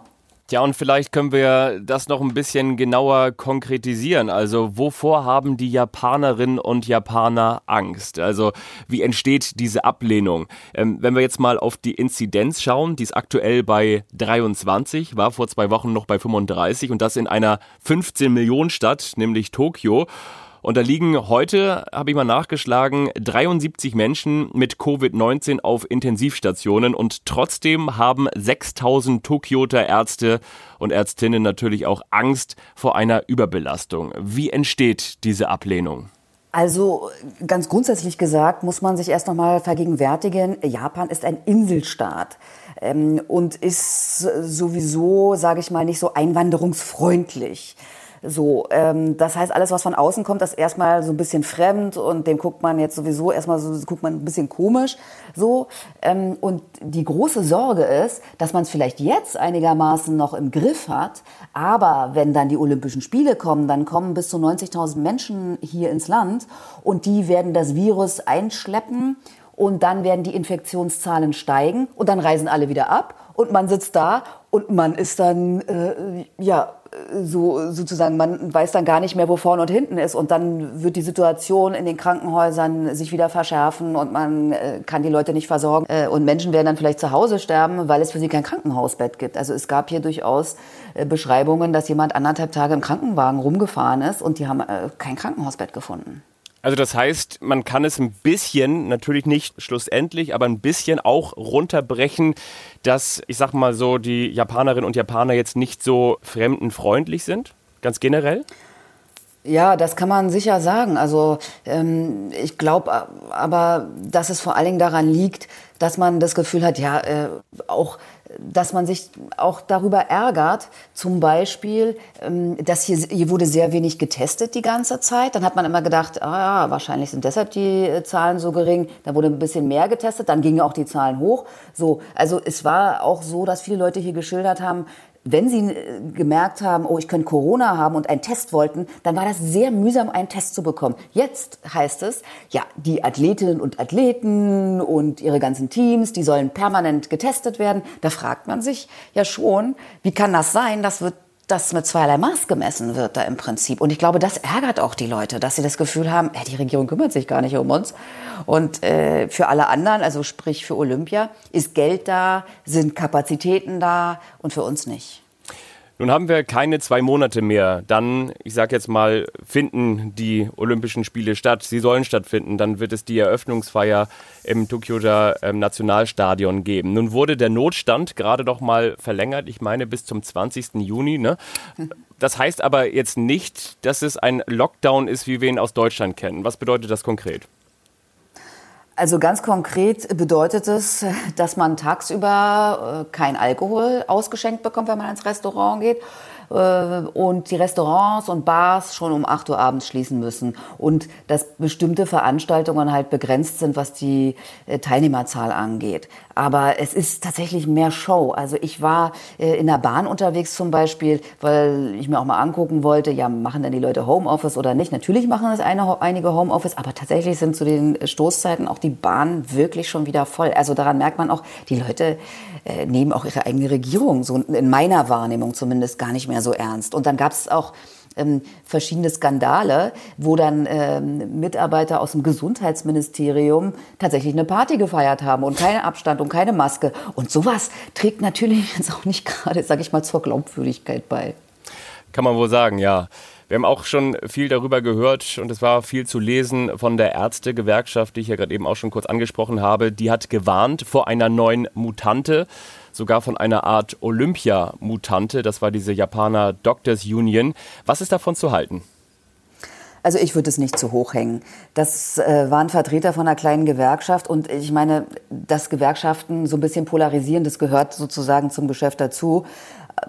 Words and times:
Ja, 0.51 0.61
und 0.61 0.77
vielleicht 0.77 1.11
können 1.11 1.33
wir 1.33 1.81
das 1.81 2.09
noch 2.09 2.21
ein 2.21 2.35
bisschen 2.35 2.77
genauer 2.77 3.33
konkretisieren. 3.33 4.29
Also, 4.29 4.77
wovor 4.77 5.25
haben 5.25 5.57
die 5.57 5.71
Japanerinnen 5.71 6.59
und 6.59 6.87
Japaner 6.87 7.63
Angst? 7.65 8.19
Also, 8.19 8.53
wie 8.87 9.01
entsteht 9.01 9.59
diese 9.59 9.85
Ablehnung? 9.85 10.47
Ähm, 10.75 10.99
wenn 11.01 11.15
wir 11.15 11.23
jetzt 11.23 11.41
mal 11.41 11.59
auf 11.59 11.79
die 11.79 11.95
Inzidenz 11.95 12.61
schauen, 12.61 12.95
die 12.95 13.05
ist 13.05 13.17
aktuell 13.17 13.63
bei 13.63 14.05
23, 14.13 15.17
war 15.17 15.31
vor 15.31 15.49
zwei 15.49 15.71
Wochen 15.71 15.95
noch 15.95 16.05
bei 16.05 16.19
35 16.19 16.91
und 16.91 17.01
das 17.01 17.17
in 17.17 17.27
einer 17.27 17.59
15 17.81 18.31
Millionen 18.31 18.69
Stadt, 18.69 19.13
nämlich 19.17 19.51
Tokio. 19.51 20.07
Und 20.65 20.79
da 20.79 20.81
liegen 20.81 21.29
heute, 21.29 21.85
habe 21.93 22.11
ich 22.11 22.17
mal 22.17 22.25
nachgeschlagen, 22.25 23.11
73 23.21 23.95
Menschen 23.95 24.49
mit 24.55 24.77
Covid-19 24.77 25.61
auf 25.61 25.85
Intensivstationen 25.91 26.95
und 26.95 27.27
trotzdem 27.27 27.99
haben 27.99 28.29
6000 28.35 29.23
Tokioter 29.23 29.87
Ärzte 29.87 30.41
und 30.79 30.91
Ärztinnen 30.91 31.43
natürlich 31.43 31.85
auch 31.85 32.01
Angst 32.09 32.57
vor 32.75 32.97
einer 32.97 33.25
Überbelastung. 33.27 34.15
Wie 34.19 34.49
entsteht 34.49 35.23
diese 35.25 35.51
Ablehnung? 35.51 36.09
Also 36.51 37.11
ganz 37.47 37.69
grundsätzlich 37.69 38.17
gesagt 38.17 38.63
muss 38.63 38.81
man 38.81 38.97
sich 38.97 39.11
erst 39.11 39.27
noch 39.27 39.35
mal 39.35 39.61
vergegenwärtigen, 39.61 40.57
Japan 40.63 41.11
ist 41.11 41.27
ein 41.27 41.37
Inselstaat 41.45 42.39
ähm, 42.81 43.21
und 43.29 43.57
ist 43.57 44.21
sowieso, 44.21 45.35
sage 45.35 45.61
ich 45.61 45.71
mal, 45.71 45.85
nicht 45.85 45.99
so 45.99 46.15
einwanderungsfreundlich. 46.15 47.77
So, 48.27 48.67
ähm, 48.71 49.19
das 49.19 49.37
heißt, 49.37 49.55
alles, 49.55 49.71
was 49.71 49.83
von 49.83 49.95
außen 49.95 50.25
kommt, 50.25 50.41
ist 50.41 50.55
erstmal 50.55 51.03
so 51.03 51.13
ein 51.13 51.17
bisschen 51.17 51.43
fremd 51.43 51.99
und 51.99 52.27
dem 52.27 52.39
guckt 52.39 52.63
man 52.63 52.79
jetzt 52.79 52.97
sowieso 52.97 53.31
erstmal 53.31 53.59
so, 53.59 53.79
guckt 53.85 54.03
man 54.03 54.15
ein 54.15 54.25
bisschen 54.25 54.49
komisch. 54.49 54.97
So, 55.37 55.67
ähm, 56.01 56.39
und 56.41 56.63
die 56.81 57.05
große 57.05 57.45
Sorge 57.45 57.83
ist, 57.83 58.23
dass 58.39 58.55
man 58.55 58.63
es 58.63 58.71
vielleicht 58.71 58.99
jetzt 58.99 59.37
einigermaßen 59.37 60.17
noch 60.17 60.33
im 60.33 60.51
Griff 60.51 60.89
hat, 60.89 61.23
aber 61.53 62.11
wenn 62.15 62.33
dann 62.33 62.49
die 62.49 62.57
Olympischen 62.57 63.03
Spiele 63.03 63.37
kommen, 63.37 63.69
dann 63.69 63.85
kommen 63.85 64.15
bis 64.15 64.31
zu 64.31 64.39
90.000 64.39 64.99
Menschen 64.99 65.59
hier 65.61 65.91
ins 65.91 66.09
Land 66.09 66.47
und 66.83 67.05
die 67.05 67.29
werden 67.29 67.53
das 67.53 67.75
Virus 67.75 68.21
einschleppen 68.21 69.17
und 69.57 69.83
dann 69.83 70.03
werden 70.03 70.23
die 70.23 70.35
Infektionszahlen 70.35 71.33
steigen 71.33 71.89
und 71.95 72.09
dann 72.09 72.21
reisen 72.21 72.49
alle 72.49 72.71
wieder 72.71 72.89
ab 72.89 73.15
und 73.35 73.53
man 73.53 73.69
sitzt 73.69 73.97
da 73.97 74.25
und 74.51 74.71
man 74.71 74.95
ist 74.95 75.19
dann 75.19 75.61
äh, 75.63 76.25
ja 76.39 76.73
so 77.23 77.71
sozusagen, 77.73 78.17
man 78.17 78.53
weiß 78.53 78.73
dann 78.73 78.85
gar 78.85 79.01
nicht 79.01 79.17
mehr, 79.17 79.29
wo 79.29 79.37
vorne 79.37 79.63
und 79.63 79.71
hinten 79.71 79.99
ist. 79.99 80.15
Und 80.15 80.31
dann 80.31 80.83
wird 80.83 80.97
die 80.97 81.03
Situation 81.03 81.75
in 81.75 81.85
den 81.85 81.97
Krankenhäusern 81.97 82.95
sich 82.95 83.13
wieder 83.13 83.29
verschärfen 83.29 83.97
und 83.97 84.13
man 84.13 84.53
äh, 84.53 84.81
kann 84.85 85.03
die 85.03 85.09
Leute 85.09 85.33
nicht 85.33 85.47
versorgen. 85.47 85.87
Äh, 85.89 86.09
und 86.09 86.25
Menschen 86.25 86.53
werden 86.53 86.67
dann 86.67 86.77
vielleicht 86.77 87.01
zu 87.01 87.11
Hause 87.11 87.39
sterben, 87.39 87.89
weil 87.89 88.03
es 88.03 88.13
für 88.13 88.19
sie 88.19 88.29
kein 88.29 88.43
Krankenhausbett 88.43 89.19
gibt. 89.19 89.37
Also 89.37 89.53
es 89.55 89.69
gab 89.69 89.91
hier 89.91 90.01
durchaus 90.01 90.57
äh, 90.95 91.05
Beschreibungen, 91.07 91.73
dass 91.73 91.89
jemand 91.89 92.15
anderthalb 92.15 92.53
Tage 92.53 92.75
im 92.75 92.81
Krankenwagen 92.81 93.41
rumgefahren 93.41 94.03
ist 94.03 94.23
und 94.23 94.39
die 94.39 94.47
haben 94.47 94.61
äh, 94.61 94.89
kein 94.99 95.17
Krankenhausbett 95.17 95.73
gefunden. 95.73 96.23
Also 96.65 96.77
das 96.77 96.95
heißt, 96.95 97.43
man 97.43 97.67
kann 97.67 97.85
es 97.85 97.99
ein 97.99 98.13
bisschen, 98.13 98.89
natürlich 98.89 99.27
nicht 99.27 99.61
schlussendlich, 99.61 100.35
aber 100.35 100.47
ein 100.47 100.61
bisschen 100.61 100.99
auch 100.99 101.37
runterbrechen, 101.37 102.35
dass, 102.83 103.21
ich 103.27 103.37
sag 103.37 103.53
mal 103.53 103.75
so, 103.75 103.99
die 103.99 104.29
Japanerinnen 104.29 104.87
und 104.87 104.97
Japaner 104.97 105.35
jetzt 105.35 105.57
nicht 105.57 105.83
so 105.83 106.17
fremdenfreundlich 106.23 107.23
sind, 107.23 107.53
ganz 107.83 108.01
generell? 108.01 108.47
Ja, 109.43 109.77
das 109.77 109.95
kann 109.95 110.09
man 110.09 110.31
sicher 110.31 110.59
sagen. 110.63 110.97
Also 110.97 111.37
ähm, 111.67 112.31
ich 112.33 112.57
glaube 112.57 113.09
aber, 113.31 113.89
dass 114.03 114.31
es 114.31 114.41
vor 114.41 114.57
allen 114.57 114.65
Dingen 114.65 114.79
daran 114.79 115.13
liegt, 115.13 115.49
dass 115.79 115.99
man 115.99 116.19
das 116.19 116.35
Gefühl 116.35 116.65
hat, 116.65 116.79
ja, 116.79 116.99
äh, 117.01 117.29
auch 117.67 117.99
dass 118.39 118.73
man 118.73 118.87
sich 118.87 119.11
auch 119.37 119.61
darüber 119.61 119.99
ärgert, 119.99 120.69
zum 120.93 121.21
Beispiel, 121.21 121.97
ähm, 122.21 122.57
dass 122.65 122.83
hier, 122.85 122.97
hier 122.97 123.31
wurde 123.31 123.47
sehr 123.47 123.73
wenig 123.73 123.99
getestet 123.99 124.55
die 124.55 124.63
ganze 124.63 125.01
Zeit. 125.01 125.35
Dann 125.35 125.45
hat 125.45 125.57
man 125.57 125.65
immer 125.65 125.83
gedacht, 125.83 126.23
ah 126.23 126.71
wahrscheinlich 126.71 127.11
sind 127.11 127.25
deshalb 127.25 127.51
die 127.51 127.85
äh, 127.87 128.03
Zahlen 128.05 128.39
so 128.39 128.53
gering. 128.53 128.89
Da 129.05 129.15
wurde 129.15 129.29
ein 129.29 129.39
bisschen 129.39 129.69
mehr 129.69 129.89
getestet, 129.89 130.29
dann 130.29 130.41
gingen 130.41 130.61
auch 130.61 130.73
die 130.73 130.87
Zahlen 130.87 131.19
hoch. 131.19 131.45
So, 131.73 132.01
also 132.15 132.41
es 132.45 132.65
war 132.65 133.03
auch 133.03 133.23
so, 133.23 133.45
dass 133.45 133.63
viele 133.63 133.77
Leute 133.77 134.01
hier 134.01 134.13
geschildert 134.13 134.61
haben, 134.61 134.87
wenn 135.25 135.49
Sie 135.49 135.71
äh, 135.71 136.01
gemerkt 136.13 136.61
haben, 136.61 136.87
oh, 136.87 136.99
ich 136.99 137.09
könnte 137.09 137.25
Corona 137.25 137.77
haben 137.77 137.97
und 137.97 138.09
einen 138.09 138.21
Test 138.21 138.53
wollten, 138.53 138.87
dann 139.03 139.17
war 139.17 139.25
das 139.25 139.39
sehr 139.39 139.71
mühsam, 139.71 140.11
einen 140.11 140.29
Test 140.29 140.55
zu 140.55 140.63
bekommen. 140.63 140.95
Jetzt 141.13 141.59
heißt 141.73 142.03
es, 142.03 142.23
ja, 142.51 142.63
die 142.77 143.03
Athletinnen 143.03 143.61
und 143.61 143.81
Athleten 143.81 144.81
und 144.81 145.21
ihre 145.21 145.41
ganzen 145.41 145.71
Teams, 145.71 146.13
die 146.13 146.23
sollen 146.23 146.51
permanent 146.51 147.09
getestet 147.11 147.59
werden. 147.59 147.83
Da 148.03 148.11
fragt 148.11 148.47
man 148.47 148.61
sich 148.61 148.89
ja 149.15 149.25
schon, 149.25 149.77
wie 150.03 150.13
kann 150.13 150.33
das 150.33 150.53
sein? 150.53 150.83
Das 150.83 151.01
wird 151.01 151.15
das 151.47 151.73
mit 151.73 151.87
zweierlei 151.87 152.17
Maß 152.17 152.47
gemessen 152.49 152.95
wird 152.95 153.17
da 153.17 153.23
im 153.23 153.37
Prinzip. 153.37 153.81
Und 153.81 153.91
ich 153.91 153.99
glaube, 153.99 154.19
das 154.19 154.39
ärgert 154.39 154.81
auch 154.81 154.95
die 154.95 155.07
Leute, 155.07 155.41
dass 155.41 155.57
sie 155.57 155.63
das 155.63 155.77
Gefühl 155.77 156.11
haben, 156.11 156.31
ey, 156.35 156.45
die 156.45 156.57
Regierung 156.57 156.87
kümmert 156.87 157.13
sich 157.13 157.27
gar 157.27 157.43
nicht 157.43 157.57
um 157.57 157.71
uns. 157.71 157.95
Und 158.47 158.83
äh, 158.83 159.29
für 159.29 159.49
alle 159.49 159.69
anderen, 159.69 160.03
also 160.03 160.23
sprich 160.23 160.65
für 160.65 160.77
Olympia, 160.77 161.31
ist 161.53 161.75
Geld 161.75 162.09
da, 162.09 162.45
sind 162.65 162.95
Kapazitäten 162.95 163.81
da 163.81 164.21
und 164.39 164.53
für 164.53 164.63
uns 164.63 164.87
nicht. 164.87 165.24
Nun 165.99 166.11
haben 166.11 166.29
wir 166.29 166.43
keine 166.43 166.81
zwei 166.81 167.03
Monate 167.03 167.41
mehr. 167.41 167.83
Dann, 167.87 168.33
ich 168.43 168.53
sage 168.53 168.75
jetzt 168.75 168.89
mal, 168.89 169.27
finden 169.47 170.13
die 170.17 170.51
Olympischen 170.57 171.05
Spiele 171.05 171.37
statt. 171.37 171.63
Sie 171.63 171.79
sollen 171.79 172.05
stattfinden. 172.05 172.59
Dann 172.59 172.81
wird 172.81 172.93
es 172.93 173.05
die 173.05 173.19
Eröffnungsfeier 173.19 174.09
im 174.43 174.69
Tokyoter 174.69 175.37
ähm, 175.43 175.61
Nationalstadion 175.61 176.65
geben. 176.65 176.95
Nun 176.95 177.13
wurde 177.13 177.37
der 177.37 177.49
Notstand 177.49 178.17
gerade 178.17 178.45
doch 178.45 178.61
mal 178.61 178.97
verlängert. 178.99 179.49
Ich 179.49 179.61
meine 179.61 179.87
bis 179.87 180.05
zum 180.05 180.23
20. 180.23 180.75
Juni. 180.75 181.19
Ne? 181.19 181.37
Das 182.19 182.39
heißt 182.39 182.63
aber 182.65 182.93
jetzt 182.93 183.17
nicht, 183.17 183.85
dass 183.85 184.03
es 184.03 184.17
ein 184.17 184.43
Lockdown 184.47 185.07
ist, 185.07 185.29
wie 185.29 185.41
wir 185.41 185.49
ihn 185.49 185.61
aus 185.61 185.75
Deutschland 185.75 186.17
kennen. 186.17 186.45
Was 186.45 186.57
bedeutet 186.57 186.91
das 186.91 187.05
konkret? 187.05 187.49
Also 188.97 189.19
ganz 189.19 189.43
konkret 189.43 190.17
bedeutet 190.17 190.69
es, 190.69 191.05
dass 191.35 191.57
man 191.57 191.77
tagsüber 191.77 193.07
äh, 193.07 193.11
kein 193.11 193.37
Alkohol 193.37 194.05
ausgeschenkt 194.07 194.63
bekommt, 194.63 194.87
wenn 194.87 194.99
man 194.99 195.11
ins 195.11 195.25
Restaurant 195.25 195.81
geht 195.81 196.01
äh, 196.51 197.01
und 197.15 197.51
die 197.51 197.57
Restaurants 197.57 198.29
und 198.29 198.45
Bars 198.45 198.95
schon 198.95 199.11
um 199.11 199.27
8 199.27 199.51
Uhr 199.51 199.59
abends 199.59 199.89
schließen 199.89 200.21
müssen 200.21 200.57
und 200.79 201.09
dass 201.27 201.47
bestimmte 201.59 202.07
Veranstaltungen 202.07 202.93
halt 202.93 203.11
begrenzt 203.11 203.59
sind, 203.59 203.75
was 203.75 203.95
die 203.95 204.37
äh, 204.67 204.79
Teilnehmerzahl 204.79 205.51
angeht. 205.51 206.09
Aber 206.35 206.79
es 206.79 206.95
ist 206.95 207.23
tatsächlich 207.23 207.67
mehr 207.67 207.91
Show. 207.91 208.33
Also 208.33 208.57
ich 208.61 208.83
war 208.83 209.13
äh, 209.39 209.57
in 209.57 209.67
der 209.67 209.79
Bahn 209.79 210.07
unterwegs 210.07 210.55
zum 210.55 210.71
Beispiel, 210.71 211.21
weil 211.41 211.95
ich 211.99 212.09
mir 212.09 212.19
auch 212.19 212.25
mal 212.25 212.41
angucken 212.41 212.83
wollte, 212.83 213.11
ja, 213.11 213.29
machen 213.29 213.63
denn 213.63 213.73
die 213.73 213.79
Leute 213.79 214.07
Homeoffice 214.07 214.57
oder 214.57 214.75
nicht? 214.75 214.93
Natürlich 214.93 215.27
machen 215.27 215.49
das 215.51 215.61
eine, 215.61 216.01
einige 216.01 216.33
Homeoffice, 216.33 216.77
aber 216.77 216.95
tatsächlich 216.95 217.39
sind 217.39 217.57
zu 217.57 217.65
den 217.65 217.99
Stoßzeiten 218.05 218.69
auch 218.69 218.79
die 218.79 218.91
Bahnen 218.91 219.53
wirklich 219.53 219.89
schon 219.89 220.07
wieder 220.07 220.27
voll. 220.27 220.51
Also 220.53 220.75
daran 220.75 220.99
merkt 220.99 221.19
man 221.19 221.31
auch, 221.31 221.43
die 221.69 221.77
Leute 221.77 222.19
äh, 222.65 222.87
nehmen 222.87 223.13
auch 223.13 223.25
ihre 223.25 223.47
eigene 223.47 223.71
Regierung, 223.71 224.25
so 224.25 224.37
in 224.37 224.71
meiner 224.71 225.09
Wahrnehmung 225.09 225.55
zumindest, 225.55 225.99
gar 225.99 226.13
nicht 226.13 226.29
mehr 226.29 226.43
so 226.43 226.53
ernst. 226.53 226.95
Und 226.95 227.07
dann 227.07 227.17
gab 227.17 227.33
es 227.33 227.49
auch 227.49 227.73
ähm, 228.17 228.43
verschiedene 228.65 229.11
Skandale, 229.11 229.93
wo 230.17 230.37
dann 230.37 230.67
ähm, 230.69 231.41
Mitarbeiter 231.41 232.01
aus 232.01 232.13
dem 232.13 232.23
Gesundheitsministerium 232.23 233.73
tatsächlich 233.99 234.33
eine 234.33 234.45
Party 234.45 234.77
gefeiert 234.77 235.23
haben 235.23 235.43
und 235.43 235.57
keinen 235.57 235.81
Abstand 235.81 236.21
und 236.21 236.29
keine 236.29 236.53
Maske. 236.53 236.93
Und 237.15 237.31
sowas 237.31 237.71
trägt 237.95 238.21
natürlich 238.21 238.77
jetzt 238.77 238.93
auch 238.93 239.05
nicht 239.05 239.25
gerade, 239.25 239.63
sage 239.63 239.83
ich 239.83 239.93
mal, 239.93 240.03
zur 240.03 240.23
Glaubwürdigkeit 240.23 241.09
bei. 241.09 241.35
Kann 242.13 242.25
man 242.25 242.37
wohl 242.37 242.49
sagen, 242.49 242.79
ja. 242.79 243.09
Wir 243.47 243.57
haben 243.57 243.67
auch 243.67 243.85
schon 243.85 244.17
viel 244.27 244.49
darüber 244.49 244.81
gehört 244.81 245.39
und 245.39 245.51
es 245.51 245.61
war 245.61 245.83
viel 245.83 246.07
zu 246.07 246.19
lesen 246.19 246.79
von 246.79 246.97
der 246.97 247.13
Ärztegewerkschaft, 247.13 248.17
die 248.17 248.21
ich 248.21 248.29
ja 248.29 248.37
gerade 248.37 248.55
eben 248.55 248.67
auch 248.67 248.75
schon 248.75 248.91
kurz 248.91 249.05
angesprochen 249.05 249.61
habe. 249.61 249.93
Die 249.93 250.11
hat 250.11 250.31
gewarnt 250.31 250.83
vor 250.83 251.09
einer 251.09 251.29
neuen 251.29 251.69
Mutante 251.75 252.47
sogar 252.95 253.21
von 253.21 253.37
einer 253.37 253.65
Art 253.65 253.97
Olympia-Mutante. 254.01 255.43
Das 255.43 255.63
war 255.63 255.71
diese 255.71 255.93
Japaner 255.93 256.53
Doctors 256.53 257.05
Union. 257.05 257.55
Was 257.87 258.01
ist 258.01 258.13
davon 258.13 258.35
zu 258.35 258.53
halten? 258.53 258.83
Also 260.05 260.19
ich 260.19 260.35
würde 260.35 260.51
es 260.51 260.59
nicht 260.59 260.79
zu 260.79 260.93
hoch 260.93 261.15
hängen. 261.15 261.41
Das 261.73 262.19
äh, 262.19 262.51
waren 262.51 262.69
Vertreter 262.69 263.15
von 263.15 263.27
einer 263.27 263.37
kleinen 263.37 263.65
Gewerkschaft 263.65 264.29
und 264.29 264.51
ich 264.51 264.71
meine, 264.71 265.07
dass 265.31 265.71
Gewerkschaften 265.71 266.47
so 266.47 266.59
ein 266.59 266.61
bisschen 266.61 266.85
polarisieren, 266.85 267.43
das 267.43 267.59
gehört 267.59 267.95
sozusagen 267.95 268.51
zum 268.51 268.69
Geschäft 268.69 269.01
dazu. 269.01 269.47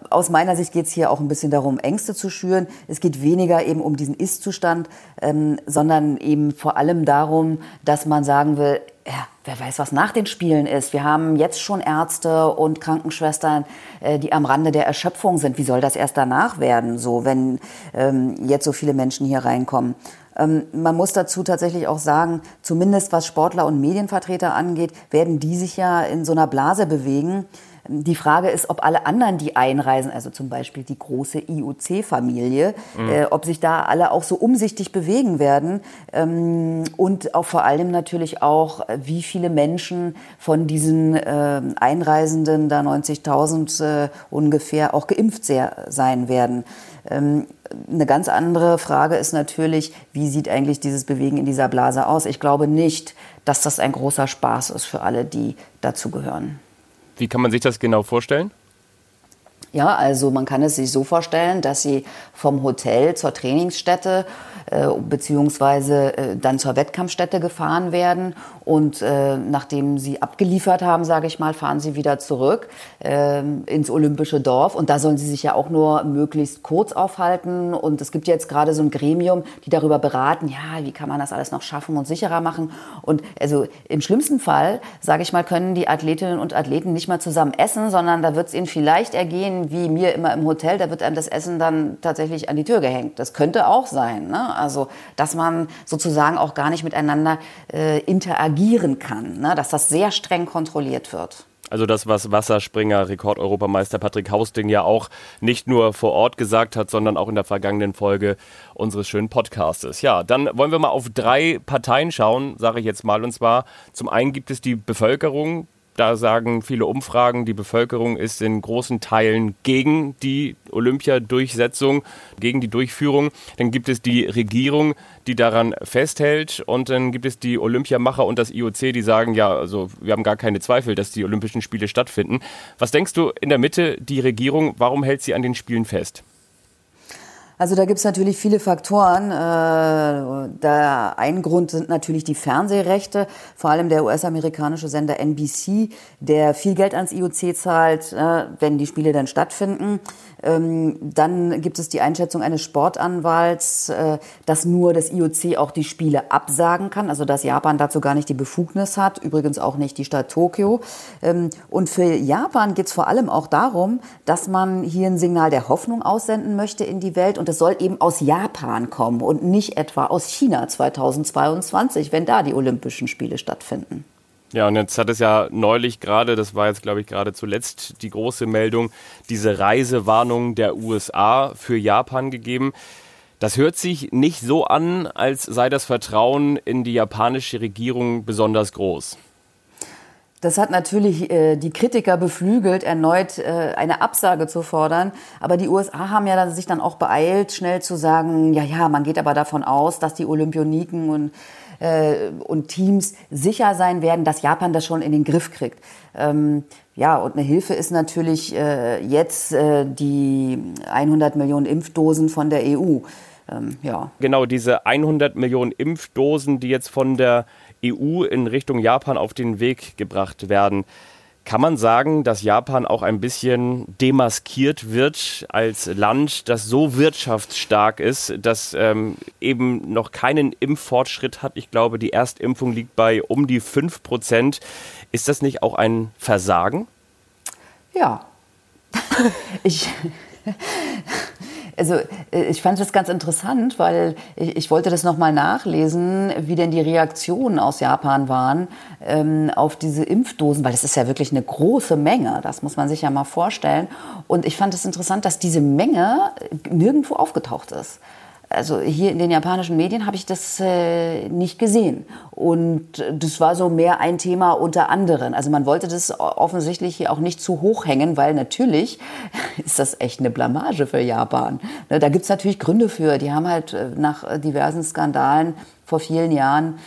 Aus 0.10 0.30
meiner 0.30 0.56
Sicht 0.56 0.74
geht 0.74 0.86
es 0.86 0.92
hier 0.92 1.12
auch 1.12 1.20
ein 1.20 1.28
bisschen 1.28 1.52
darum, 1.52 1.80
Ängste 1.80 2.14
zu 2.16 2.30
schüren. 2.30 2.68
Es 2.88 3.00
geht 3.00 3.22
weniger 3.22 3.66
eben 3.66 3.82
um 3.82 3.96
diesen 3.96 4.16
Ist-Zustand, 4.16 4.90
ähm, 5.22 5.58
sondern 5.66 6.18
eben 6.18 6.52
vor 6.52 6.78
allem 6.78 7.06
darum, 7.06 7.60
dass 7.84 8.06
man 8.06 8.24
sagen 8.24 8.58
will, 8.58 8.82
ja, 9.08 9.28
wer 9.44 9.60
weiß, 9.60 9.78
was 9.78 9.92
nach 9.92 10.12
den 10.12 10.26
Spielen 10.26 10.66
ist. 10.66 10.92
Wir 10.92 11.04
haben 11.04 11.36
jetzt 11.36 11.62
schon 11.62 11.80
Ärzte 11.80 12.48
und 12.48 12.82
Krankenschwestern, 12.82 13.66
äh, 14.02 14.18
die 14.18 14.34
am 14.34 14.46
Rande 14.46 14.72
der 14.72 14.88
Erschöpfung 14.88 15.38
sind. 15.38 15.58
Wie 15.58 15.64
soll 15.64 15.82
das 15.82 15.96
erst 15.96 16.18
danach 16.18 16.60
werden, 16.60 16.98
so 16.98 17.24
wenn 17.24 17.60
ähm, 17.94 18.36
jetzt 18.48 18.66
so 18.66 18.72
viele 18.72 18.94
Menschen 18.94 19.28
hier 19.28 19.40
reinkommen? 19.40 19.96
Ähm, 20.38 20.64
man 20.74 20.96
muss 20.96 21.14
dazu 21.14 21.44
tatsächlich 21.44 21.88
auch 21.88 22.00
sagen, 22.00 22.42
zumindest 22.62 23.12
was 23.12 23.26
Sportler 23.26 23.66
und 23.66 23.80
Medienvertreter 23.80 24.54
angeht, 24.54 24.92
werden 25.12 25.40
die 25.40 25.56
sich 25.56 25.78
ja 25.78 26.02
in 26.02 26.26
so 26.26 26.32
einer 26.32 26.48
Blase 26.48 26.86
bewegen, 26.88 27.46
die 27.88 28.16
Frage 28.16 28.50
ist, 28.50 28.70
ob 28.70 28.84
alle 28.84 29.06
anderen, 29.06 29.38
die 29.38 29.56
einreisen, 29.56 30.12
also 30.12 30.30
zum 30.30 30.50
Beispiel 30.50 30.84
die 30.84 30.98
große 30.98 31.44
IOC-Familie, 31.48 32.74
mhm. 32.98 33.10
äh, 33.10 33.26
ob 33.26 33.46
sich 33.46 33.60
da 33.60 33.84
alle 33.84 34.12
auch 34.12 34.24
so 34.24 34.36
umsichtig 34.36 34.92
bewegen 34.92 35.40
werden 35.40 35.82
ähm, 36.14 36.84
und 36.98 37.36
auch 37.36 37.46
vor 37.46 37.64
allem 37.64 37.92
natürlich 37.92 38.42
auch, 38.42 38.82
wie 39.04 39.22
viele 39.22 39.50
Menschen 39.50 40.16
von 40.40 40.68
diesen 40.68 41.16
äh, 41.16 41.62
Einreisenden, 41.76 42.70
da 42.70 42.82
90.000 42.82 44.06
äh, 44.06 44.10
ungefähr, 44.32 44.94
auch 44.94 45.08
geimpft 45.08 45.46
sehr, 45.46 45.86
sein 45.90 46.28
werden. 46.28 46.64
Ähm, 47.10 47.48
eine 47.92 48.06
ganz 48.06 48.30
andere 48.30 48.78
Frage 48.78 49.16
ist 49.16 49.34
natürlich, 49.34 49.94
wie 50.14 50.30
sieht 50.30 50.50
eigentlich 50.50 50.80
dieses 50.80 51.04
Bewegen 51.04 51.38
in 51.38 51.46
dieser 51.46 51.68
Blase 51.68 52.08
aus? 52.08 52.26
Ich 52.26 52.40
glaube 52.40 52.68
nicht, 52.68 53.16
dass 53.44 53.62
das 53.62 53.80
ein 53.80 53.92
großer 53.92 54.28
Spaß 54.28 54.72
ist 54.72 54.86
für 54.86 55.02
alle, 55.02 55.26
die 55.26 55.56
dazugehören. 55.82 56.60
Wie 57.18 57.28
kann 57.28 57.42
man 57.42 57.52
sich 57.52 57.62
das 57.62 57.80
genau 57.80 58.04
vorstellen? 58.04 58.52
Ja, 59.76 59.94
also 59.94 60.32
man 60.32 60.46
kann 60.46 60.64
es 60.64 60.78
sich 60.78 60.90
so 60.90 61.04
vorstellen, 61.04 61.60
dass 61.60 61.82
Sie 61.82 62.06
vom 62.34 62.64
Hotel 62.64 63.14
zur 63.16 63.34
Trainingsstätte 63.34 64.26
äh, 64.72 64.88
beziehungsweise 65.00 66.18
äh, 66.18 66.36
dann 66.36 66.58
zur 66.58 66.76
Wettkampfstätte 66.76 67.40
gefahren 67.40 67.92
werden. 67.92 68.36
Und 68.64 69.04
äh, 69.04 69.38
nachdem 69.38 70.00
sie 70.00 70.24
abgeliefert 70.24 70.82
haben, 70.82 71.04
sage 71.06 71.28
ich 71.28 71.38
mal, 71.38 71.54
fahren 71.54 71.80
sie 71.80 71.94
wieder 71.94 72.18
zurück 72.18 72.68
äh, 72.98 73.42
ins 73.42 73.92
olympische 73.92 74.42
Dorf. 74.42 74.74
Und 74.74 74.90
da 74.90 74.98
sollen 74.98 75.20
sie 75.20 75.28
sich 75.30 75.44
ja 75.44 75.54
auch 75.54 75.70
nur 75.70 76.04
möglichst 76.04 76.64
kurz 76.64 76.94
aufhalten. 76.94 77.76
Und 77.76 78.02
es 78.02 78.12
gibt 78.12 78.28
jetzt 78.28 78.50
gerade 78.50 78.74
so 78.74 78.82
ein 78.82 78.90
Gremium, 78.90 79.44
die 79.66 79.70
darüber 79.70 80.00
beraten, 80.00 80.48
ja, 80.48 80.84
wie 80.84 80.92
kann 80.92 81.10
man 81.10 81.20
das 81.20 81.32
alles 81.32 81.52
noch 81.52 81.62
schaffen 81.62 81.96
und 81.96 82.08
sicherer 82.08 82.42
machen. 82.42 82.72
Und 83.04 83.22
also 83.40 83.68
im 83.88 84.02
schlimmsten 84.02 84.40
Fall, 84.40 84.82
sage 85.00 85.22
ich 85.22 85.32
mal, 85.32 85.44
können 85.44 85.76
die 85.76 85.88
Athletinnen 85.88 86.40
und 86.40 86.56
Athleten 86.56 86.92
nicht 86.92 87.08
mal 87.08 87.20
zusammen 87.20 87.54
essen, 87.54 87.92
sondern 87.92 88.24
da 88.24 88.36
wird 88.36 88.48
es 88.48 88.56
ihnen 88.56 88.66
vielleicht 88.66 89.14
ergehen, 89.14 89.65
wie 89.72 89.90
mir 89.90 90.14
immer 90.14 90.34
im 90.34 90.46
Hotel, 90.46 90.78
da 90.78 90.90
wird 90.90 91.02
dann 91.02 91.16
das 91.16 91.28
Essen 91.28 91.60
dann 91.60 91.98
tatsächlich 92.02 92.50
an 92.50 92.56
die 92.56 92.64
Tür 92.64 92.82
gehängt. 92.82 93.20
Das 93.20 93.34
könnte 93.34 93.68
auch 93.68 93.88
sein. 93.88 94.28
Ne? 94.28 94.56
Also, 94.56 94.88
dass 95.16 95.36
man 95.36 95.68
sozusagen 95.86 96.38
auch 96.38 96.54
gar 96.54 96.70
nicht 96.70 96.84
miteinander 96.84 97.40
äh, 97.74 98.00
interagieren 98.00 99.00
kann, 99.00 99.40
ne? 99.40 99.56
dass 99.56 99.70
das 99.70 99.90
sehr 99.90 100.12
streng 100.12 100.46
kontrolliert 100.46 101.14
wird. 101.14 101.46
Also 101.70 101.88
das, 101.88 102.06
was 102.06 102.32
Wasserspringer, 102.32 103.10
Rekordeuropameister 103.10 103.98
Patrick 103.98 104.30
Hausting 104.30 104.70
ja 104.70 104.84
auch 104.84 105.10
nicht 105.42 105.68
nur 105.68 105.94
vor 105.94 106.12
Ort 106.12 106.38
gesagt 106.38 106.76
hat, 106.76 106.92
sondern 106.92 107.18
auch 107.18 107.28
in 107.28 107.36
der 107.36 107.44
vergangenen 107.44 107.94
Folge 107.94 108.38
unseres 108.76 109.08
schönen 109.08 109.30
Podcastes. 109.30 110.02
Ja, 110.02 110.24
dann 110.24 110.48
wollen 110.54 110.72
wir 110.72 110.80
mal 110.80 110.90
auf 110.90 111.10
drei 111.12 111.60
Parteien 111.66 112.12
schauen, 112.12 112.56
sage 112.60 112.80
ich 112.80 112.86
jetzt 112.86 113.04
mal. 113.04 113.24
Und 113.24 113.32
zwar 113.32 113.66
zum 113.94 114.10
einen 114.10 114.32
gibt 114.32 114.52
es 114.52 114.62
die 114.62 114.76
Bevölkerung, 114.76 115.68
da 115.96 116.18
sagen 116.18 116.62
viele 116.62 116.86
Umfragen, 116.86 117.46
die 117.46 117.54
Bevölkerung 117.54 118.18
ist 118.18 118.42
in 118.42 118.62
großen 118.62 119.00
Teilen 119.00 119.56
gegen 119.64 120.18
die 120.20 120.56
Olympiadurchsetzung, 120.72 122.04
gegen 122.40 122.62
die 122.62 122.68
Durchführung. 122.68 123.30
Dann 123.58 123.72
gibt 123.72 123.88
es 123.88 124.02
die 124.02 124.26
Regierung, 124.26 124.94
die 125.28 125.36
daran 125.36 125.74
festhält. 125.84 126.62
Und 126.66 126.90
dann 126.90 127.12
gibt 127.12 127.26
es 127.26 127.40
die 127.40 127.58
Olympiamacher 127.58 128.26
und 128.26 128.40
das 128.40 128.52
IOC, 128.52 128.94
die 128.94 129.02
sagen, 129.02 129.34
ja, 129.34 129.56
also 129.56 129.90
wir 130.02 130.14
haben 130.14 130.24
gar 130.24 130.36
keine 130.36 130.60
Zweifel, 130.60 130.96
dass 130.96 131.12
die 131.12 131.24
Olympischen 131.24 131.62
Spiele 131.62 131.88
stattfinden. 131.88 132.40
Was 132.78 132.92
denkst 132.92 133.14
du 133.14 133.32
in 133.40 133.50
der 133.50 133.58
Mitte, 133.58 133.98
die 134.02 134.20
Regierung, 134.20 134.76
warum 134.78 135.04
hält 135.04 135.22
sie 135.22 135.34
an 135.34 135.42
den 135.42 135.56
Spielen 135.56 135.86
fest? 135.86 136.24
Also 137.58 137.76
da 137.76 137.86
gibt 137.86 138.00
es 138.00 138.04
natürlich 138.04 138.38
viele 138.38 138.60
Faktoren. 138.60 139.32
Äh, 139.32 140.50
da 140.60 141.14
ein 141.18 141.42
Grund 141.42 141.72
sind 141.72 141.90
natürlich 141.90 142.24
die 142.24 142.36
Fernsehrechte, 142.36 143.28
vor 143.56 143.70
allem 143.70 143.90
der 143.90 144.04
US-amerikanische 144.04 144.90
Sender 144.90 145.20
NBC, 145.20 145.90
der 146.20 146.54
viel 146.54 146.76
Geld 146.76 146.94
ans 146.94 147.12
IOC 147.12 147.56
zahlt, 147.56 148.12
äh, 148.14 148.46
wenn 148.60 148.78
die 148.78 148.88
Spiele 148.88 149.14
dann 149.14 149.28
stattfinden. 149.28 150.00
Ähm, 150.46 150.98
dann 151.02 151.60
gibt 151.62 151.80
es 151.80 151.90
die 151.90 152.02
Einschätzung 152.02 152.44
eines 152.44 152.62
Sportanwalts, 152.62 153.90
äh, 153.90 154.20
dass 154.46 154.64
nur 154.64 154.94
das 154.94 155.12
IOC 155.12 155.58
auch 155.58 155.72
die 155.72 155.84
Spiele 155.84 156.32
absagen 156.32 156.92
kann, 156.92 157.10
also 157.10 157.26
dass 157.26 157.44
Japan 157.44 157.78
dazu 157.78 158.00
gar 158.00 158.14
nicht 158.14 158.30
die 158.30 158.36
Befugnis 158.36 158.98
hat, 158.98 159.18
übrigens 159.18 159.58
auch 159.58 159.76
nicht 159.76 159.98
die 159.98 160.06
Stadt 160.06 160.30
Tokio. 160.30 160.82
Ähm, 161.24 161.50
und 161.70 161.90
für 161.90 162.14
Japan 162.14 162.76
geht 162.76 162.86
es 162.88 162.94
vor 162.94 163.08
allem 163.08 163.30
auch 163.30 163.48
darum, 163.48 164.00
dass 164.26 164.48
man 164.48 164.84
hier 164.84 165.08
ein 165.08 165.18
Signal 165.18 165.50
der 165.50 165.68
Hoffnung 165.68 166.04
aussenden 166.04 166.56
möchte 166.56 166.84
in 166.84 167.00
die 167.00 167.16
Welt 167.16 167.38
und 167.40 167.50
es 167.50 167.58
soll 167.58 167.76
eben 167.80 168.00
aus 168.00 168.20
Japan 168.20 168.92
kommen 168.92 169.22
und 169.22 169.44
nicht 169.44 169.78
etwa 169.78 170.06
aus 170.06 170.28
China 170.28 170.68
2022, 170.68 172.12
wenn 172.12 172.26
da 172.26 172.44
die 172.44 172.54
Olympischen 172.54 173.08
Spiele 173.08 173.40
stattfinden. 173.40 174.06
Ja, 174.56 174.70
und 174.70 174.78
jetzt 174.78 174.98
hat 174.98 175.10
es 175.10 175.20
ja 175.20 175.50
neulich 175.52 176.00
gerade, 176.00 176.38
das 176.38 176.56
war 176.56 176.68
jetzt 176.68 176.82
glaube 176.82 177.02
ich 177.02 177.08
gerade 177.08 177.34
zuletzt 177.34 178.02
die 178.02 178.10
große 178.10 178.46
Meldung, 178.46 178.90
diese 179.30 179.60
Reisewarnung 179.60 180.56
der 180.56 180.78
USA 180.78 181.52
für 181.56 181.76
Japan 181.76 182.32
gegeben. 182.32 182.72
Das 183.40 183.58
hört 183.58 183.76
sich 183.76 184.14
nicht 184.14 184.40
so 184.40 184.64
an, 184.64 185.08
als 185.08 185.44
sei 185.44 185.68
das 185.70 185.84
Vertrauen 185.84 186.56
in 186.56 186.86
die 186.86 186.94
japanische 186.94 187.60
Regierung 187.60 188.24
besonders 188.24 188.72
groß. 188.72 189.18
Das 190.40 190.58
hat 190.58 190.70
natürlich 190.70 191.30
äh, 191.32 191.58
die 191.58 191.72
Kritiker 191.72 192.16
beflügelt, 192.16 192.84
erneut 192.84 193.40
äh, 193.40 193.74
eine 193.76 194.02
Absage 194.02 194.48
zu 194.48 194.62
fordern. 194.62 195.12
Aber 195.42 195.58
die 195.58 195.68
USA 195.68 196.10
haben 196.12 196.28
ja 196.28 196.36
dann, 196.38 196.54
sich 196.54 196.66
dann 196.66 196.80
auch 196.80 196.96
beeilt, 196.96 197.52
schnell 197.52 197.82
zu 197.82 197.98
sagen, 197.98 198.54
ja, 198.54 198.64
ja, 198.64 198.88
man 198.88 199.04
geht 199.04 199.18
aber 199.18 199.34
davon 199.34 199.64
aus, 199.64 200.00
dass 200.00 200.14
die 200.14 200.26
Olympioniken 200.26 201.10
und, 201.10 201.32
äh, 201.80 202.30
und 202.44 202.68
Teams 202.68 203.16
sicher 203.32 203.76
sein 203.76 204.02
werden, 204.02 204.26
dass 204.26 204.42
Japan 204.42 204.74
das 204.74 204.86
schon 204.86 205.02
in 205.02 205.12
den 205.12 205.24
Griff 205.24 205.52
kriegt. 205.52 205.80
Ähm, 206.16 206.64
ja, 206.96 207.18
und 207.18 207.34
eine 207.34 207.42
Hilfe 207.42 207.74
ist 207.74 207.92
natürlich 207.92 208.56
äh, 208.56 209.04
jetzt 209.04 209.52
äh, 209.52 209.86
die 209.86 210.58
100 210.90 211.36
Millionen 211.36 211.66
Impfdosen 211.66 212.30
von 212.30 212.50
der 212.50 212.62
EU. 212.64 213.00
Ähm, 213.50 213.78
ja. 213.84 214.12
Genau, 214.20 214.46
diese 214.46 214.86
100 214.86 215.36
Millionen 215.36 215.72
Impfdosen, 215.72 216.60
die 216.60 216.70
jetzt 216.70 216.90
von 216.90 217.18
der 217.18 217.46
EU 217.84 218.24
in 218.24 218.48
Richtung 218.48 218.80
Japan 218.80 219.18
auf 219.18 219.34
den 219.34 219.60
Weg 219.60 219.98
gebracht 219.98 220.50
werden. 220.50 220.86
Kann 221.46 221.62
man 221.62 221.78
sagen, 221.78 222.24
dass 222.24 222.42
Japan 222.42 222.88
auch 222.88 223.04
ein 223.04 223.22
bisschen 223.22 223.86
demaskiert 224.02 224.92
wird 224.92 225.46
als 225.50 225.86
Land, 225.86 226.50
das 226.50 226.66
so 226.66 226.98
wirtschaftsstark 226.98 228.00
ist, 228.00 228.34
dass 228.40 228.74
ähm, 228.74 229.16
eben 229.40 229.94
noch 229.94 230.12
keinen 230.12 230.54
Impffortschritt 230.60 231.44
hat? 231.44 231.52
Ich 231.54 231.70
glaube, 231.70 232.00
die 232.00 232.14
Erstimpfung 232.14 232.74
liegt 232.74 232.96
bei 232.96 233.22
um 233.22 233.46
die 233.46 233.60
5 233.60 234.02
Prozent. 234.02 234.60
Ist 235.12 235.28
das 235.28 235.44
nicht 235.44 235.62
auch 235.62 235.76
ein 235.76 236.12
Versagen? 236.18 236.88
Ja. 237.94 238.26
ich, 239.64 239.88
also 241.78 241.96
äh, 242.32 242.44
ich 242.50 242.62
fand 242.62 242.80
das 242.80 242.94
ganz 242.94 243.10
interessant, 243.10 243.80
weil 243.80 244.16
ich, 244.36 244.56
ich 244.56 244.72
wollte 244.72 244.90
das 244.90 245.04
nochmal 245.04 245.34
nachlesen, 245.34 246.34
wie 246.40 246.56
denn 246.56 246.72
die 246.72 246.82
Reaktionen 246.82 247.60
aus 247.60 247.80
Japan 247.80 248.30
waren 248.30 248.68
ähm, 249.06 249.52
auf 249.56 249.76
diese 249.76 250.04
Impfdosen, 250.04 250.64
weil 250.64 250.72
das 250.72 250.84
ist 250.84 250.96
ja 250.96 251.08
wirklich 251.08 251.32
eine 251.32 251.42
große 251.42 251.96
Menge, 251.96 252.40
das 252.44 252.62
muss 252.62 252.78
man 252.78 252.90
sich 252.90 253.02
ja 253.02 253.10
mal 253.10 253.24
vorstellen. 253.24 253.88
Und 254.28 254.46
ich 254.46 254.58
fand 254.58 254.74
es 254.74 254.82
das 254.82 254.86
interessant, 254.86 255.26
dass 255.26 255.40
diese 255.40 255.62
Menge 255.62 256.32
nirgendwo 256.70 257.16
aufgetaucht 257.16 257.72
ist 257.72 258.00
also 258.56 258.80
hier 258.80 259.12
in 259.12 259.20
den 259.20 259.32
japanischen 259.32 259.78
Medien 259.78 260.06
habe 260.06 260.16
ich 260.16 260.26
das 260.26 260.60
äh, 260.60 261.30
nicht 261.30 261.60
gesehen. 261.60 262.06
Und 262.32 263.04
das 263.12 263.40
war 263.40 263.56
so 263.56 263.70
mehr 263.70 264.00
ein 264.00 264.18
Thema 264.18 264.54
unter 264.54 264.90
anderen. 264.90 265.34
Also 265.34 265.50
man 265.50 265.66
wollte 265.66 265.88
das 265.88 266.20
offensichtlich 266.20 266.96
hier 266.96 267.12
auch 267.12 267.20
nicht 267.20 267.42
zu 267.42 267.62
hoch 267.62 267.86
hängen, 267.86 268.18
weil 268.18 268.34
natürlich 268.34 269.00
ist 269.64 269.80
das 269.80 270.00
echt 270.00 270.20
eine 270.20 270.30
Blamage 270.30 270.88
für 270.88 271.00
Japan. 271.00 271.60
Ne, 271.90 272.00
da 272.00 272.10
gibt 272.10 272.24
es 272.24 272.30
natürlich 272.30 272.60
Gründe 272.60 272.90
für. 272.90 273.18
Die 273.18 273.32
haben 273.32 273.48
halt 273.48 273.74
äh, 273.74 273.90
nach 273.96 274.40
diversen 274.40 274.84
Skandalen 274.84 275.54
vor 275.86 276.00
vielen 276.00 276.32
Jahren 276.32 276.80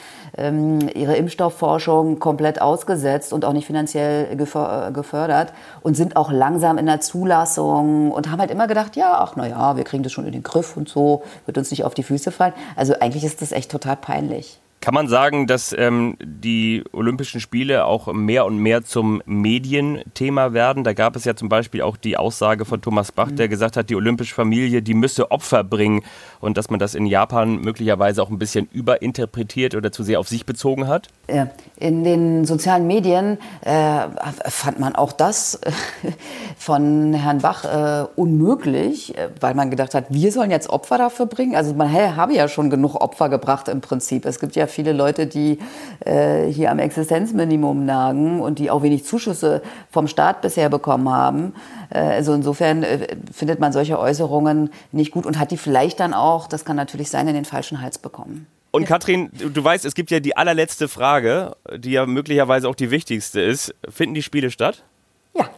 ihre 0.95 1.17
Impfstoffforschung 1.17 2.19
komplett 2.19 2.61
ausgesetzt 2.61 3.33
und 3.33 3.45
auch 3.45 3.53
nicht 3.53 3.67
finanziell 3.67 4.37
gefördert 4.37 5.53
und 5.83 5.97
sind 5.97 6.17
auch 6.17 6.31
langsam 6.31 6.79
in 6.79 6.87
der 6.87 7.01
Zulassung 7.01 8.13
und 8.13 8.31
haben 8.31 8.41
halt 8.41 8.51
immer 8.51 8.69
gedacht, 8.69 8.95
ja, 8.97 9.19
ach 9.19 9.35
na 9.37 9.49
ja, 9.49 9.77
wir 9.77 9.85
kriegen 9.85 10.03
das 10.03 10.13
schon 10.13 10.27
in 10.27 10.33
den 10.33 10.43
Griff 10.43 10.77
und 10.77 10.89
so, 10.89 11.23
wird 11.47 11.59
uns 11.59 11.71
nicht 11.71 11.85
auf 11.85 11.95
die 11.95 12.03
Füße 12.03 12.31
fallen. 12.31 12.53
Also 12.77 12.95
eigentlich 13.01 13.25
ist 13.25 13.43
das 13.43 13.53
echt 13.53 13.71
total 13.71 13.97
peinlich. 13.97 14.61
Kann 14.81 14.95
man 14.95 15.09
sagen, 15.09 15.49
dass 15.49 15.75
ähm, 15.77 16.17
die 16.23 16.85
Olympischen 16.93 17.41
Spiele 17.41 17.85
auch 17.85 18.13
mehr 18.13 18.47
und 18.47 18.59
mehr 18.59 18.85
zum 18.85 19.21
Medienthema 19.27 20.53
werden? 20.53 20.85
Da 20.85 20.93
gab 20.93 21.17
es 21.17 21.25
ja 21.25 21.35
zum 21.35 21.49
Beispiel 21.49 21.83
auch 21.83 21.97
die 21.97 22.17
Aussage 22.17 22.65
von 22.65 22.81
Thomas 22.81 23.11
Bach, 23.11 23.33
der 23.33 23.49
gesagt 23.49 23.77
hat, 23.77 23.91
die 23.91 23.97
olympische 23.97 24.35
Familie, 24.35 24.81
die 24.81 24.95
müsse 24.95 25.33
Opfer 25.33 25.65
bringen 25.65 26.05
und 26.41 26.57
dass 26.57 26.71
man 26.71 26.79
das 26.79 26.95
in 26.95 27.07
Japan 27.07 27.61
möglicherweise 27.61 28.23
auch 28.23 28.31
ein 28.31 28.39
bisschen 28.39 28.69
überinterpretiert 28.71 29.75
oder 29.75 29.91
zu 29.91 30.05
sehr 30.05 30.21
auf 30.21 30.29
sich 30.29 30.47
bezogen 30.47 30.87
hat? 30.87 31.09
Ja, 31.29 31.49
in 31.77 32.05
den 32.05 32.45
sozialen 32.45 32.87
Medien 32.87 33.39
äh, 33.63 34.03
fand 34.49 34.79
man 34.79 34.95
auch 34.95 35.11
das 35.11 35.57
äh, 35.57 35.73
von 36.57 37.15
Herrn 37.15 37.39
Bach 37.39 37.65
äh, 37.65 38.07
unmöglich, 38.15 39.19
äh, 39.19 39.31
weil 39.41 39.55
man 39.55 39.71
gedacht 39.71 39.95
hat, 39.95 40.05
wir 40.11 40.31
sollen 40.31 40.53
jetzt 40.53 40.71
Opfer 40.71 40.99
dafür 40.99 41.27
bringen. 41.27 41.57
Also 41.57 41.75
man 41.75 41.89
hey, 41.89 42.13
habe 42.15 42.35
ja 42.35 42.47
schon 42.47 42.71
genug 42.71 42.95
Opfer 42.95 43.29
gebracht 43.29 43.67
im 43.67 43.81
Prinzip. 43.81 44.25
Es 44.25 44.39
gibt 44.39 44.55
ja 44.55 44.68
viele 44.71 44.93
Leute, 44.93 45.27
die 45.27 45.59
äh, 46.05 46.47
hier 46.47 46.71
am 46.71 46.79
Existenzminimum 46.79 47.85
nagen 47.85 48.41
und 48.41 48.59
die 48.59 48.71
auch 48.71 48.83
wenig 48.83 49.05
Zuschüsse 49.05 49.63
vom 49.91 50.09
Staat 50.09 50.41
bisher 50.41 50.69
bekommen 50.69 51.11
haben. 51.11 51.55
Äh, 51.91 51.99
also 51.99 52.33
insofern 52.33 52.83
äh, 52.83 53.17
findet 53.33 53.61
man 53.61 53.73
solche 53.73 53.99
Äußerungen 53.99 54.71
nicht 54.93 55.13
gut 55.13 55.27
und 55.27 55.39
hat 55.39 55.51
die 55.51 55.57
vielleicht 55.57 56.01
dann 56.01 56.15
auch, 56.15 56.47
das 56.47 56.65
kann 56.65 56.77
natürlich 56.77 57.11
sein, 57.11 57.29
in 57.29 57.35
den 57.35 57.45
falschen 57.45 57.81
Hals 57.81 57.99
bekommen. 57.99 58.47
Und 58.71 58.85
Katrin, 58.85 59.31
du 59.33 59.65
weißt, 59.65 59.85
es 59.85 59.95
gibt 59.95 60.11
ja 60.11 60.21
die 60.21 60.37
allerletzte 60.37 60.89
Frage, 60.89 61.57
die 61.75 61.93
ja 61.93 62.05
möglicherweise 62.07 62.69
auch 62.69 62.75
die 62.75 62.91
wichtigste 62.91 63.41
ist. 63.41 63.75
Finden 63.89 64.15
die 64.15 64.23
Spiele 64.23 64.51
statt? 64.51 64.85
Ja, 65.35 65.49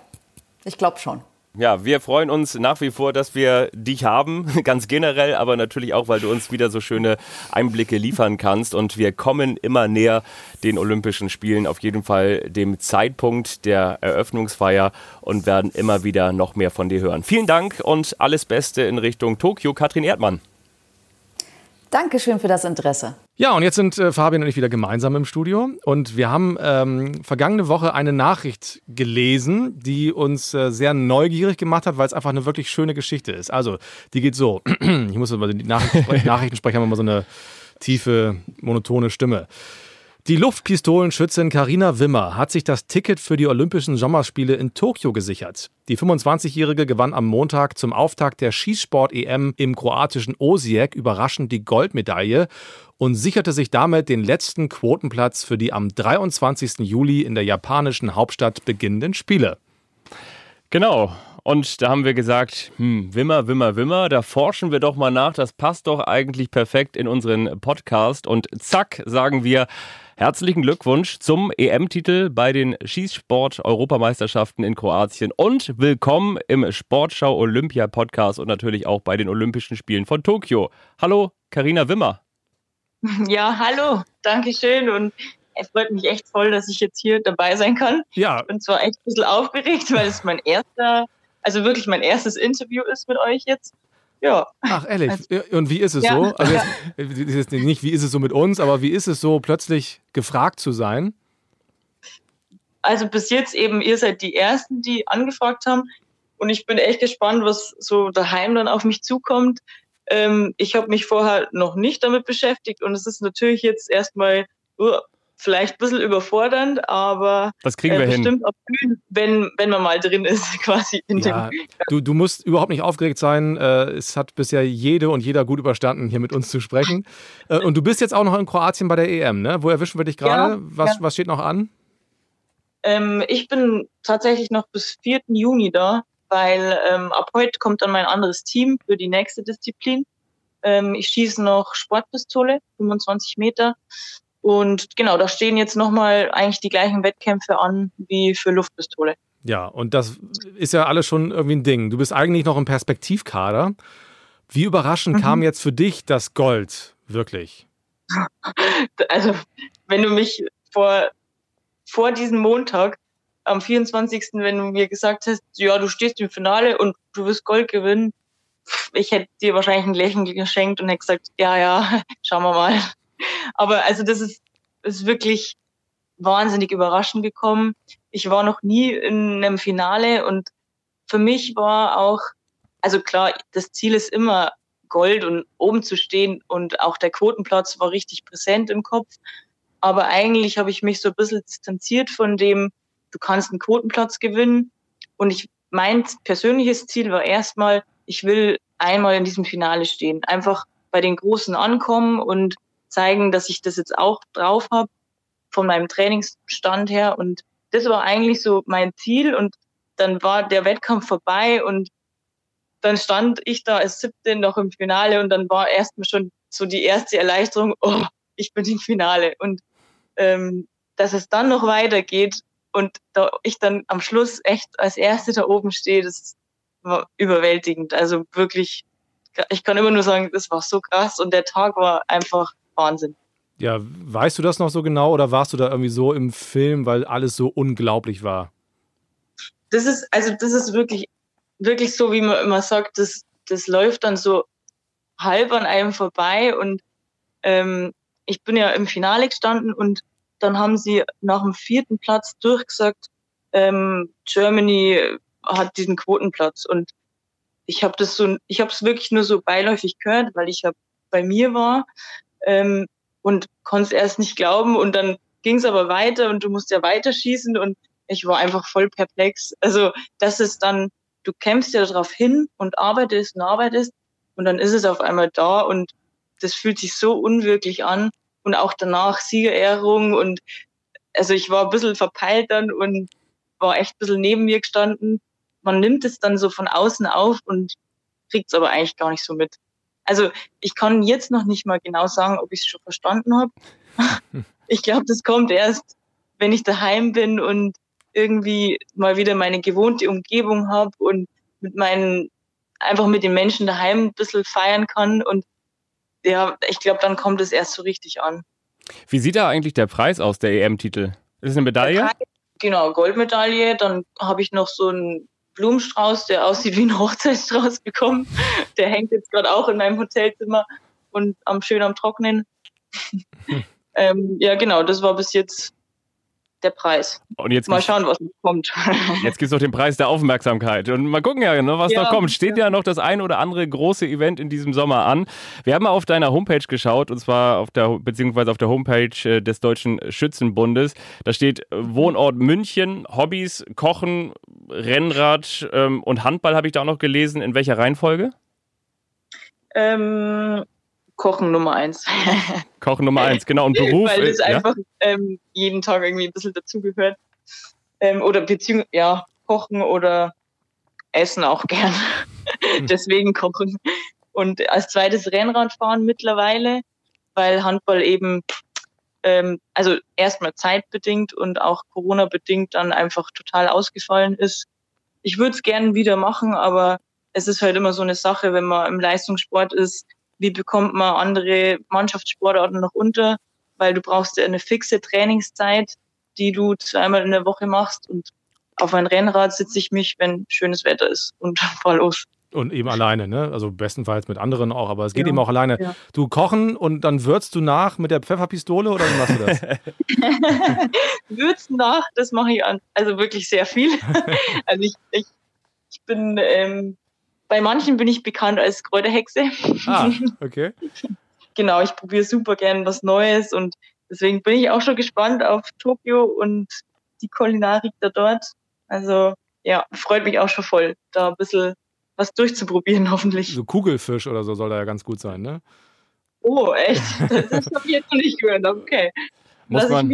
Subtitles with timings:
[0.64, 1.20] ich glaube schon.
[1.58, 5.92] Ja, wir freuen uns nach wie vor, dass wir dich haben, ganz generell, aber natürlich
[5.94, 7.16] auch, weil du uns wieder so schöne
[7.50, 8.72] Einblicke liefern kannst.
[8.72, 10.22] Und wir kommen immer näher
[10.62, 14.92] den Olympischen Spielen, auf jeden Fall dem Zeitpunkt der Eröffnungsfeier
[15.22, 17.24] und werden immer wieder noch mehr von dir hören.
[17.24, 19.74] Vielen Dank und alles Beste in Richtung Tokio.
[19.74, 20.40] Katrin Erdmann.
[21.90, 23.16] Dankeschön für das Interesse.
[23.34, 25.70] Ja, und jetzt sind äh, Fabian und ich wieder gemeinsam im Studio.
[25.84, 31.86] Und wir haben ähm, vergangene Woche eine Nachricht gelesen, die uns äh, sehr neugierig gemacht
[31.86, 33.52] hat, weil es einfach eine wirklich schöne Geschichte ist.
[33.52, 33.78] Also,
[34.14, 34.62] die geht so.
[34.80, 37.26] ich muss mal die Nachrichtensprecher, Nachrichtensprecher haben immer so eine
[37.80, 39.48] tiefe, monotone Stimme.
[40.26, 45.70] Die Luftpistolenschützin Karina Wimmer hat sich das Ticket für die Olympischen Sommerspiele in Tokio gesichert.
[45.88, 52.48] Die 25-Jährige gewann am Montag zum Auftakt der Schießsport-EM im kroatischen Osijek überraschend die Goldmedaille
[52.98, 56.80] und sicherte sich damit den letzten Quotenplatz für die am 23.
[56.80, 59.56] Juli in der japanischen Hauptstadt beginnenden Spiele.
[60.68, 61.16] Genau.
[61.42, 65.32] Und da haben wir gesagt, hm, Wimmer, Wimmer, Wimmer, da forschen wir doch mal nach.
[65.32, 68.26] Das passt doch eigentlich perfekt in unseren Podcast.
[68.26, 69.66] Und zack, sagen wir,
[70.20, 78.38] Herzlichen Glückwunsch zum EM-Titel bei den Schießsport-Europameisterschaften in Kroatien und willkommen im Sportschau Olympia Podcast
[78.38, 80.70] und natürlich auch bei den Olympischen Spielen von Tokio.
[81.00, 82.20] Hallo, Karina Wimmer.
[83.28, 85.14] Ja, hallo, Dankeschön und
[85.54, 88.02] es freut mich echt voll, dass ich jetzt hier dabei sein kann.
[88.12, 88.40] Ja.
[88.40, 91.06] Ich bin zwar echt ein bisschen aufgeregt, weil es mein erster,
[91.40, 93.72] also wirklich mein erstes Interview ist mit euch jetzt.
[94.20, 94.46] Ja.
[94.60, 95.10] Ach, ehrlich.
[95.10, 96.34] Also, und wie ist es ja, so?
[96.36, 96.52] Also
[96.96, 100.00] jetzt, jetzt nicht, wie ist es so mit uns, aber wie ist es so, plötzlich
[100.12, 101.14] gefragt zu sein?
[102.82, 105.84] Also bis jetzt eben, ihr seid die Ersten, die angefragt haben.
[106.38, 109.60] Und ich bin echt gespannt, was so daheim dann auf mich zukommt.
[110.06, 114.46] Ähm, ich habe mich vorher noch nicht damit beschäftigt und es ist natürlich jetzt erstmal
[114.78, 114.98] uh,
[115.40, 118.44] vielleicht ein bisschen überfordernd, aber das kriegen wir äh, bestimmt hin.
[118.44, 121.66] auch kühn, wenn, wenn man mal drin ist, quasi in ja, dem.
[121.88, 123.56] Du, du musst überhaupt nicht aufgeregt sein.
[123.56, 127.06] Äh, es hat bisher jede und jeder gut überstanden, hier mit uns zu sprechen.
[127.48, 129.62] Äh, und du bist jetzt auch noch in Kroatien bei der EM, ne?
[129.62, 130.54] Wo erwischen wir dich gerade?
[130.54, 130.96] Ja, was, ja.
[131.00, 131.70] was steht noch an?
[132.82, 135.20] Ähm, ich bin tatsächlich noch bis 4.
[135.28, 140.04] Juni da, weil ähm, ab heute kommt dann mein anderes Team für die nächste Disziplin.
[140.62, 143.76] Ähm, ich schieße noch Sportpistole, 25 Meter.
[144.42, 149.14] Und genau, da stehen jetzt nochmal eigentlich die gleichen Wettkämpfe an wie für Luftpistole.
[149.44, 150.18] Ja, und das
[150.56, 151.90] ist ja alles schon irgendwie ein Ding.
[151.90, 153.72] Du bist eigentlich noch im Perspektivkader.
[154.48, 155.20] Wie überraschend mhm.
[155.20, 157.66] kam jetzt für dich das Gold, wirklich?
[159.08, 159.34] Also,
[159.86, 161.10] wenn du mich vor
[161.90, 162.98] vor diesem Montag,
[163.44, 167.44] am 24., wenn du mir gesagt hast, ja, du stehst im Finale und du wirst
[167.44, 168.12] Gold gewinnen,
[168.92, 172.80] ich hätte dir wahrscheinlich ein Lächeln geschenkt und hätte gesagt, ja, ja, schauen wir mal.
[173.54, 174.42] Aber also das ist,
[174.82, 175.56] ist wirklich
[176.18, 177.74] wahnsinnig überraschend gekommen.
[178.10, 180.50] Ich war noch nie in einem Finale und
[181.06, 182.20] für mich war auch,
[182.80, 184.52] also klar, das Ziel ist immer
[184.88, 189.08] Gold und oben zu stehen und auch der Quotenplatz war richtig präsent im Kopf.
[189.80, 192.70] Aber eigentlich habe ich mich so ein bisschen distanziert von dem,
[193.10, 194.70] du kannst einen Quotenplatz gewinnen.
[195.16, 200.22] Und ich, mein persönliches Ziel war erstmal, ich will einmal in diesem Finale stehen.
[200.24, 202.56] Einfach bei den Großen ankommen und
[202.90, 204.90] zeigen, dass ich das jetzt auch drauf habe
[205.50, 207.18] von meinem Trainingsstand her.
[207.18, 209.34] Und das war eigentlich so mein Ziel.
[209.34, 209.54] Und
[209.96, 211.90] dann war der Wettkampf vorbei und
[212.80, 216.64] dann stand ich da als siebte noch im Finale und dann war erstmal schon so
[216.64, 218.04] die erste Erleichterung, oh,
[218.36, 219.34] ich bin im Finale.
[219.38, 219.60] Und
[220.16, 220.66] ähm,
[220.96, 222.40] dass es dann noch weitergeht
[222.72, 226.36] und da ich dann am Schluss echt als Erste da oben stehe, das
[226.82, 227.92] war überwältigend.
[227.92, 228.84] Also wirklich,
[229.50, 233.16] ich kann immer nur sagen, das war so krass und der Tag war einfach Wahnsinn.
[233.58, 236.86] Ja, weißt du das noch so genau oder warst du da irgendwie so im Film,
[236.86, 238.52] weil alles so unglaublich war?
[239.68, 241.08] Das ist, also das ist wirklich,
[241.58, 244.44] wirklich so, wie man immer sagt, das, das läuft dann so
[245.18, 246.80] halb an einem vorbei und
[247.42, 247.92] ähm,
[248.24, 250.00] ich bin ja im Finale gestanden und
[250.38, 253.06] dann haben sie nach dem vierten Platz durchgesagt,
[253.52, 256.64] ähm, Germany hat diesen Quotenplatz.
[256.64, 256.90] Und
[257.66, 260.72] ich habe das so, ich habe es wirklich nur so beiläufig gehört, weil ich ja
[261.10, 261.86] bei mir war
[262.46, 262.86] ähm,
[263.22, 264.76] und konnte es erst nicht glauben.
[264.76, 267.76] Und dann ging es aber weiter und du musst ja weiterschießen und
[268.06, 269.52] ich war einfach voll perplex.
[269.60, 270.90] Also das ist dann,
[271.22, 273.92] du kämpfst ja darauf hin und arbeitest und arbeitest
[274.34, 275.92] und dann ist es auf einmal da und
[276.40, 278.10] das fühlt sich so unwirklich an
[278.42, 280.40] und auch danach Siegerehrung und
[281.14, 283.10] also ich war ein bisschen verpeilt dann und
[283.58, 285.20] war echt ein bisschen neben mir gestanden.
[285.62, 287.74] Man nimmt es dann so von außen auf und
[288.30, 289.56] kriegt es aber eigentlich gar nicht so mit.
[290.04, 290.30] Also
[290.60, 293.52] ich kann jetzt noch nicht mal genau sagen, ob ich es schon verstanden habe.
[294.66, 295.96] ich glaube, das kommt erst,
[296.38, 297.76] wenn ich daheim bin und
[298.12, 301.28] irgendwie mal wieder meine gewohnte Umgebung habe und
[301.60, 302.30] mit meinen,
[302.78, 305.44] einfach mit den Menschen daheim ein bisschen feiern kann und
[306.24, 308.42] ja, ich glaube, dann kommt es erst so richtig an.
[309.08, 311.12] Wie sieht da eigentlich der Preis aus, der EM-Titel?
[311.40, 312.00] Ist es eine Medaille?
[312.00, 312.12] Preis,
[312.58, 313.76] genau, Goldmedaille.
[313.76, 318.26] Dann habe ich noch so einen Blumenstrauß, der aussieht wie ein Hochzeitsstrauß bekommen.
[318.76, 320.66] Der hängt jetzt gerade auch in meinem Hotelzimmer
[321.10, 322.46] und am schön am Trocknen.
[323.94, 325.72] ähm, ja, genau, das war bis jetzt
[326.62, 327.22] der Preis.
[327.36, 328.72] Und jetzt mal schauen, was kommt.
[329.22, 330.88] Jetzt gibt es noch den Preis der Aufmerksamkeit.
[330.88, 332.30] Und mal gucken ja, ne, was ja, noch kommt.
[332.30, 332.64] Steht ja.
[332.64, 335.26] ja noch das ein oder andere große Event in diesem Sommer an.
[335.64, 339.10] Wir haben mal auf deiner Homepage geschaut, und zwar auf der, beziehungsweise auf der Homepage
[339.24, 340.94] äh, des Deutschen Schützenbundes.
[341.24, 344.32] Da steht äh, Wohnort München, Hobbys, Kochen,
[344.68, 347.42] Rennrad ähm, und Handball habe ich da auch noch gelesen.
[347.42, 348.30] In welcher Reihenfolge?
[349.74, 350.64] Ähm,
[351.20, 352.06] Kochen Nummer eins.
[352.80, 353.66] Kochen Nummer eins, genau.
[353.66, 354.08] Und Beruf.
[354.08, 354.46] Weil es ja?
[354.46, 357.18] einfach ähm, jeden Tag irgendwie ein bisschen dazugehört.
[358.00, 360.32] Ähm, oder beziehungsweise, ja, kochen oder
[361.12, 361.92] essen auch gern.
[362.62, 362.86] Hm.
[362.86, 363.76] Deswegen kochen.
[364.32, 366.80] Und als zweites Rennradfahren mittlerweile,
[367.34, 368.40] weil Handball eben,
[369.22, 374.68] ähm, also erstmal zeitbedingt und auch Corona-bedingt dann einfach total ausgefallen ist.
[375.20, 376.98] Ich würde es gerne wieder machen, aber
[377.34, 380.06] es ist halt immer so eine Sache, wenn man im Leistungssport ist,
[380.40, 383.36] wie bekommt man andere Mannschaftssportarten noch unter,
[383.76, 385.94] weil du brauchst ja eine fixe Trainingszeit,
[386.38, 388.30] die du zweimal in der Woche machst und
[388.76, 392.24] auf ein Rennrad sitze ich mich, wenn schönes Wetter ist und fahr los.
[392.52, 393.50] Und eben alleine, ne?
[393.52, 395.28] Also bestenfalls mit anderen auch, aber es geht Ja.
[395.28, 395.80] eben auch alleine.
[395.80, 395.94] Ja.
[396.12, 399.60] Du kochen und dann würzt du nach mit der Pfefferpistole oder wie machst du das?
[401.28, 403.90] Würzen nach, das mache ich an, also wirklich sehr viel.
[404.66, 405.26] also ich, ich,
[405.92, 406.96] ich bin, ähm,
[407.50, 409.50] bei manchen bin ich bekannt als Kräuterhexe.
[409.86, 410.08] ah,
[410.40, 410.72] okay.
[411.56, 413.74] genau, ich probiere super gern was Neues und
[414.08, 416.68] deswegen bin ich auch schon gespannt auf Tokio und
[417.20, 418.44] die Kulinarik da dort.
[418.86, 419.34] Also
[419.64, 421.74] ja, freut mich auch schon voll, da ein bisschen
[422.16, 423.52] was durchzuprobieren, hoffentlich.
[423.52, 425.60] So Kugelfisch oder so soll da ja ganz gut sein, ne?
[426.42, 427.02] Oh, echt?
[427.28, 428.64] Das habe ich jetzt noch nicht gehört.
[428.64, 429.10] Okay.
[429.70, 430.12] Muss Lass man-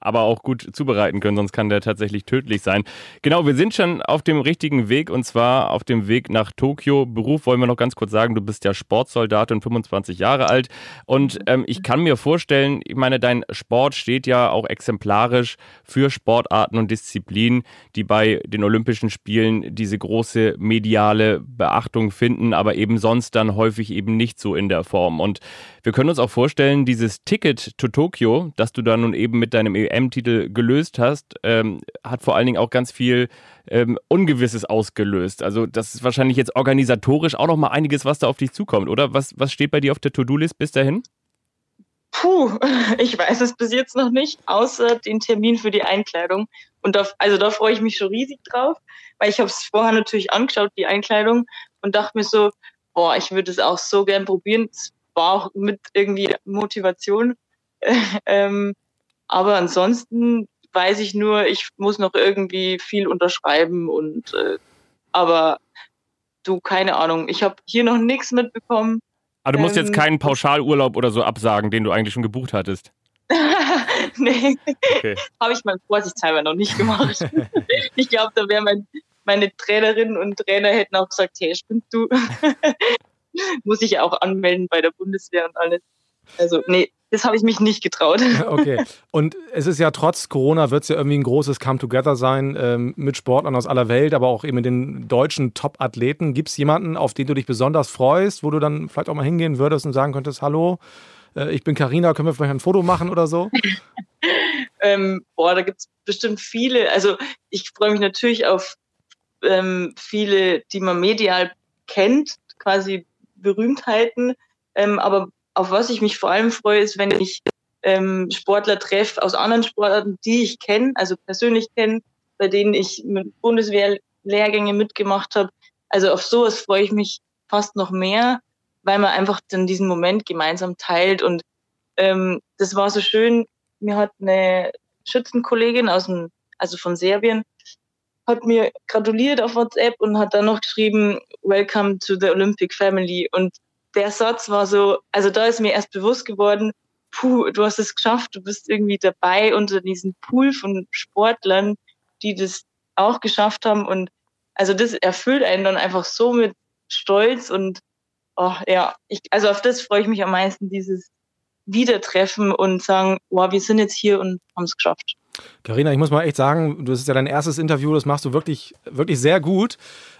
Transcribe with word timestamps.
aber 0.00 0.20
auch 0.22 0.42
gut 0.42 0.66
zubereiten 0.72 1.20
können, 1.20 1.36
sonst 1.36 1.52
kann 1.52 1.68
der 1.68 1.82
tatsächlich 1.82 2.24
tödlich 2.24 2.62
sein. 2.62 2.84
Genau, 3.20 3.46
wir 3.46 3.54
sind 3.54 3.74
schon 3.74 4.00
auf 4.00 4.22
dem 4.22 4.40
richtigen 4.40 4.88
Weg 4.88 5.10
und 5.10 5.24
zwar 5.24 5.70
auf 5.70 5.84
dem 5.84 6.08
Weg 6.08 6.30
nach 6.30 6.50
Tokio. 6.50 7.04
Beruf 7.04 7.44
wollen 7.44 7.60
wir 7.60 7.66
noch 7.66 7.76
ganz 7.76 7.94
kurz 7.94 8.10
sagen, 8.10 8.34
du 8.34 8.40
bist 8.40 8.64
ja 8.64 8.72
Sportsoldat 8.72 9.52
und 9.52 9.60
25 9.62 10.18
Jahre 10.18 10.48
alt 10.48 10.68
und 11.04 11.38
ähm, 11.46 11.64
ich 11.66 11.82
kann 11.82 12.00
mir 12.00 12.16
vorstellen, 12.16 12.80
ich 12.84 12.96
meine, 12.96 13.20
dein 13.20 13.44
Sport 13.50 13.94
steht 13.94 14.26
ja 14.26 14.50
auch 14.50 14.66
exemplarisch 14.66 15.56
für 15.84 16.08
Sportarten 16.08 16.78
und 16.78 16.90
Disziplinen, 16.90 17.64
die 17.96 18.04
bei 18.04 18.40
den 18.46 18.64
Olympischen 18.64 19.10
Spielen 19.10 19.74
diese 19.74 19.98
große 19.98 20.54
mediale 20.58 21.40
Beachtung 21.40 22.10
finden, 22.10 22.54
aber 22.54 22.76
eben 22.76 22.96
sonst 22.96 23.34
dann 23.34 23.56
häufig 23.56 23.90
eben 23.90 24.16
nicht 24.16 24.40
so 24.40 24.54
in 24.54 24.70
der 24.70 24.84
Form. 24.84 25.20
Und 25.20 25.40
wir 25.82 25.92
können 25.92 26.08
uns 26.08 26.18
auch 26.18 26.30
vorstellen, 26.30 26.84
dieses 26.86 27.24
Ticket 27.24 27.76
to 27.76 27.88
Tokio, 27.88 28.52
das 28.56 28.69
du 28.72 28.82
da 28.82 28.96
nun 28.96 29.14
eben 29.14 29.38
mit 29.38 29.54
deinem 29.54 29.74
EM-Titel 29.74 30.50
gelöst 30.50 30.98
hast, 30.98 31.34
ähm, 31.42 31.80
hat 32.04 32.22
vor 32.22 32.36
allen 32.36 32.46
Dingen 32.46 32.58
auch 32.58 32.70
ganz 32.70 32.92
viel 32.92 33.28
ähm, 33.68 33.98
Ungewisses 34.08 34.64
ausgelöst. 34.64 35.42
Also 35.42 35.66
das 35.66 35.94
ist 35.94 36.04
wahrscheinlich 36.04 36.36
jetzt 36.36 36.56
organisatorisch 36.56 37.34
auch 37.34 37.46
noch 37.46 37.56
mal 37.56 37.68
einiges, 37.68 38.04
was 38.04 38.18
da 38.18 38.26
auf 38.26 38.38
dich 38.38 38.52
zukommt, 38.52 38.88
oder? 38.88 39.14
Was, 39.14 39.34
was 39.36 39.52
steht 39.52 39.70
bei 39.70 39.80
dir 39.80 39.92
auf 39.92 39.98
der 39.98 40.12
To-Do-List 40.12 40.58
bis 40.58 40.72
dahin? 40.72 41.02
Puh, 42.10 42.58
ich 42.98 43.16
weiß 43.16 43.40
es 43.40 43.54
bis 43.56 43.72
jetzt 43.72 43.96
noch 43.96 44.10
nicht, 44.10 44.40
außer 44.46 44.98
den 44.98 45.20
Termin 45.20 45.58
für 45.58 45.70
die 45.70 45.82
Einkleidung. 45.82 46.48
Und 46.82 46.96
da, 46.96 47.06
also 47.18 47.38
da 47.38 47.50
freue 47.50 47.72
ich 47.72 47.80
mich 47.80 47.96
schon 47.96 48.08
riesig 48.08 48.40
drauf, 48.44 48.78
weil 49.18 49.30
ich 49.30 49.38
habe 49.38 49.48
es 49.48 49.68
vorher 49.70 49.92
natürlich 49.92 50.32
angeschaut, 50.32 50.72
die 50.76 50.86
Einkleidung, 50.86 51.46
und 51.82 51.94
dachte 51.94 52.18
mir 52.18 52.24
so, 52.24 52.50
boah, 52.94 53.16
ich 53.16 53.30
würde 53.30 53.50
es 53.50 53.58
auch 53.58 53.78
so 53.78 54.04
gern 54.04 54.24
probieren. 54.24 54.68
Es 54.70 54.92
war 55.14 55.32
auch 55.32 55.50
mit 55.54 55.80
irgendwie 55.94 56.34
Motivation. 56.44 57.34
ähm, 58.26 58.74
aber 59.28 59.56
ansonsten 59.56 60.48
weiß 60.72 61.00
ich 61.00 61.14
nur, 61.14 61.46
ich 61.46 61.68
muss 61.76 61.98
noch 61.98 62.14
irgendwie 62.14 62.78
viel 62.78 63.06
unterschreiben 63.06 63.88
und 63.88 64.34
äh, 64.34 64.58
aber 65.12 65.58
du, 66.44 66.60
keine 66.60 66.96
Ahnung, 66.96 67.28
ich 67.28 67.42
habe 67.42 67.56
hier 67.64 67.84
noch 67.84 67.98
nichts 67.98 68.32
mitbekommen. 68.32 69.00
Aber 69.42 69.52
du 69.54 69.58
musst 69.58 69.76
Ähm, 69.76 69.84
jetzt 69.84 69.94
keinen 69.94 70.18
Pauschalurlaub 70.18 70.96
oder 70.96 71.10
so 71.10 71.22
absagen, 71.22 71.70
den 71.70 71.84
du 71.84 71.90
eigentlich 71.90 72.14
schon 72.14 72.22
gebucht 72.22 72.52
hattest. 72.52 72.92
nee, 74.16 74.56
Okay. 74.96 75.16
habe 75.40 75.52
ich 75.52 75.64
mal 75.64 75.76
vorsichtshalber 75.86 76.42
noch 76.42 76.54
nicht 76.54 76.76
gemacht. 76.76 77.24
ich 77.96 78.08
glaube, 78.08 78.32
da 78.34 78.48
wäre 78.48 78.62
mein, 78.62 78.86
meine 79.24 79.54
Trainerinnen 79.56 80.16
und 80.16 80.36
Trainer 80.36 80.68
hätten 80.68 80.96
auch 80.96 81.08
gesagt, 81.08 81.36
hey, 81.40 81.54
spinnst 81.54 81.92
du? 81.92 82.08
Muss 83.64 83.80
ich 83.82 83.92
ja 83.92 84.02
auch 84.02 84.20
anmelden 84.20 84.66
bei 84.68 84.80
der 84.80 84.90
Bundeswehr 84.90 85.46
und 85.46 85.56
alles. 85.56 85.80
Also, 86.36 86.62
nee, 86.66 86.92
das 87.10 87.24
habe 87.24 87.36
ich 87.36 87.42
mich 87.42 87.60
nicht 87.60 87.82
getraut. 87.82 88.20
Okay. 88.50 88.84
Und 89.10 89.36
es 89.52 89.66
ist 89.66 89.78
ja 89.78 89.90
trotz 89.90 90.28
Corona 90.28 90.70
wird 90.70 90.82
es 90.82 90.88
ja 90.88 90.96
irgendwie 90.96 91.18
ein 91.18 91.22
großes 91.22 91.60
Come-Together 91.60 92.16
sein 92.16 92.56
ähm, 92.58 92.94
mit 92.96 93.16
Sportlern 93.16 93.54
aus 93.54 93.66
aller 93.66 93.88
Welt, 93.88 94.12
aber 94.14 94.28
auch 94.28 94.44
eben 94.44 94.56
mit 94.56 94.64
den 94.64 95.08
deutschen 95.08 95.54
Top-Athleten. 95.54 96.34
Gibt 96.34 96.48
es 96.48 96.56
jemanden, 96.56 96.96
auf 96.96 97.14
den 97.14 97.26
du 97.26 97.34
dich 97.34 97.46
besonders 97.46 97.88
freust, 97.88 98.42
wo 98.42 98.50
du 98.50 98.58
dann 98.58 98.88
vielleicht 98.88 99.08
auch 99.08 99.14
mal 99.14 99.24
hingehen 99.24 99.58
würdest 99.58 99.86
und 99.86 99.92
sagen 99.92 100.12
könntest, 100.12 100.42
hallo, 100.42 100.78
äh, 101.36 101.52
ich 101.54 101.62
bin 101.64 101.74
Karina, 101.74 102.12
können 102.12 102.26
wir 102.26 102.34
vielleicht 102.34 102.50
ein 102.50 102.60
Foto 102.60 102.82
machen 102.82 103.10
oder 103.10 103.26
so? 103.26 103.50
ähm, 104.80 105.24
boah, 105.36 105.54
da 105.54 105.62
gibt's 105.62 105.88
bestimmt 106.04 106.40
viele. 106.40 106.90
Also 106.92 107.16
ich 107.50 107.70
freue 107.70 107.92
mich 107.92 108.00
natürlich 108.00 108.46
auf 108.46 108.76
ähm, 109.42 109.94
viele, 109.96 110.60
die 110.72 110.80
man 110.80 111.00
medial 111.00 111.52
kennt, 111.86 112.36
quasi 112.58 113.06
Berühmtheiten. 113.36 114.34
Ähm, 114.74 114.98
aber 114.98 115.28
auf 115.60 115.70
was 115.70 115.90
ich 115.90 116.00
mich 116.00 116.16
vor 116.16 116.30
allem 116.30 116.50
freue, 116.50 116.80
ist, 116.80 116.96
wenn 116.96 117.10
ich 117.10 117.42
ähm, 117.82 118.30
Sportler 118.30 118.78
treffe 118.78 119.22
aus 119.22 119.34
anderen 119.34 119.62
Sportarten, 119.62 120.16
die 120.24 120.42
ich 120.42 120.58
kenne, 120.58 120.92
also 120.94 121.16
persönlich 121.26 121.68
kenne, 121.76 122.00
bei 122.38 122.48
denen 122.48 122.72
ich 122.72 123.02
mit 123.04 123.38
Bundeswehrlehrgänge 123.42 124.72
mitgemacht 124.72 125.36
habe. 125.36 125.50
Also 125.90 126.12
auf 126.12 126.22
sowas 126.22 126.60
freue 126.60 126.84
ich 126.84 126.92
mich 126.92 127.20
fast 127.46 127.76
noch 127.76 127.90
mehr, 127.90 128.40
weil 128.84 128.98
man 128.98 129.10
einfach 129.10 129.40
dann 129.50 129.66
diesen 129.66 129.86
Moment 129.86 130.24
gemeinsam 130.24 130.78
teilt. 130.78 131.22
Und 131.22 131.42
ähm, 131.98 132.40
das 132.56 132.74
war 132.74 132.88
so 132.88 133.02
schön. 133.02 133.44
Mir 133.80 133.96
hat 133.96 134.12
eine 134.18 134.72
Schützenkollegin 135.06 135.90
aus 135.90 136.06
dem, 136.06 136.30
also 136.56 136.78
von 136.78 136.96
Serbien, 136.96 137.42
hat 138.26 138.44
mir 138.44 138.72
gratuliert 138.86 139.42
auf 139.42 139.56
WhatsApp 139.56 139.96
und 139.98 140.18
hat 140.18 140.32
dann 140.32 140.46
noch 140.46 140.62
geschrieben, 140.62 141.18
Welcome 141.42 141.98
to 141.98 142.14
the 142.18 142.30
Olympic 142.30 142.74
Family. 142.74 143.28
Und 143.32 143.52
der 143.94 144.10
Satz 144.10 144.48
war 144.48 144.66
so, 144.66 144.98
also 145.12 145.30
da 145.30 145.46
ist 145.46 145.60
mir 145.60 145.72
erst 145.72 145.90
bewusst 145.90 146.24
geworden, 146.24 146.72
puh, 147.10 147.50
du 147.50 147.64
hast 147.64 147.78
es 147.78 147.94
geschafft, 147.94 148.34
du 148.34 148.42
bist 148.42 148.68
irgendwie 148.68 148.98
dabei 148.98 149.54
unter 149.54 149.80
diesem 149.80 150.14
Pool 150.20 150.52
von 150.52 150.86
Sportlern, 150.90 151.76
die 152.22 152.34
das 152.34 152.62
auch 152.94 153.20
geschafft 153.20 153.66
haben. 153.66 153.86
Und 153.86 154.10
also 154.54 154.74
das 154.74 154.94
erfüllt 154.94 155.42
einen 155.42 155.64
dann 155.64 155.76
einfach 155.76 156.04
so 156.04 156.32
mit 156.32 156.54
Stolz 156.88 157.50
und 157.50 157.80
oh, 158.36 158.54
ja, 158.66 158.94
ich, 159.08 159.20
also 159.30 159.48
auf 159.48 159.62
das 159.62 159.80
freue 159.80 160.02
ich 160.02 160.08
mich 160.08 160.22
am 160.22 160.30
meisten, 160.30 160.70
dieses 160.70 161.10
Wiedertreffen 161.66 162.52
und 162.52 162.82
sagen, 162.82 163.18
wow, 163.30 163.50
wir 163.52 163.60
sind 163.60 163.78
jetzt 163.78 163.96
hier 163.96 164.18
und 164.18 164.40
haben 164.56 164.64
es 164.64 164.76
geschafft. 164.76 165.16
Karina, 165.62 165.92
ich 165.92 165.98
muss 165.98 166.10
mal 166.10 166.24
echt 166.24 166.36
sagen, 166.36 166.84
das 166.84 167.00
ist 167.00 167.08
ja 167.08 167.14
dein 167.14 167.26
erstes 167.26 167.58
Interview, 167.58 167.94
das 167.94 168.06
machst 168.06 168.24
du 168.24 168.32
wirklich, 168.32 168.74
wirklich 168.84 169.20
sehr 169.20 169.40
gut. 169.40 169.76